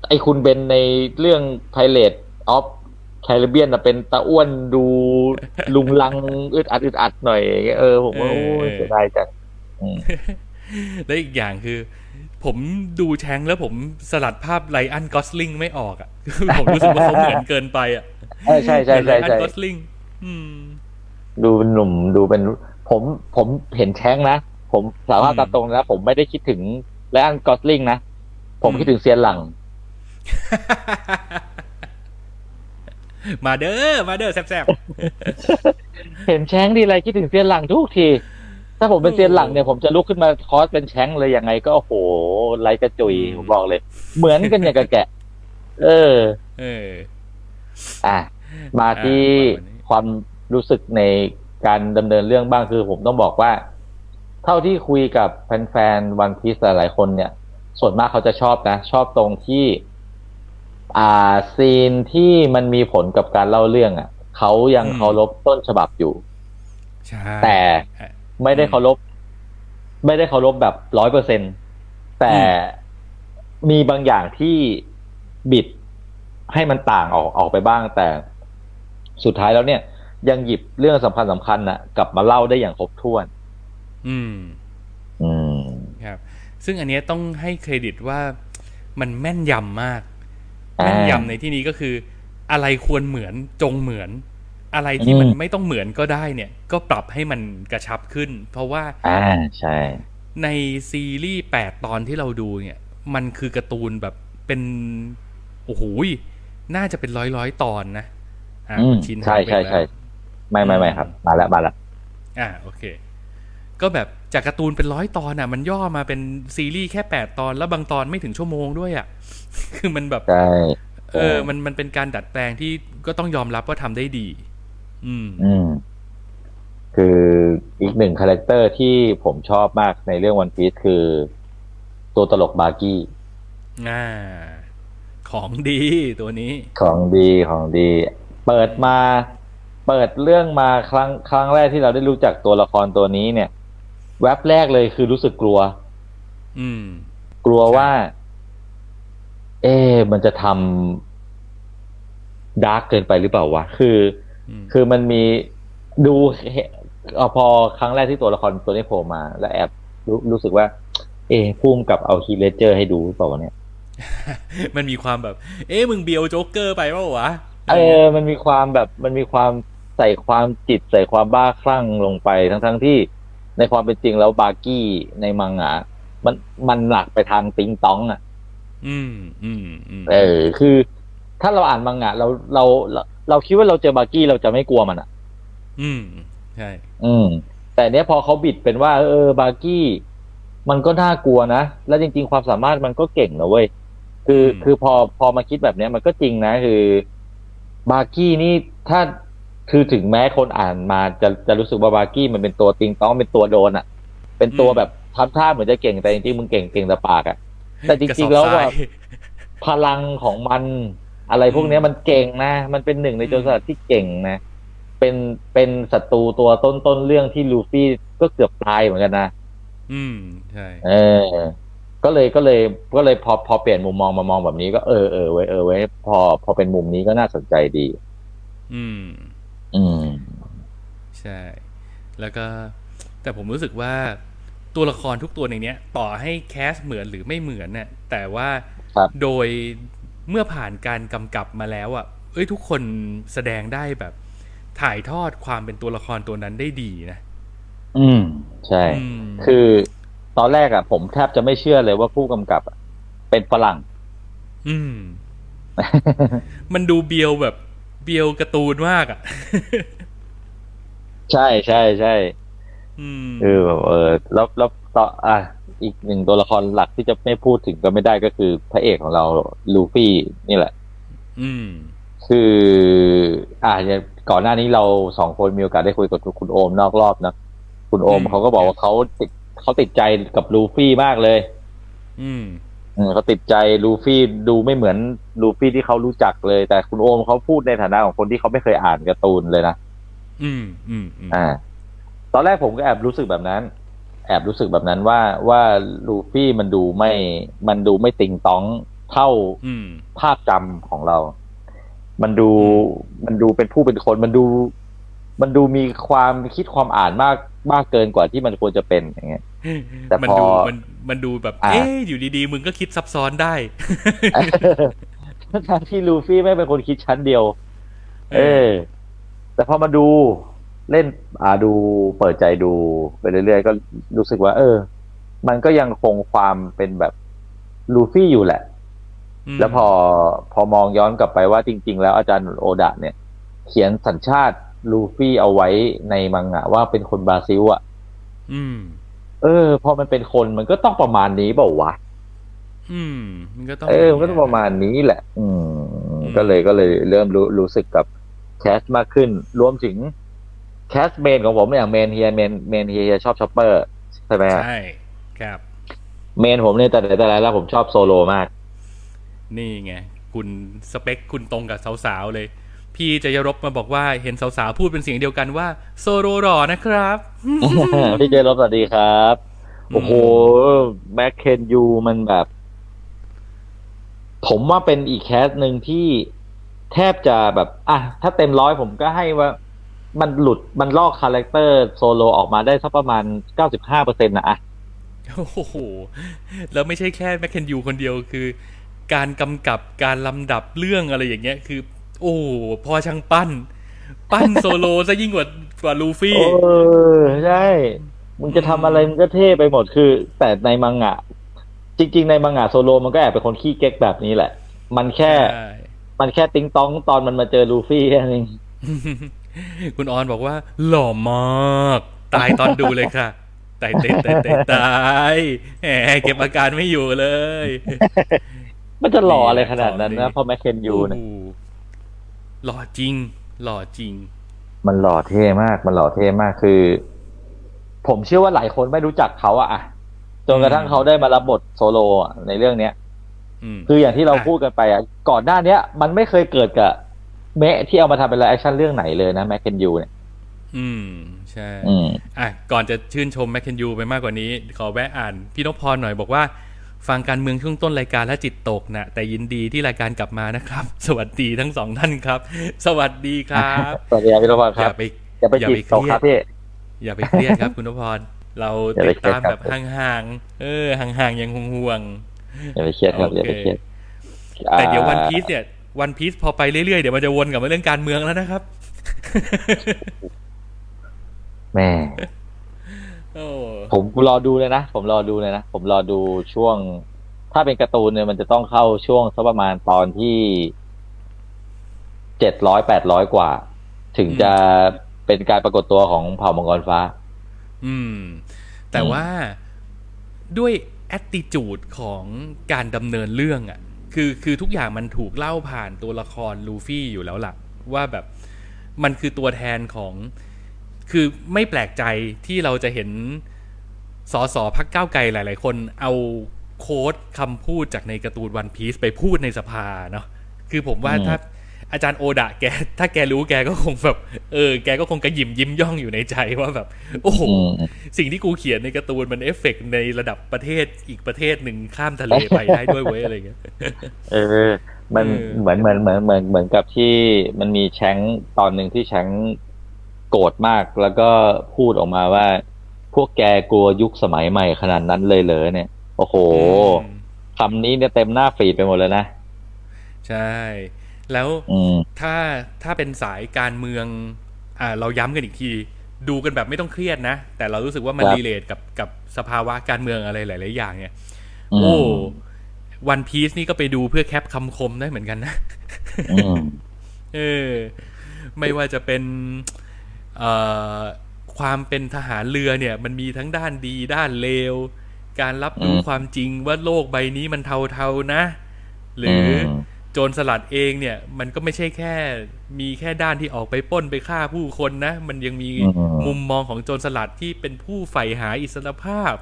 [0.07, 0.75] ไอ้คุณเบนใน
[1.19, 1.41] เรื่อง
[1.75, 2.17] Pirate
[2.55, 2.65] of
[3.27, 4.83] Caribbean นะเป็นตาอ้วนดู
[5.75, 6.15] ลุงลัง
[6.55, 7.41] อึดอัดอึดอัดหน่อย
[7.79, 9.27] เออผมว่าโอ้ยเสียดายจัง
[9.81, 9.97] อืม
[11.05, 11.79] และอีกอย่างคือ
[12.45, 12.55] ผม
[12.99, 13.73] ดูแชงแล้วผม
[14.11, 16.09] สลัดภาพไลอันกอสลิงไม่ออกอะ
[16.59, 18.03] ผมรู้สึกว่าเขาเหมือนเกินไปอะ
[18.43, 19.75] ใช่ใช่ใช่เหมือนไลใช่อันใช่กอสลิง
[20.23, 20.51] อืม
[21.43, 22.41] ดูเป็นหนุ่มดูเป็น
[22.89, 23.01] ผม
[23.35, 23.47] ผม
[23.77, 24.37] เห็นแช้งนะ
[24.73, 26.59] ผมสามารถอืมตามตรงนะผมไม่ได้คิดถึง
[27.11, 27.97] ไลอันกอสลิงนะ
[28.63, 29.39] ผมอืมคิดถึงเซียนหลัง
[33.45, 34.65] มาเด้อมาเด้อแซ่บ
[36.27, 38.07] เห็นแช้งทีไรคิดถึงเซียนหลังทุกที
[38.79, 41.91] ถ้าผมเป็นโอ้เซียนหลังเนี่ยผมจะลุกขึ้นมาคอสเป็นแช้งเลยยังไง ก็โอ้โห
[42.61, 43.79] ไรกระจุยอืมผมบอกเลย
[44.17, 45.07] เหมือนกันอย่างกับแกะ
[45.83, 46.87] เออๆเออ
[48.07, 48.19] อะ
[48.79, 50.05] มาที่อะวันนี้ความ
[50.53, 51.01] รู้สึกใน
[51.65, 53.51] การดำเนินเรื่องบ้างคือผมต้องบอกว่า
[54.45, 57.31] เท่าที่คุยกับแฟนๆวันพีซหลายๆคนเนี่ย
[57.79, 59.65] ส่วนมากเขาจะชอบนะ ชอบตรงที่
[60.97, 66.13] อ่าซีนที่มันมีผลกับการเล่าเรื่อง อะเขายังอืมเคารพต้นฉบับอยู่
[67.07, 67.59] ใช่แต่
[67.99, 68.11] อะ
[68.43, 68.97] ไม่ได้เคารพ
[70.05, 71.41] ไม่ได้เคารพแบบร้อยเปอร์เซ็น
[72.21, 72.35] แต่
[73.69, 74.57] มีบางอย่างที่
[75.51, 75.67] บิด
[76.53, 78.07] ให้มันต่างออกออกไปบ้าง แต่
[79.25, 79.81] สุดท้ายแล้วเนี่ย
[80.29, 83.25] ยังหยิบเรื่องสำคัญสำคัญน่ะ กลับมาเล่าได้อย่างครบถ้วน
[84.07, 84.35] อืม
[85.23, 85.61] อืม
[86.05, 86.19] ครับ
[86.65, 88.19] ซึ่งอันเนี้ยต้องให้เครดิตว่า
[88.99, 90.18] มันแม่นยำมากอ่า
[90.83, 91.93] แม่นยำในที่นี้ก็คือ
[92.51, 94.09] อะไรควรเหมือนจงเหมือน
[94.75, 99.11] อะไรที่อืมมันไม่ต้องเหมือนก็ได้เนี่ย ก็ปรับให้มันกระชับขึ้น เพราะว่าอ่า
[99.57, 99.69] ใช่
[100.43, 100.47] ใน
[100.89, 102.79] ซีรีส์แปดตอนที่เราดูเนี่ย
[103.13, 104.15] มันคือการ์ตูนแบบ
[104.47, 104.61] เป็น
[105.65, 106.07] โอ้โหย
[106.75, 108.05] น่าจะเป็นร้อยร้อยๆตอนนะ
[108.69, 109.79] อ่าอืมคุณชินใช่หายไปใช่แล้วใช่
[110.51, 111.73] ไม่ไม่ไม่ครับ มาแล้วมาแล้ว
[112.39, 112.81] อ่าโอเค
[113.81, 116.19] ก็แบบจากการ์ตูนเป็นร้อยตอนอะ มันย่อมาเป็น
[116.55, 119.05] ซีรีส์แค่แปดตอนแล้วบางตอนไม่ถึงชั่วโมงด้วยอะ
[119.75, 120.49] คือมันแบบใช่
[121.13, 122.71] เออ มันมันเป็นการดัดแปลงที่
[123.05, 124.27] ก็ต้องยอมรับว่าทำได้ดี
[125.05, 125.67] อืม อืม
[126.95, 127.19] คือ
[127.81, 131.03] อีกหนึ่ง character ที่ผมชอบมากในเรื่องวันพี e คือ
[132.15, 132.99] ตัวตลกบาร์กี้
[133.89, 134.05] อ่า
[135.31, 135.81] ของดี
[136.21, 137.89] ตัวนี้ ของดีของดี
[138.45, 138.97] เปิดมา
[139.87, 143.49] เปิดเรื่องมาครั้งครั้งแรกที่เราได้รู้จักตัวละครตัวนี้เนี่ย
[144.21, 145.59] แว็บแรกเลยคือรู้สึกกลัว
[146.59, 146.83] อืม
[147.45, 147.89] กลัวใช่ว่า
[149.63, 153.97] เอ๊ะมันจะทำ dark เกินไปหรือเปล่าวะ คือ
[154.49, 155.23] อืมคือมันมี
[156.05, 156.15] ดู
[156.53, 156.67] เห็น
[157.17, 157.45] เอาพอ
[157.79, 159.69] ครั้งแรกที่ตัวละครตัวนี้โผล่มา แล้วแอบ
[160.07, 160.65] รู้รู้สึกว่า
[161.29, 163.55] เอ๊ะพุ่มกับเอาฮีธ เลดเจอร์ให้ดูหรือเปล่าวะเนี่ย
[164.75, 165.35] มันมีความแบบ
[165.69, 167.29] เอ๊ะมึงเบียวโจ๊กเกอร์ไปเปล่าวะ
[167.69, 169.51] เออ มันมีความแบบ มันมีความ
[169.97, 172.97] ใส่ความจิตใส่ความบ้าคลั่งลงไปทั้งทั้งๆที่
[173.59, 174.85] ในความเป็นจริงแล้วบาร์กี้
[175.21, 175.71] ในมังงะ
[176.25, 176.35] มัน
[176.69, 178.19] มันหนักไปทางติงต๊องอะ
[178.87, 180.75] อืมอืมอืมเออ คือ
[181.41, 185.07] ถ้าเราอ่านมังงะเราเราเราเราคิดว่าเราเจอบาร์กี้เราจะไม่กลัวมันอะ
[185.81, 186.01] อืม
[186.55, 186.69] ใช่
[187.05, 187.25] อืม
[187.75, 189.83] แต่เนี้ยพอเขาบิดเป็นว่า เออบาร์กี้
[190.69, 193.65] มันก็น่ากลัวนะ แล้วจริง ๆ ความสามารถมันก็เก่งนะเว้ย
[194.27, 196.81] คือคือพอพอมาคิดแบบเนี้ยมันก็จริงนะ คือ
[197.91, 198.53] บาร์กี้นี่
[198.89, 198.99] ถ้า
[199.69, 203.85] คือถึงแม้คนอ่านมาจะจะรู้สึกว่าบาร์กี้มันเป็นตัวติงต้องเป็นตัวโดนอะ่ะ
[204.39, 207.37] เป็นตัวแบบทำท่าเหมือนจะเก่งแต่จริงๆมึงเก่งเก่งแต่ปากอะ่ะ
[207.85, 208.65] แต่จกะสริองบๆแล้วทราว่าย
[209.65, 210.63] พลังของมัน
[211.31, 214.37] อะไรพวกเนี้ยมันเก่งนะ มันเป็นหนึ่งในโจรสลัดที่เก่งนะ
[214.99, 215.15] เป็น
[215.53, 217.87] เป็นศัตรูตัวต้นต้นๆเรื่องที่ลูฟี่
[218.21, 219.27] ก็เกือบตายเหมือนกันนะ
[219.91, 220.15] อืม
[220.51, 221.23] ใช่เออ
[222.03, 222.59] ก็เลยก็เลย
[222.95, 227.85] ก็เลยพอพอเปลี่ยนมุมมองมามองแบบนี้ก็เออเออไว้ยเออไว้ยพอพอเป็นมุมนี้ก็น่าสนใจดี
[228.73, 228.99] อืม
[229.73, 230.05] อืม
[231.21, 231.39] ใช่
[232.19, 232.45] แล้วก็
[233.21, 233.93] แต่ผมรู้สึกว่า
[234.75, 238.49] ตัวละครทุกตัวในเนี้ย ต่อให้แคสเหมือนหรือไม่เหมือนเนี่ยแต่ว่า
[238.95, 239.47] ครับโดย
[240.29, 242.81] เมื่อผ่านการกำกับมาแล้วอะเอ้ยทุกคน
[243.33, 244.13] แสดงได้แบบ
[244.81, 247.19] ถ่ายทอดความเป็นตัวละครตัวนั้นได้ดีนะ
[247.97, 248.21] อืม
[248.67, 249.65] ใช่อืมคือ
[250.37, 252.77] ตอนแรกอะ ผมแทบจะไม่เชื่อเลยว่าผู้กำกับอะ
[253.31, 253.77] เป็นฝรั่ง
[254.67, 254.93] อืม
[256.73, 257.55] มันดูเบียวแบบ
[258.03, 259.19] เบียวการ์ตูนมากอะ
[261.31, 262.13] ใช่ใช่ใช่
[262.99, 265.37] อืมคือแบบเออแล้วแล้วต่ออะ
[265.83, 269.23] อีกหนึ่งตัวละครหลักที่จะไม่พูดถึงก็ไม่ได้ก็คือพระเอกของเรา
[269.73, 270.11] ลูฟี่
[270.49, 270.73] นี่แหละ
[271.41, 271.65] อืม
[272.27, 272.53] คือ
[273.63, 274.83] อ่าอย่างก่อนหน้านี้เรา
[275.19, 277.33] สองคนมีโอกาสได้คุยกับคุณโอมนอกรอบนะ
[277.91, 279.29] คุณโอมอืมเขาก็บอกว่าเขาติด
[279.61, 280.01] เขาติดใจ
[280.35, 281.39] กับลูฟี่มากเลย
[282.21, 282.45] อืมอืม
[283.13, 284.19] เขาติดใจลูฟี่
[284.49, 284.97] ดูไม่เหมือน
[285.41, 289.75] ลูฟี่ที่เขารู้จักเลย แต่คุณโอมเขาพูดในฐานะของคนที่เขาไม่เคยอ่านการ์ตูนเลยนะ
[290.43, 291.45] อืมอืมอืมอ่า
[292.33, 293.61] ตอนแรกผมก็แอบรู้สึกแบบนั้น
[294.27, 295.19] แอบรู้สึกแบบนั้นว่า
[295.49, 295.61] ว่า
[296.07, 297.11] ลูฟี่มันดูไม่
[297.67, 298.63] มันดูไม่ติงต้อง
[299.11, 299.29] เท่า
[299.65, 299.87] อืม
[300.19, 301.17] ภาพจำของเรา
[302.21, 302.49] มันดู
[303.25, 304.43] มันดูเป็นผู้เป็นคน มันดู
[305.41, 307.35] มันดูมีความคิดความอ่านมาก
[307.71, 309.43] มากเกินกว่าที่มันควรจะเป็นอย่างเงี้ย
[310.09, 310.77] แต่มันพอดูมัน
[311.09, 313.53] มันดูแบบอะเอ๊ะอยู่ดีๆ มึงก็คิดซับซ้อนได้
[315.69, 317.43] ทั้งที่ลูฟี่ไม่เป็นคนคิดชั้นเดียว
[318.35, 318.67] เออ
[319.55, 320.05] แต่พอมาดู
[320.91, 321.05] เล่น
[321.41, 321.71] อ่าดู
[322.17, 322.71] เปิดใจดู
[323.19, 323.71] ไปเรื่อยๆ ก็
[324.17, 324.75] รู้สึกว่า เออ
[325.47, 327.13] มันก็ยังคงความเป็นแบบ
[327.93, 328.61] ลูฟี่อยู่แหละ
[329.55, 329.87] มแล้วพอ
[330.53, 333.15] พอมองย้อนกลับไปว่าจริง ๆ แล้วอาจารย์โอดะเนี่ย
[333.67, 334.57] เขียนสัญชาติ
[334.91, 335.67] ลูฟี่เอาไว้
[336.09, 337.81] ในมังงะว่าเป็นคนบราซิลอะ
[338.53, 338.77] อืม
[339.43, 341.91] เออ พอมันเป็นคนมันก็ต้องประมาณนี้เปล่าวะ
[342.91, 343.19] อืม
[343.55, 345.45] มันก็ต้อง เออ มันก็ต้องประมาณนี้แหละ อื
[346.19, 348.05] ม ก็เลยก็เลยเริ่มรู้รู้สึกกับ
[348.59, 349.95] cast มากขึ้น รวมถึง
[350.89, 353.83] cast main ของผมอย่าง main เฮีย main main เฮียชอบชอปเปอร์
[354.27, 354.79] ใช่ไหมฮะใช่
[355.39, 355.59] ครับ
[356.39, 358.47] main ผมเนี่ยแต่ไหนแต่ไรแล้วผมชอบโซโลมาก
[359.57, 359.93] นี่ไง
[360.33, 360.47] คุณ
[360.91, 362.47] สเปคคุณตรงกับสาวๆเลย
[362.99, 365.67] พี่จะยรบมาบอกว่าเห็นสาวๆพูดเป็นเสียงเดียวกันว่า
[365.99, 367.17] โซโรหล่อนะครับ
[368.19, 369.35] พี่เจรบสวัสดีครับ
[369.91, 370.11] โอ้โห
[371.15, 372.45] แม็กเคนยูมันแบบ
[374.47, 376.07] ผมว่าเป็นอีก cast หนึ่งที่
[376.93, 379.49] แทบจะแบบ อะ ถ้าเต็มร้อยผมก็ให้ว่า
[380.21, 383.23] มันหลุดมันลอก character โซโลออกมาได้สักประมาณ
[383.55, 384.57] เก้าสิบห้าเปอร์เซ็นต์นะอะ
[385.35, 385.75] โอ้โห
[386.73, 388.47] แล้วไม่ใช่แค่แมคเคนยูคนเดียวคือ
[389.13, 391.79] การกำกับการลำดับเรื่องอะไรอย่างเงี้ย คือ
[392.21, 392.35] โอ้
[392.85, 393.49] พอช่างปั้น
[394.31, 395.45] ปั้นโซโลซะยิ่งกว่า
[395.83, 396.67] กว่าลูฟี่เอ
[397.17, 397.65] อใช่
[398.41, 400.09] มึงจะทำอะไรมึงก็เท่ไปหมดคือ
[400.39, 401.15] แต่ในมังงะ
[401.99, 404.51] จริง ๆ ในมังงะโซโลมันก็แอบเป็นคนขี้เก๊กแบบนี้แหละ
[404.97, 405.71] มันแค่ใช่
[406.19, 408.45] มันแค่ติงต๊องตอนมันมาเจอลูฟี่แค่นั้นเอง
[409.97, 410.55] คุณออนบอกว่า
[410.87, 411.99] หล่อมาก
[412.35, 413.27] ตายตอนดูเลยค่ะ
[413.81, 414.89] ตายตายตายตายตา
[415.33, 415.37] ย
[415.81, 417.27] แหมเก็บอาการไม่อยู่เล
[417.65, 417.67] ย
[419.01, 423.13] มันจะหล่ออะไรขนาดนั้นนี่นะเพราะแมคเคนยูเนี่ยโอ้โหหล่อจริง
[423.63, 424.13] หล่อจริง
[424.87, 426.81] มันหล่อเท่มาก มันหล่อเท่มากคือ
[428.07, 429.81] ผมเชื่อว่าหลายคนไม่รู้จักเขาอะอะ
[430.47, 432.93] จนกระทั่งเขาได้มารับบทโซโลอะในเรื่องเนี้ย
[433.63, 436.91] อืมคืออย่างที่เราอะพูดกันไปอะก่อนหน้าเนี้ย มันไม่เคยเกิดกับ
[437.57, 440.11] เมะที่เอามาทำเป็นไลฟ์แอคชั่นเรื่องไหนเลยนะแมคเคนยูเนี่ย
[440.77, 441.05] อืม
[441.51, 442.07] ใช่อืม
[442.39, 446.41] อะก่อนจะชื่นชมแมคเคนยูไปมากกว่านี้ ขอแวะอ่านพี่นพพรหน่อยบอกว่า
[447.07, 452.39] ฟังการเมืองช่วงต้นรายการและจิตตกนะแต่ยินดีที่รายการกลับมานะครับ สวัสดีทั้งสองท่านครับ
[452.85, 455.01] สวัสดีครับสวัสดีครับพี่รพรอครัย่าบไป
[455.39, 456.37] อย่าไปอย่าจีไปบเคตกรีคยรัดบพี่
[457.03, 458.19] อย่าไปเครียดครับคุณนพพร
[458.59, 459.61] เราอย่าติไปดเครียดตามครับแบบ
[459.97, 462.01] ห่างๆเออห่างๆยังห่วง
[462.73, 463.77] อย่าไปเครียดๆครับโออย่าไปเคเครียด
[464.77, 465.63] แต่เดี๋ยววันอ่าพีซเนี่ย
[465.99, 468.61] วันพีซพอไปเรื่อยๆเดี๋ยวมันจะวนกลับมาเรื่องการเมืองแล้วนะครับ
[471.75, 472.38] แม่โอ้
[473.93, 476.19] ผมรอดูเลยนะ ผมรอดูเลยนะ ผมรอดู
[476.53, 476.75] ช่วง
[477.53, 480.37] ถ้าเป็นการ์ตูนเนี่ยมันจะต้องเข้าช่วงสักประมาณตอนที่
[482.39, 483.49] เจ็ดร้อยแปดร้อยกว่า
[484.17, 484.53] ถึงจะ
[485.25, 486.99] เป็นการปรากฏตัวของเผ่ามังกรฟ้า
[487.85, 488.19] อืม
[488.91, 489.25] แต่ว่า
[490.57, 490.71] ด้วย
[491.09, 492.23] แอ t ติจูดของ
[492.73, 493.79] การดำเนินเรื่องอะ่ะ
[494.13, 497.53] คือคือทุกอย่างมันถูกเล่าผ่านตัวละครลูฟี่อยู่แล้วล่ะ
[497.93, 498.25] ว่าแบบ
[499.03, 500.13] มันคือตัวแทนของ
[501.11, 502.03] คือไม่แปลกใจ
[502.47, 503.09] ที่เราจะเห็น
[504.31, 506.11] สอสอพักก้าวไกลหลาย ๆ คนเอา
[506.81, 510.25] โค้ดคำพูดจากในการ์ตูนวันพีซไปพูดในสภาเนาะ
[510.71, 511.35] คือผมว่าอืมถ้า
[511.93, 512.65] อาจารย์โอดะแก
[512.99, 514.17] ถ้าแกรู้แกก็คงแบบ
[514.53, 516.87] เออ แกก็คงกระยิมยิ้มย่องอยู่ในใจว่าแบบ
[517.23, 517.69] โอ้โหอืม
[518.17, 523.59] สิ่งที่กูเขียนในการ์ตูนมันเอฟเฟกต์ในระดับประเทศอีกประเทศหนึ่งข้ามทะเลไปได้ด้วยเว้ยอะไรเงี้ย
[524.31, 524.35] เอ
[524.67, 524.69] อ
[525.15, 527.13] มันเออเหมือนเหมือนเหมือนเหมือนเหมือนกับที่
[527.59, 529.49] มันมีแชงค์ตอนหนึ่งที่แชงค์
[530.29, 531.29] โกรธมากแล้วก็
[531.75, 532.47] พูดออกมาว่า
[533.15, 536.61] พวกแกกลัวยุคสมัยใหม่ขนาดนั้นเลยเหรอเนี่ย โอ้โหอื
[537.03, 537.03] ม
[537.57, 539.23] คำนี้เนี่ยเต็มหน้าฟีดไปหมดเลยนะ
[540.27, 540.53] ใช่
[541.33, 542.35] แล้วอืมถ้า
[542.83, 544.05] ถ้าเป็นสายการเมือง
[544.81, 545.71] อ่า เราย้ำกันอีกที
[546.29, 551.13] ดูกันแบบไม่ต้องเครียดนะ แต่เรารู้สึกว่ามันครับรีเลทกับกับสภาวะการเมืองอะไรหลาย ๆ อย่างเนี่ย
[551.73, 551.95] อืมโอ้
[553.09, 555.53] วันพีซนี่ก็ไปดูเพื่อแคปคำคมได้เหมือนกันนะ
[556.31, 556.55] อืม
[557.35, 557.69] เออ
[558.59, 559.78] ไม่ว่าจะเป็นเอ่อ
[561.57, 564.75] ความเป็นทหารเรือเนี่ย มันมีทั้งด้านดีด้านเลว
[565.41, 568.43] การรับรู้อืมความจริงว่าโลกใบนี้มันเทาๆนะ
[569.17, 569.79] หรืออม
[570.13, 572.13] โจรสลัดเองเนี่ย มันก็ไม่ใช่แค่
[572.79, 579.33] มีแค่ด้านที่ออกไปปล้นไปฆ่าผู้คนนะ มันยังมีอืมมุมมองของโจรสลัดที่เป็นผู้ใฝ่หาอิสรภาพ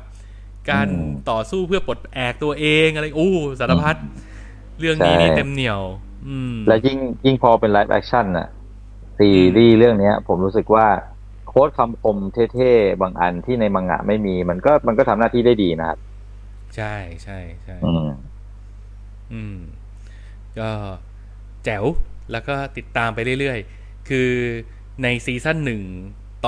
[0.70, 3.96] การอืมต่อสู้เพื่อปลดแอกตัวเองอะไรอู้สารพัด
[4.80, 5.82] เรื่องนี้ใช่นี่เต็มเหนียว
[6.28, 8.48] อืม และยิ่งยิ่งพอเป็น live action น่ะ
[9.18, 10.88] ซีรีส์เรื่องเนี้ย ผมรู้สึกว่า
[11.48, 12.18] quote คำคม
[12.54, 15.98] เท่ๆบางอันที่ในมังงะไม่มี มันก็มันก็ทำหน้าที่ได้ดีนะครับ
[16.76, 18.10] ใช่ใช่ใช่อืม
[19.34, 19.58] อืม
[20.60, 20.70] ก็
[21.66, 21.86] แจ๋ว
[22.32, 24.32] แล้วก็ติดตามไปเรื่อยๆ คือ
[25.04, 25.82] ใน season หนึ่ง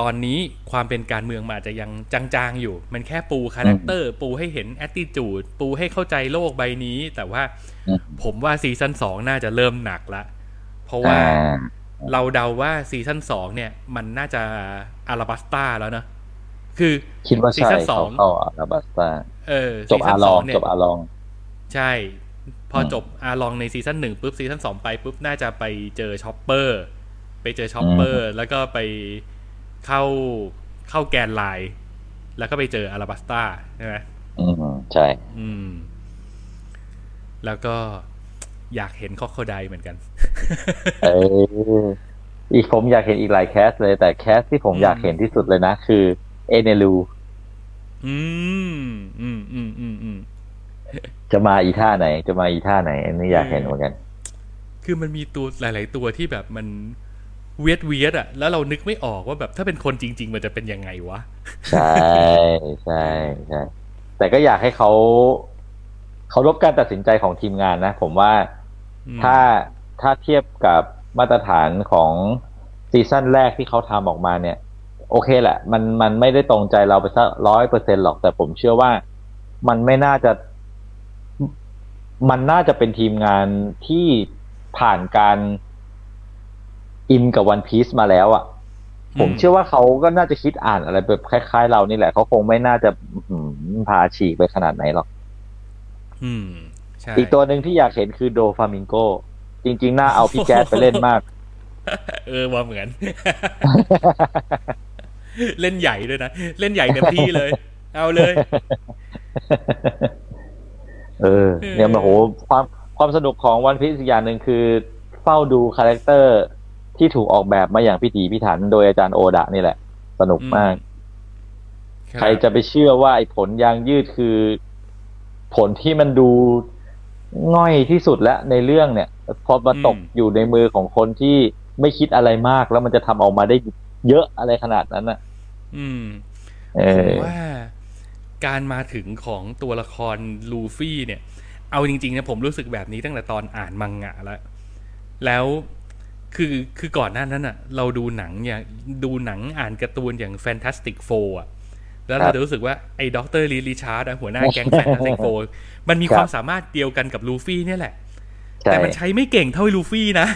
[0.04, 0.38] อนนี้
[0.70, 7.42] ความเป็นการเมืองมันอาจจะยังจางๆอยู่ มันแค่ปู character ปูให้เห็น attitude ปูให้เข้าใจโลกใบนี้ แต่ว่า
[7.88, 10.22] อืมผมว่า season สองน่าจะเริ่มหนักละ
[10.86, 11.58] เพราะว่าอ่า
[12.12, 14.42] เราเดาว่าซีซั่นสองเนี่ย มันน่าจะ
[15.08, 16.04] อาราบัสตาแล้วเนอะ
[16.78, 16.92] คือ
[17.28, 19.08] คิดว่าซีใช่ซั่นสอเขางเข้าอาราบัสตา
[19.48, 20.98] เออจบซีอาซั่นลสอองงเนี่ยจบอาลอง
[21.74, 21.90] ใช่
[22.70, 25.64] พออมจบอาลองในซีซั่นหนึ่งปุ๊บซีซั่นสองไปปุ๊บน่าจะไป
[25.96, 26.82] เจอช็อปเปอร์
[27.42, 28.78] ไปเจอช็อปเปอร์ แล้วก็ไป
[29.86, 30.02] เข้า
[30.90, 31.70] เข้าแกนไลน์
[32.38, 33.42] แล้วก็ไปเจออาราบัสตา
[33.76, 33.94] ใช่ไหม
[34.40, 35.06] อืมใช่
[35.38, 35.68] อืม
[37.44, 37.76] แล้วก็
[38.76, 39.96] อยากเห็นคร็อกโคไดล์เหมือนกัน
[41.02, 41.08] เอ
[41.84, 41.86] อ
[42.54, 46.04] อีกผมอยากเห็นอีกหลาย cast เลย แต่ cast ที่ผมอืมอยากเห็นที่สุดเลยนะ คือ
[46.50, 46.94] เอเนลู
[48.06, 48.16] อื
[48.74, 48.80] ม
[49.20, 50.18] อืมอืมอืมอืม
[51.32, 53.92] จะมาอีท่าไหน จะมาอีท่าไหน อันนี้อยากเห็นเหมือนกัน
[54.84, 56.66] คือมันมีตัวหลาย ๆ ตัวที่แบบมัน
[57.62, 61.20] เวียดเวียดอะแล้วเรานึกไม่ออกว่าแบบถ้าเป็นคนจริง ๆ มันจะเป็นยังไงวะ
[61.70, 61.80] ใช่
[62.84, 62.94] ใช่
[63.48, 63.60] ใช่
[64.18, 64.90] แต่ก็อยากให้เขา
[66.30, 68.59] เขารบการตัดสินใจของทีมงานนะ ผมว่าอืม
[69.22, 69.36] ถ้า
[70.00, 70.82] ถ้าเทียบกับ
[71.18, 72.12] มาตรฐานของ
[72.92, 74.56] ซีซั่นแรกที่เขาทำออกมาเนี่ย
[75.10, 78.90] โอเคแหละ มันมันไม่ได้ตรงใจเราไปสักร้อยเปอร์เซ็นหรอกแต่ผมเชื่อว่า
[79.68, 80.32] มันไม่น่าจะ
[82.30, 83.46] มันน่าจะเป็นทีมงาน
[83.86, 84.06] ที่
[84.78, 85.38] ผ่านการ
[87.10, 88.44] อินกับวันพีซมาแล้วอะ่ะ
[89.18, 93.36] ผมเชื่อว่าเขาก็น่าจะคิดอ่านอะไรแบบคล้ายๆเรานี่แหละ เขาคงไม่น่าจะอื้อหื
[93.74, 95.06] อพาฉีกไปขนาดไหนหรอก
[96.22, 96.69] อืมใช่
[97.18, 98.94] อีกตัวหนึ่งที่อยากเห็นคือโดฟามิงโก
[99.64, 101.20] จริง ๆ น่าเอาพี่แจ๊ดไปเล่นมาก
[102.28, 102.86] เออว่าเหมือน
[105.60, 106.30] เล่นใหญ่ด้วยนะ
[106.60, 107.50] เล่นใหญ่เต็มที่เลย
[107.94, 108.32] เอาเลย
[111.22, 112.08] เออ เนี่ยมันโห
[112.48, 112.64] ความ
[112.98, 114.64] ความสนุกของวันพี e อีกอย่างหนึ่งคือ
[115.22, 116.38] เฝ้าดู character
[116.98, 119.76] ที่ถูกออกแบบมาอย่างพิถีพิถันโดยอาจารย์โอดะนี่แหละ
[120.20, 120.74] สนุกมาก
[122.18, 124.36] ใครจะไปเชื่อว่าไอ้ผลยางยืดคือ
[125.54, 126.30] ผลที่มันดู
[127.54, 129.08] ง่อยที่สุดแล้วในเรื่องเนี่ย
[129.46, 131.36] พอมาตกอยู่ในมือของคนที่
[131.80, 133.56] ไม่คิดอะไรมากแล้วมันจะทำออกมาได้
[134.08, 135.18] เยอะอะไรขนาดนั้นน่ะ
[135.76, 136.02] อืม
[136.76, 137.36] เอผมอว่า
[138.46, 140.16] การมาถึงของตัวละคร
[140.50, 141.20] ลูฟี่เนี่ย
[141.72, 144.40] เอาจริงๆนะผมรู้สึกแบบนี้ตั้งแต่ตอนอ่านมังงะแล้ว
[145.26, 145.44] แล้ว
[146.36, 148.62] คือคือก่อนหน้านั้นอะ เราดูหนังอย่าง
[149.04, 151.48] ดูหนังอ่านการ์ตูนอย่าง Fantastic Four อะ
[152.08, 155.40] แล้วครัเราบจะรู้สึกว่าไอ้ด็อกเตอร์ลีริชาร์ดหัวหน้าแก๊ง Fantastic Four
[155.90, 157.94] มันมีครับความสามารถเดียวกันกับลูฟี่เนี่ยแหละ
[158.62, 160.26] ใช่แต่มันใช้ไม่เก่งเท่าลูฟี่นะ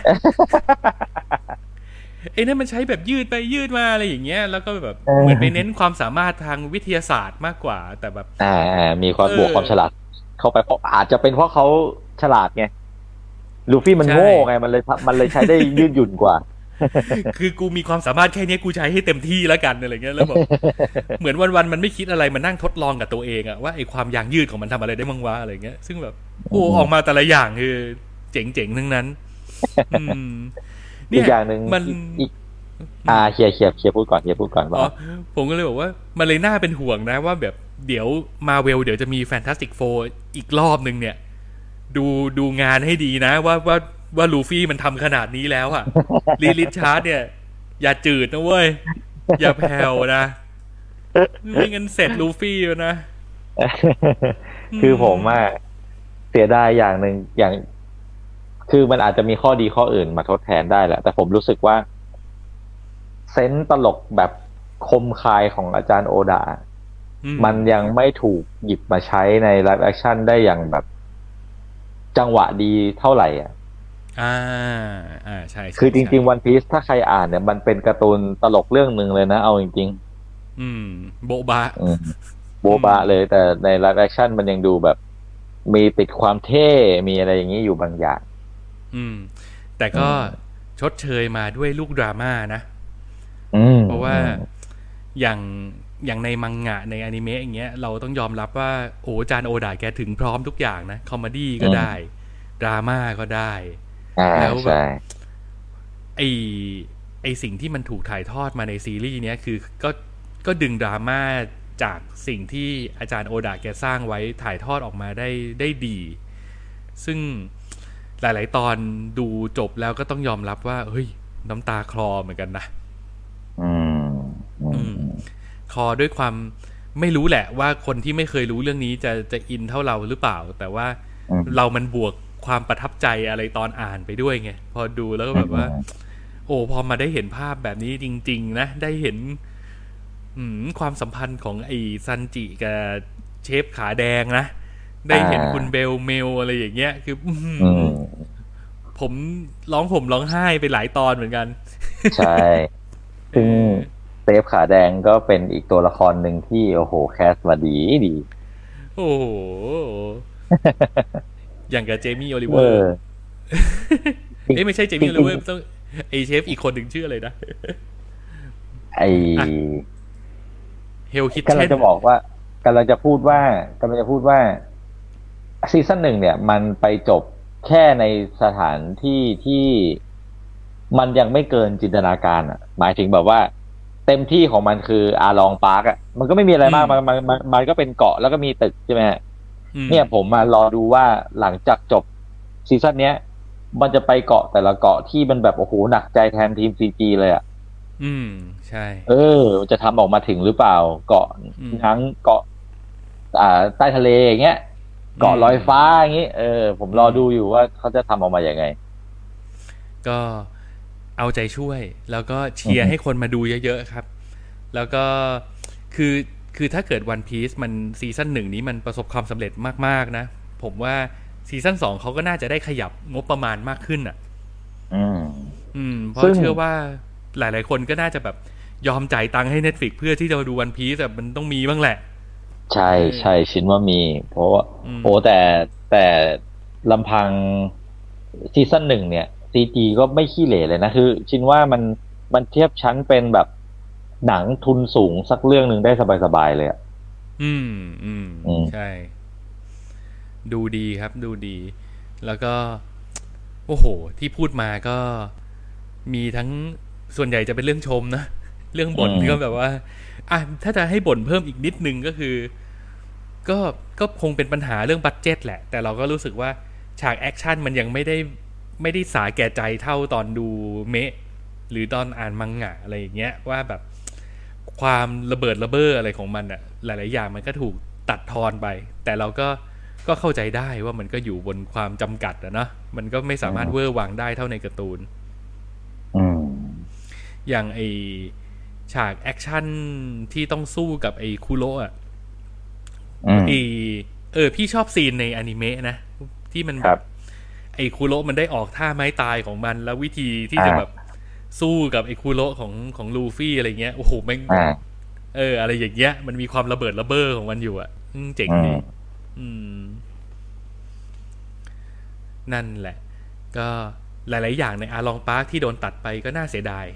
[2.32, 9.90] ไอ้นั่นมันใช้แบบยืดไปยืดมาอะไรอย่างเงี้ย แล้วก็แบบเออเหมือนไปเน้นความสามารถทางวิทยาศาสตร์มากกว่า แต่แบบ อ่าอ่ามีความเออบวกความฉลาด
[10.38, 11.66] เข้าไปเพราะอาจจะเป็นเพราะเขา
[12.22, 12.64] ฉลาดไง
[13.70, 16.34] ลูฟี่มันใช่โง่ไงมันเลยมันเลยใช้ได้ยืดหยุ่นกว่า
[17.38, 20.36] คือกูมีความสามารถแค่เนี้ยกูใช้ให้เต็มที่แล้วกันอะไรเงี้ยแล้วแบบ
[21.20, 26.14] เหมือนวันๆมันไม่คิดอะไรมันนั่งทดลองกับตัวเองอะว่าไอ้ความยางยืดของมันทำอะไรได้บ้างวะอะไรเงี้ยซึ่งแบบ
[26.50, 27.74] โอ้ออกมาแต่ละอย่างคือ
[28.32, 29.06] เจ๋งๆทั้งนั้น
[29.92, 30.30] อืม
[31.12, 31.82] อีกอย่างหนึ่งมัน
[32.20, 32.30] อีก
[33.10, 34.88] อ่าเคลียร์เคลียร์เคลียร์พูดก่อนเคลียร์พูดก่อนว่าอ๋อ
[35.34, 35.88] ผมก็เลยบอกว่า
[36.18, 37.54] มันเลยน่าเป็นห่วงนะว่าแบบ
[37.88, 38.06] เดี๋ยว
[38.48, 39.80] มาเวลเดี๋ยวจะมีแฟนตาสติกโฟ
[40.36, 41.16] อีกรอบหนึ่งเนี่ย
[41.96, 42.04] ดู
[42.38, 43.76] ดูงานให้ดีนะ ว่าว่า
[44.16, 45.84] ว่าลูฟี่มันทำขนาดนี้แล้วอะ
[46.42, 47.22] ลีลิชาร์ดเนี่ย
[47.82, 48.66] อย่าจืดนะเว้ย
[49.40, 50.22] อย่าแผ่วนะ
[51.52, 52.94] ไม่งั้นเสร็จลูฟี่แล้วนะ
[54.80, 55.44] คือผมอะ
[56.30, 57.52] เสียดายอย่างหนึ่งอย่าง
[58.70, 61.76] คือมันอาจจะมีข้อดีข้ออื่นมาทดแทนได้แหละ แต่ผมรู้สึกว่า
[63.32, 64.30] sense ตลกแบบ
[64.88, 66.42] คมคายของอาจารย์โอดา
[67.24, 70.84] อืมันยังไม่ถูกหยิบมาใช้ใน live action ได้อย่างแบบ
[72.18, 73.50] จังหวะดีเท่าไหร่อะ
[74.20, 74.32] อ่า
[75.26, 79.88] อ่าใช่ใช่คือจริงใช่ๆวันพี e ถ้าใครอ่านเนี่ย มันเป็นการ์ตูนตลกเรื่องหนึ่งเลยนะ เอาจริง
[80.60, 80.86] อืม
[81.26, 81.98] โบ๊ะบ๊ะๆอืม
[82.60, 84.96] โบ๊ะบ๊ะเลย แต่ใน live action มันยังดูแบบ
[85.74, 86.68] มีติดความเท่
[87.08, 88.20] มีอะไรอย่างนี้อยู่บางอย่าง
[88.94, 89.16] อืม
[89.78, 90.08] แต่ก็
[90.80, 92.60] ชดเชยมาด้วยลูกดราม่านะ
[93.56, 94.16] อืมเพราะว่า
[95.20, 95.38] อย่าง
[96.06, 98.70] อย่างในมังงะในอนิเมะอย่างเงี้ยเราต้องยอมรับว่า
[99.02, 101.92] โอ้จานโอดาแกถึงพร้อมทุกอย่างนะ comedy ก็ได้
[102.62, 103.52] ดราม่าก็ได้
[103.83, 103.83] อ่า
[104.38, 104.80] แล้วแบบใช่
[106.16, 106.22] ไอ
[107.22, 109.90] ไอสิ่งที่มันถูกถ่ายทอดมาในซีรีส์เนี้ยคือก็
[110.46, 111.20] ก็ดึงดราม่า
[111.82, 112.68] จากสิ่งที่
[112.98, 115.30] อาจารย์โอดาแกสร้างไว้ถ่ายทอดออกมาได้
[115.60, 115.98] ได้ดี
[117.04, 117.18] ซึ่ง
[118.20, 118.76] หลาย ๆ ตอน
[119.18, 119.26] ดู
[119.58, 121.06] จบแล้วก็ต้องยอมรับว่า เฮ้ย
[121.48, 122.64] น้ำตาคลอเหมือนกันนะ
[123.58, 123.98] อืม
[124.62, 125.34] อือืมม
[125.72, 126.34] คอด้วยความ
[127.00, 130.86] ไม่รู้แหละว่าคนที่ไม่เคยรู้เรื่องนี้จะจะอินเท่าเราหรือเปล่า แต่ว่า
[131.30, 132.14] อืมเรามันบวก
[132.46, 135.66] ความประทับใจอะไรตอนอ่านไปด้วยไงพอดูแล้วก็แบบว่า
[136.46, 139.16] โอ้พอมาได้เห็นภาพแบบนี้จริง ๆ นะ ได้เห็น
[140.38, 142.78] อืมความสัมพันธ์ของไอ้ซันจิกับ
[143.44, 144.44] เชฟขาแดงนะ
[145.08, 147.86] ได้เห็นอ่าคุณเบลเมลอะไรอย่างเงี้ย คือ อื้อหืออืม
[149.00, 149.12] ผม
[149.72, 151.46] ร้องผมร้องไห้ไปหลายตอนเหมือนกัน
[152.16, 152.38] ใช่
[153.32, 153.48] ซึ่ง
[154.22, 157.76] เชฟขาแดงก็เป็นอีกตัวละครหนึ่งที่ โอ้โห cast มาดี
[158.06, 158.14] ดี
[158.96, 159.24] โอ้โห
[161.74, 162.84] อย่างกับเจมี่โอลิเวเออร์อ
[164.54, 165.58] เอ้ยไม่ใช่เจมี่โอลิเวอร์ต้อง
[166.10, 167.32] ไอเชฟอีกคนหนึ่งชื่ออะไรนะ
[168.96, 169.02] ไอ
[169.38, 169.46] อะ
[171.10, 172.16] Hell's Kitchen กำลังจะบอกว่า
[172.66, 173.40] กำลังจะพูดว่า
[173.80, 174.38] กำลังจะพูดว่า
[175.70, 177.22] ซีซั่นหนึ่งเนี่ย มันไปจบ
[177.66, 178.04] แค่ใน
[178.42, 179.66] สถานที่ที่
[180.98, 183.38] มันยังไม่เกินจินตนาการอะ หมายถึงแบบว่า
[184.06, 189.33] เต็มที่ของมันคืออาลองปาร์กอะ มันก็ไม่มีอะไรมากมันมันมันมันก็เป็นเกาะแล้วก็มีตึกใช่ไหมฮะอืม
[189.90, 191.04] เนี่ยผมมารอดูว่า
[191.40, 192.02] หลังจากจบ
[192.68, 193.14] ซีซั่นเนี้ย
[193.80, 197.42] มันจะไปเกาะแต่ละเกาะที่มันแบบโอ้โหหนักใจแทนทีม CG เลยอะ
[198.04, 198.26] อืม
[198.68, 200.76] ใช่ เออ จะทำออกมาถึงหรือเปล่า
[201.08, 201.26] เกาะ
[201.60, 202.42] อืมทั้งเกาะ
[203.40, 204.56] อ่า ใต้ทะเลอย่างเงี้ย
[205.20, 208.64] เกาะอืมลอยฟ้าอย่างงี้เออ ผมรอดูอยู่ว่าเขาจะทำออกมาอย่างไง
[210.08, 210.18] ก็
[211.18, 211.80] เอาใจช่วย
[212.10, 214.04] แล้วก็เชียอืร์อฮึให้คนมาดูเยอะๆครับ
[214.74, 215.04] แล้วก็
[215.94, 216.12] คือ
[216.56, 219.52] คือถ้าเกิดวันพีซมันซีซั่นหนึ่งนี้มันประสบความสำเร็จ
[219.86, 220.24] มากๆนะ
[220.62, 220.94] ผมว่า
[221.48, 224.16] ซีซั่นสองเขาก็น่าจะได้ขยับงบประมาณมากขึ้นอะ
[224.94, 225.20] อืม
[225.76, 226.72] อืม เพซึ่ราะงเชื่อว่า
[227.38, 228.36] หลาย ๆ คนก็น่าจะแบบ
[228.88, 231.96] ยอมจ่ายตังค์ให้ Netflix เพื่อที่จะมาดูวันพีซแต่มันต้องมีบ้างแหละ
[232.74, 232.90] ใช่
[233.20, 234.00] ใช่ชินว่ามี
[234.30, 235.38] เพราะว่าอืมโอ้แต่
[235.90, 236.06] แต่
[236.90, 237.30] ลำพัง
[238.52, 241.82] ซีซั่นหนึ่งเนี่ยซีจีก็ไม่ขี้เหร่เลยนะ คือ ชินว่ามัน
[242.34, 243.46] มันเทียบชั้นเป็นแบบ
[244.26, 245.92] หนังทุนสูงสักเรื่องหนึ่งได้
[246.24, 246.78] สบายๆเลยอะ
[247.42, 247.70] อืม
[248.04, 248.88] อืมอืมใช่
[250.52, 251.56] ดูดีครับ ดูดี
[252.26, 252.54] แล้วก็
[253.66, 253.86] โอ้โห
[254.18, 254.96] ที่พูดมาก็
[256.14, 256.50] มีทั้ง
[257.16, 258.24] ส่วนใหญ่จะเป็นเรื่องชมนะ
[258.74, 259.68] เรื่องบ่นอืมก็แบบว่า
[260.30, 262.34] อะถ้าจะให้บ่นเพิ่มอีกนิดนึงก็คือ
[263.48, 263.58] ก็
[264.00, 266.50] ก็คงเป็นปัญหาเรื่อง budget แหละ แต่เราก็รู้สึกว่า
[267.00, 268.16] ฉากแอคชั่นมันยังไม่ได้
[268.82, 270.46] ไม่ได้สาแก่ใจเท่าตอนดู
[270.90, 271.12] เมะ
[271.70, 273.80] หรือตอนอ่านมังงะอะไรอย่างเงี้ยว่าแบบ
[274.80, 277.74] ความระเบิดระเบ้ออะไรของมันอะหลาย ๆ อย่างมันก็ถูก
[278.10, 278.66] ตัดทอนไป
[279.04, 279.48] แต่เราก็
[280.08, 284.98] ก็เข้าใจได้ว่ามันก็อยู่บนความจำกัดอะเนาะมันก็ไม่สามารถเวอร์วังได้เท่าในการ์ตูน
[286.16, 286.42] อืม
[287.48, 287.80] อย่างไอ
[288.94, 289.64] ฉากแอคชั่น
[290.32, 291.92] ที่ต้องสู้กับไอคูโระอะ
[293.26, 293.50] อืมไอ
[294.34, 295.96] เออ พี่ชอบ scene ในอนิเมะนะ
[296.52, 296.98] ที่มันคแบรับบ
[297.76, 300.90] ไอคูโระมันได้ออกท่าไม้ตายของมัน แล้ววิธีที่จะอ่าแบบ
[301.60, 304.72] สู้กับไอคูโระของของลูฟี่อะไรเงี้ยโอ้โหแม่งอ่า
[305.36, 308.80] เออ อะไรอย่างเงี้ยมันมีความระเบิดระเบ้อของมันอยู่อะอืมเจ๋งดีอืม
[309.38, 309.80] อืม
[312.52, 312.96] นั่นแหละ
[313.56, 313.68] ก็
[314.28, 316.86] หลาย ๆ อย่างในอาลองปาร์คที่โดนตัดไปก็น่าเสียดาย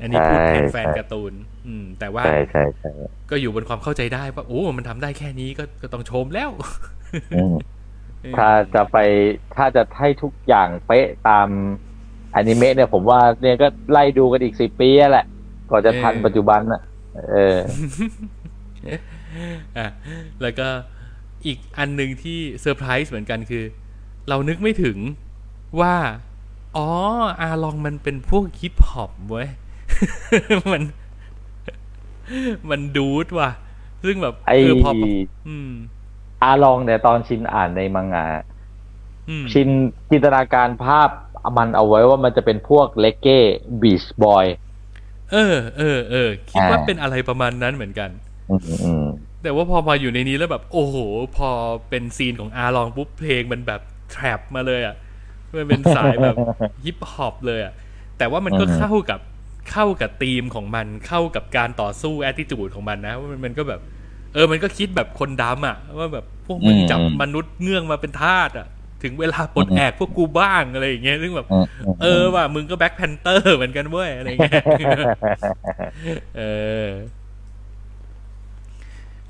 [0.00, 1.32] อันนี้พูดแทนแฟนการ์ตูน
[1.66, 2.90] อืม แต่ว่าใช่ใช่ใช่
[3.30, 6.50] ก็อยู่บนความเข้าใจได้ว่าโอ้มันทำได้แค่นี้ก็ก็ต้องชมแล้ว
[7.34, 7.54] อืม
[8.36, 8.96] ถ้าจะไป
[9.56, 11.48] ถ้าจะให้ทุกอย่างเป๊ะตาม
[12.34, 15.26] อนิเมะเนี่ยผมว่าเนี่ยก็ไล่ดูกันอีกสิบปีแหละ
[15.70, 16.80] ก่อนจะทันเออปัจจุบันน่ะ
[17.30, 17.58] เออ
[19.78, 19.86] อะ
[20.42, 20.68] แล้วก็
[21.46, 23.64] อีกอันหนึ่งที่เซอร์ไพรส์เหมือนกันคือ
[24.28, 24.96] เรานึกไม่ถึง
[25.80, 25.94] ว่า
[26.76, 26.88] อ๋อ
[27.40, 29.48] อาลองมันเป็นพวกฮิปฮอปเว้ย
[30.72, 30.82] มัน
[32.70, 33.50] มันดูดว่ะ
[34.02, 34.90] ซึ่งแบบไอ้เออพอ
[35.48, 35.70] อืม
[36.42, 38.26] อาลองเนี่ยตอนชินอ่านในมังงะ
[39.28, 39.68] อืมชิน
[40.10, 41.08] จินตนาการภาพ
[41.56, 43.38] มันเอาไว้ว่ามันจะเป็นพวกเลกเก้
[43.82, 44.46] บีชบอย
[45.32, 48.10] เออเออเออคิดว่าอ่าเป็นอะไรประมาณนั้นเหมือนกัน
[48.50, 49.04] อืมอืม
[49.42, 50.96] แต่ว่าพอมาอยู่ในนี้แล้วแบบ โอ้โห
[51.36, 51.50] พอ
[51.90, 53.80] เป็นซีนของอาลองปุ๊บเพลงมันแบบ
[54.12, 54.96] แทรปมาเลยอะ
[55.56, 56.36] มันเป็นสายแบบ
[56.84, 57.72] ฮิปฮอปเลยอะ
[58.18, 59.20] แต่ว่ามันก็อือฮึเข้ากับ
[59.70, 63.80] เข้ากับธีมของมันเข้ากับการต่อสู้แอ t ติจูดของมันนะว่ามันมันก็แบบ
[64.34, 68.66] เออ มันก็คิดแบบคนดำอะ ว่าแบบพวกมึงจับมนุษย์เงื่องมาเป็นทาสอะ
[69.02, 74.64] ถึงเวลาปลดแอกพวกกูบ้างอะไรอย่างเงี้ยซึ่งแบบอืมเออว่ะมึงก็ Black Panther เหมือนกันเว้ยอะไรเงี้ย
[76.36, 76.42] เอ
[76.84, 76.86] อ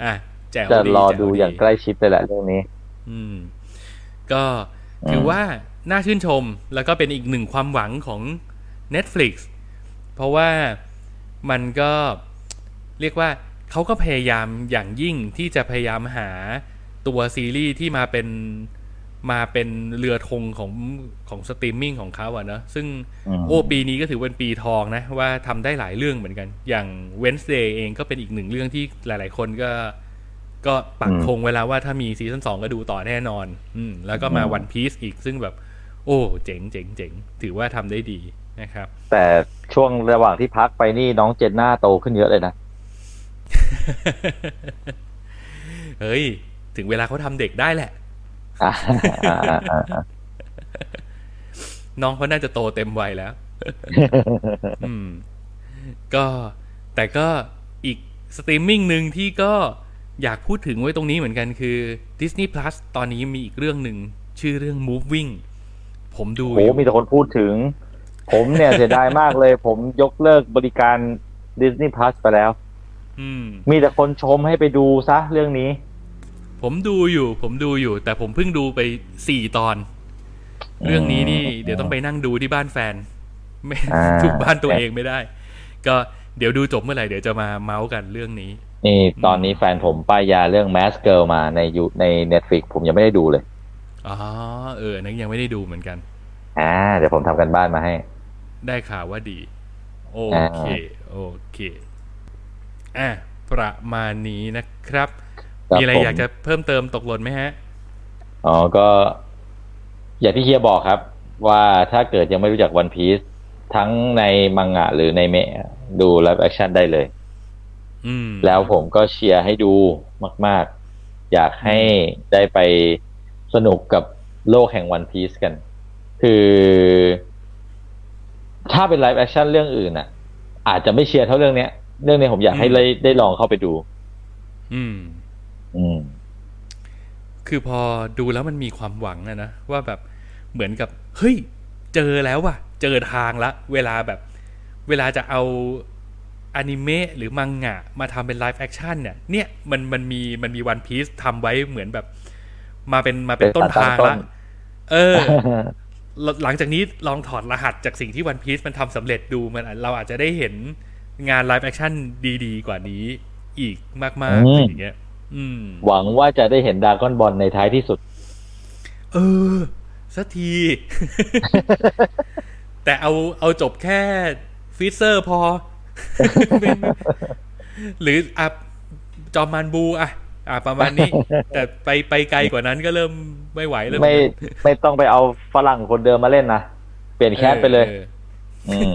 [0.02, 0.14] อะ
[0.52, 2.60] แจ๋วจะดีรอแจ๋วดูอย่างใกล้ชิดเลยแหละเรื่องนี้
[3.10, 3.34] อืม
[4.32, 4.44] ก็
[5.10, 5.40] ถือว่า
[5.90, 6.42] น่าชื่นชม
[6.74, 8.20] แล้วก็เป็นอีกหนึ่งความหวังของ
[8.94, 9.34] Netflix
[10.14, 10.48] เพราะว่า
[11.50, 11.92] มันก็
[13.00, 13.28] เรียกว่า
[13.70, 16.30] เขาก็พยายามอย่างยิ่งที่จะพยายามหา
[17.06, 18.26] ตัวซีรีส์ที่มาเป็น
[19.30, 19.68] มาเป็น
[19.98, 20.72] เรือธงของ
[21.28, 22.86] ของสตรีมมิ่งของเขาอะเนอะซึ่ง
[23.28, 26.86] อืมโอ้ปีนี้ก็ถือเป็นปีทองนะ ว่าทำได้หลายเรื่องเหมือนกัน อย่าง
[27.22, 29.70] Wednesday เองก็เป็นอีกหนึ่งเรื่องที่หลาย ๆ คนก็
[30.66, 35.54] ก็ปักอืมธงไว้แล้วว่าถ้ามีซีซั่นสองก็ดูต่อแน่นอน อืมแล้วก็มาอืมวันพี e อีกซึ่งแบบ
[36.06, 38.18] โอ้ เจ๋งเจ๋งเจ๋งถือว่าทำได้ดี
[38.60, 39.24] นะครับ แต่
[39.74, 42.52] ช่วงระหว่างที่พักไปนี่น้องเจนน่าโตขึ้นเยอะเลยนะ
[46.00, 46.24] เฮ้ย
[46.76, 47.99] ถึงเวลาเขาทำเด็กได้แหละอ่าอ่าอ่าอ่า
[52.02, 53.32] น้องเขาน่าจะโตเต็มวัยแล้ว
[54.84, 55.06] อืม
[56.14, 56.26] ก็
[56.94, 57.26] แต่ก็
[57.86, 57.98] อีก
[58.36, 59.52] สตรีมมิ่งหนึ่งที่ก็
[60.22, 61.78] อยากพูดถึงไว้ตรงนี้เหมือนกันคือ
[62.20, 63.96] Disney Plus ตอนนี้มีอีกเรื่องหนึ่ง
[64.40, 65.30] ชื่อเรื่อง Moving
[66.16, 67.54] ผมดูโหอยู่มีแต่คนพูดถึง
[68.32, 70.96] ผมเนี่ยเสียดายมากเลย ผมยกเลิกบริการ
[71.60, 72.50] Disney Plus ไปแล้ว
[73.20, 75.70] อืม มีแต่คนชมให้ไปดูซะเรื่องนี้
[76.62, 78.80] ผมดูอยู่ ผมดูอยู่ แต่ผมเพิ่งดูไป
[79.28, 79.76] สี่ตอน
[80.86, 82.94] เรื่องนี้นี่ เดี๋ยวต้องไปนั่งดูที่บ้านแฟน
[83.66, 85.18] ไม่อ่าทุกบ้านตัวเองไม่ได้
[85.86, 85.96] ก็
[86.38, 88.50] เดี๋ยวดูจบเมื่อไหร่เดี๋ยวจะมาเมาส์กันเรื่องนี้
[88.86, 93.42] นี่ตอนนี้แฟนผมป้ายยาเรื่อง Mask Girl มาในยูใน Netflix ผมยังไม่ได้ดูเลย
[94.06, 94.16] อ๋อ
[94.78, 95.98] เออนั่นยังไม่ได้ดูเหมือนกัน
[96.60, 97.94] อ่าเดี๋ยวผมทำกันบ้านมาให้
[98.66, 99.38] ได้ข่าวว่าดี
[100.12, 100.20] โอ
[100.58, 100.64] เค
[101.10, 101.18] โอ
[101.52, 101.58] เค
[102.98, 103.08] อะ
[103.52, 105.29] ประมาณนี้นะครับครับ
[105.74, 107.50] มีอะไรผมอยากจะเพิ่มเติมตกหล่นไหมฮะ
[108.44, 108.80] อ๋อ ก็
[110.20, 111.00] อย่างที่เฮียบอกครับ
[111.46, 113.22] ว่าถ้าเกิดยังไม่รู้จัก One Piece
[113.74, 114.22] ทั้งใน
[114.56, 115.48] มังงะหรือในเมะ
[116.00, 117.06] ดูไลฟ์แอคชั่นได้เลย
[118.04, 119.72] อืมแล้วผมก็เชียร์ให้ดู
[120.46, 120.64] มาก
[120.98, 121.78] ๆ อยากให้
[122.32, 122.58] ได้ไป
[123.54, 124.04] สนุกกับ
[124.50, 125.54] โลกแห่งวันพีซกัน
[126.22, 126.46] คือ
[128.72, 130.06] ถ้าเป็นไลฟ์แอคชั่นเรื่องอื่นอะ
[130.68, 131.70] อาจจะไม่เชียร์เท่าเรื่องเนี้ย
[132.04, 133.72] เรื่องนี้ผมอยากให้อืมได้ได้ลองเข้าไปดู
[134.72, 134.94] อืมอืม
[137.48, 137.80] คือพอ
[138.18, 140.00] ดูแล้วมันมีความหวังอะนะว่าแบบ
[140.52, 140.88] เหมือนกับ
[141.18, 141.36] เฮ้ย
[141.94, 144.20] เจอแล้วว่ะ เจอทางละ เวลาแบบ
[144.88, 145.42] เวลาจะเอา
[146.56, 152.06] อนิเมะหรือมังงะ มาทำเป็นไลฟ์แอคชั่นเนี่ย เนี่ยมันมันมีมันมีวันพีซทำไว้เหมือนแบบ
[152.92, 154.18] มาเป็นมาเป็นเป็นต้นทางต้ละน
[154.90, 155.16] เออ
[156.42, 160.54] หลังจากนี้ลองถอดรหัสจากสิ่งที่วันพีซมันทำสำเร็จดูมันอาจเราอาจจะได้เห็น
[161.30, 161.92] งานไลฟ์แอคชั่น
[162.44, 163.04] ดี ๆ กว่านี้
[163.60, 165.09] อีกมากๆอะไรอย่างเงี้ยอืม
[165.86, 167.98] หวังว่าจะได้เห็นดากอนบอลในท้ายที่สุด
[169.12, 169.18] เอ
[169.54, 169.56] อ
[170.16, 170.52] สักที
[172.84, 174.00] แต่เอาเอาจบแค่
[174.76, 175.40] ฟรีเซอร์พอ
[178.02, 178.46] หรืออะ
[179.34, 180.10] จอมมันบูอะ
[180.48, 181.10] อะประมาณนี้
[181.52, 183.12] แต่ไปไปไกลกว่านั้นก็เริ่ม
[183.56, 184.14] ไม่ไหวแล้วไม่
[184.64, 185.20] ไม่ต้องไปเอา
[185.54, 186.62] ฝรั่งคนเดิมมาเล่นนะ
[187.16, 188.04] เปลี่ยนแคสไปเลยออ
[188.68, 188.92] อืม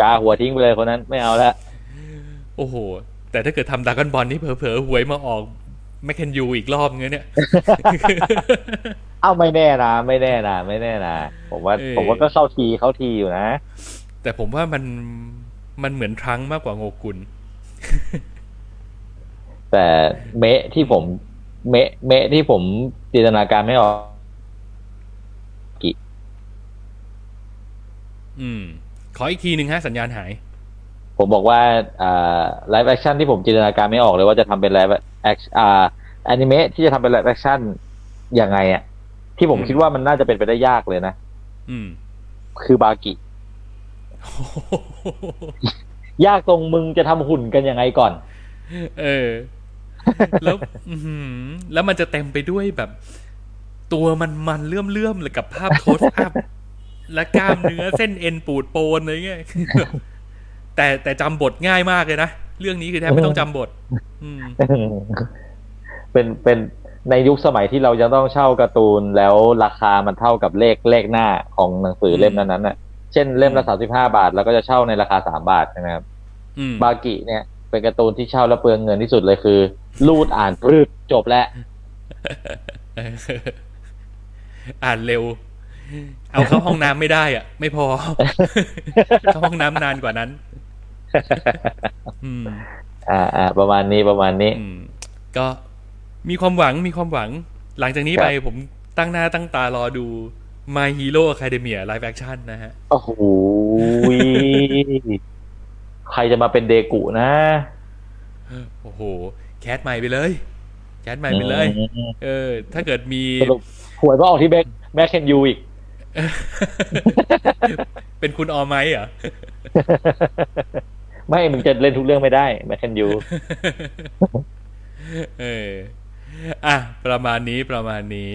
[0.00, 1.54] กาหัวทิ้งไปเลยคนนั้นไม่เอาแล้ว
[2.56, 2.76] โอ้โห
[3.34, 5.42] แต่ถ้าเกิดทำดากอนบอลนี่เผลอๆหวยมาออก
[6.04, 7.26] แมคเคนยูอีกรอบเงี้ยเนี่ย
[9.22, 11.16] เอ้าไม่แน่นะไม่แน่นะไม่แน่นะ
[11.50, 13.46] ผมว่าเออผมว่าก็เข้าทีเข้าทีอยู่นะ
[14.22, 14.82] แต่ผมว่ามัน
[15.82, 17.16] มันเหมือนทรังก์มากกว่าโงกุล
[19.72, 19.86] แต่
[20.38, 21.02] เมะที่ผม
[21.70, 22.62] เมะเมะที่ผม
[23.12, 23.96] จินตนาการไม่ออก
[28.40, 28.62] อืม
[29.16, 30.30] ขออีกทีหนึ่งฮะสัญญาณหาย
[31.18, 31.60] ผมบอกว่า
[32.02, 37.58] อ่า live action ที่ผมจินตนาการไม่ออกเลยว่าจะทำเป็น live act อ่าอนิเมะที่จะทำเป็น live action
[38.40, 38.82] ยังไงอะ
[39.38, 41.14] ที่ผมอืมคิดว่ามันน่าจะเป็นไปได้ยากเลยนะ
[41.70, 41.86] อืม
[42.64, 43.12] คือบากิ
[46.26, 48.12] ยากตรงมึงจะทำหุ่นกันยังไงก่อน
[49.00, 49.28] เออ
[50.44, 50.56] แล้ว
[50.88, 51.40] อื้อหือ
[51.72, 52.90] แล้วมันจะเต็มไปด้วยแบบ
[53.92, 56.32] ตัวมันมันเลื่อมเลื่อมๆเลยกับภาพโคสอัพ
[57.14, 59.40] และกล้ามเนื้อเส้นเอ็นปูดโปนอะไรเงี้ย
[60.76, 62.30] แต่แต่จำบทง่ายมากเลยนะ
[62.60, 63.68] เรื่องนี้คือแทบไม่ต้องจำบท
[64.22, 64.40] อืม
[66.12, 66.58] เป็นเป็น
[67.10, 69.34] ในยุคสมัยที่เรายังต้องเช่าการ์ตูนแล้ว
[69.64, 71.26] ราคามันเท่ากับเลขเลขหน้า
[71.56, 72.76] ของหนังสือเล่มนั้นๆน่ะ
[73.12, 76.04] เช่นเล่มละสามสิบห้าบาท แล้วก็จะเช่าในราคาสามบาทใช่ไหมครับ
[76.58, 79.58] อืมบากิเนี่ย เป็นการ์ตูนที่เช่าแล้วเปลืองเงินที่สุดเลยคือ
[80.06, 81.46] รูดอ่านปรืดจบแล้ว
[84.84, 85.22] อ่านเร็ว
[86.32, 87.84] เอาเข้าห้องน้ำไม่ได้อะ ไม่พอ
[89.22, 90.30] เข้าห้องน้ำนานกว่านั้น
[92.24, 92.44] อืม
[93.10, 94.78] อ่าอ่าประมาณนี้ประมาณนี้อืม
[95.36, 95.46] ก็
[96.28, 97.30] มีความหวังมีความหวัง
[97.80, 98.56] หลังจากนี้ครับไปผม
[98.98, 100.06] ตั้งหน้าตั้งตารอดู
[100.76, 103.10] My Hero Academia Live Action นะฮะ โอ้โห
[104.14, 104.18] ย
[106.10, 107.30] ใครจะมาเป็นเดกุนะ
[108.82, 109.02] โอ้โห
[109.60, 110.30] cast ใหม่ไปเลย
[111.02, 111.66] cast ใหม่ไปเลย
[112.24, 113.60] เออ ถ้าเกิดมีสรุป
[114.00, 115.58] หวยก็ออกที่แม็คแม็คเคนยูอีก
[118.20, 119.06] เป็นคุณออมไหมเหรอ
[121.28, 123.08] ไม่มึงจะเล่นทุกเรื่องไม่ได้แบ็คเคนยู
[125.40, 125.70] เออ
[126.66, 126.76] อะ
[127.06, 128.30] ประมาณนี้ประมาณนี้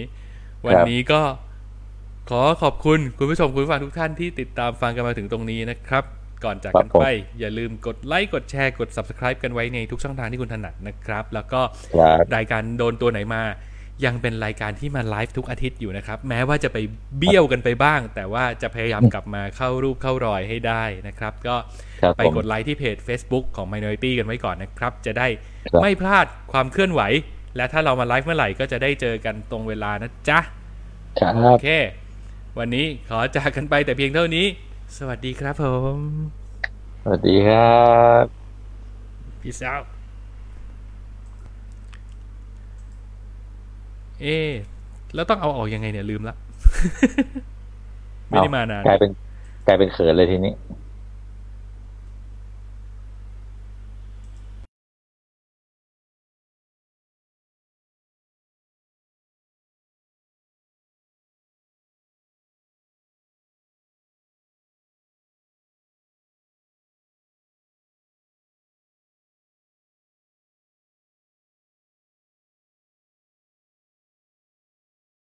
[0.67, 1.21] วันนี้ก็
[2.29, 6.03] ขอขอบคุณคุณผู้ชมคุณผู้ฟังทุกท่านที่ติดตามฟังกันมาถึงตรงนี้นะครับ
[6.45, 7.05] ก่อนจากกันไป
[7.39, 11.61] อย่าลืมกดไลค์กดแชร์กด subscribe กันไว้ในทุกช่องทางที่คุณถนัดนะครับ แล้วก็
[11.95, 13.43] ครับรายการโดนตัวไหนมา
[14.05, 16.77] ยังเป็นรายการที่มาไลฟ์ทุกอาทิตย์อยู่นะครับ แม้ว่าจะไป
[17.17, 21.55] เบี้ยวกันไปบ้าง แต่ว่าจะพยายามกลับมาเข้ารูปเข้ารอยให้ได้นะครับ ก็
[22.01, 25.27] ครับไปผมกดไลค์ที่เพจ Facebook ของ Minority กันไว้ก่อนนะครับ จะได้
[25.71, 27.01] ครับไม่พลาดความเคลื่อนไหว
[27.55, 30.39] และถ้าเรามาไลฟ์เมื่อไหร่ก็จะได้เจอกันตรงเวลานะจ๊ะ
[31.19, 31.67] ครัโอบเค
[32.59, 34.45] วันนี้ขอจากกันไปแต่เพียงเท่านี้
[34.97, 35.65] สวัสดีครับผ
[35.95, 35.97] ม
[37.03, 37.83] สวัสดีครั
[38.23, 38.25] บ
[39.41, 39.85] Peace out
[44.21, 44.49] เอ๊ะ
[45.15, 46.35] แล้วต้องเอาออกยังไงเนี่ยลืมละ
[48.27, 49.11] ไม่ได้มานานกลายเป็น
[49.67, 50.53] กลายเป็นเขินเลยทีนี้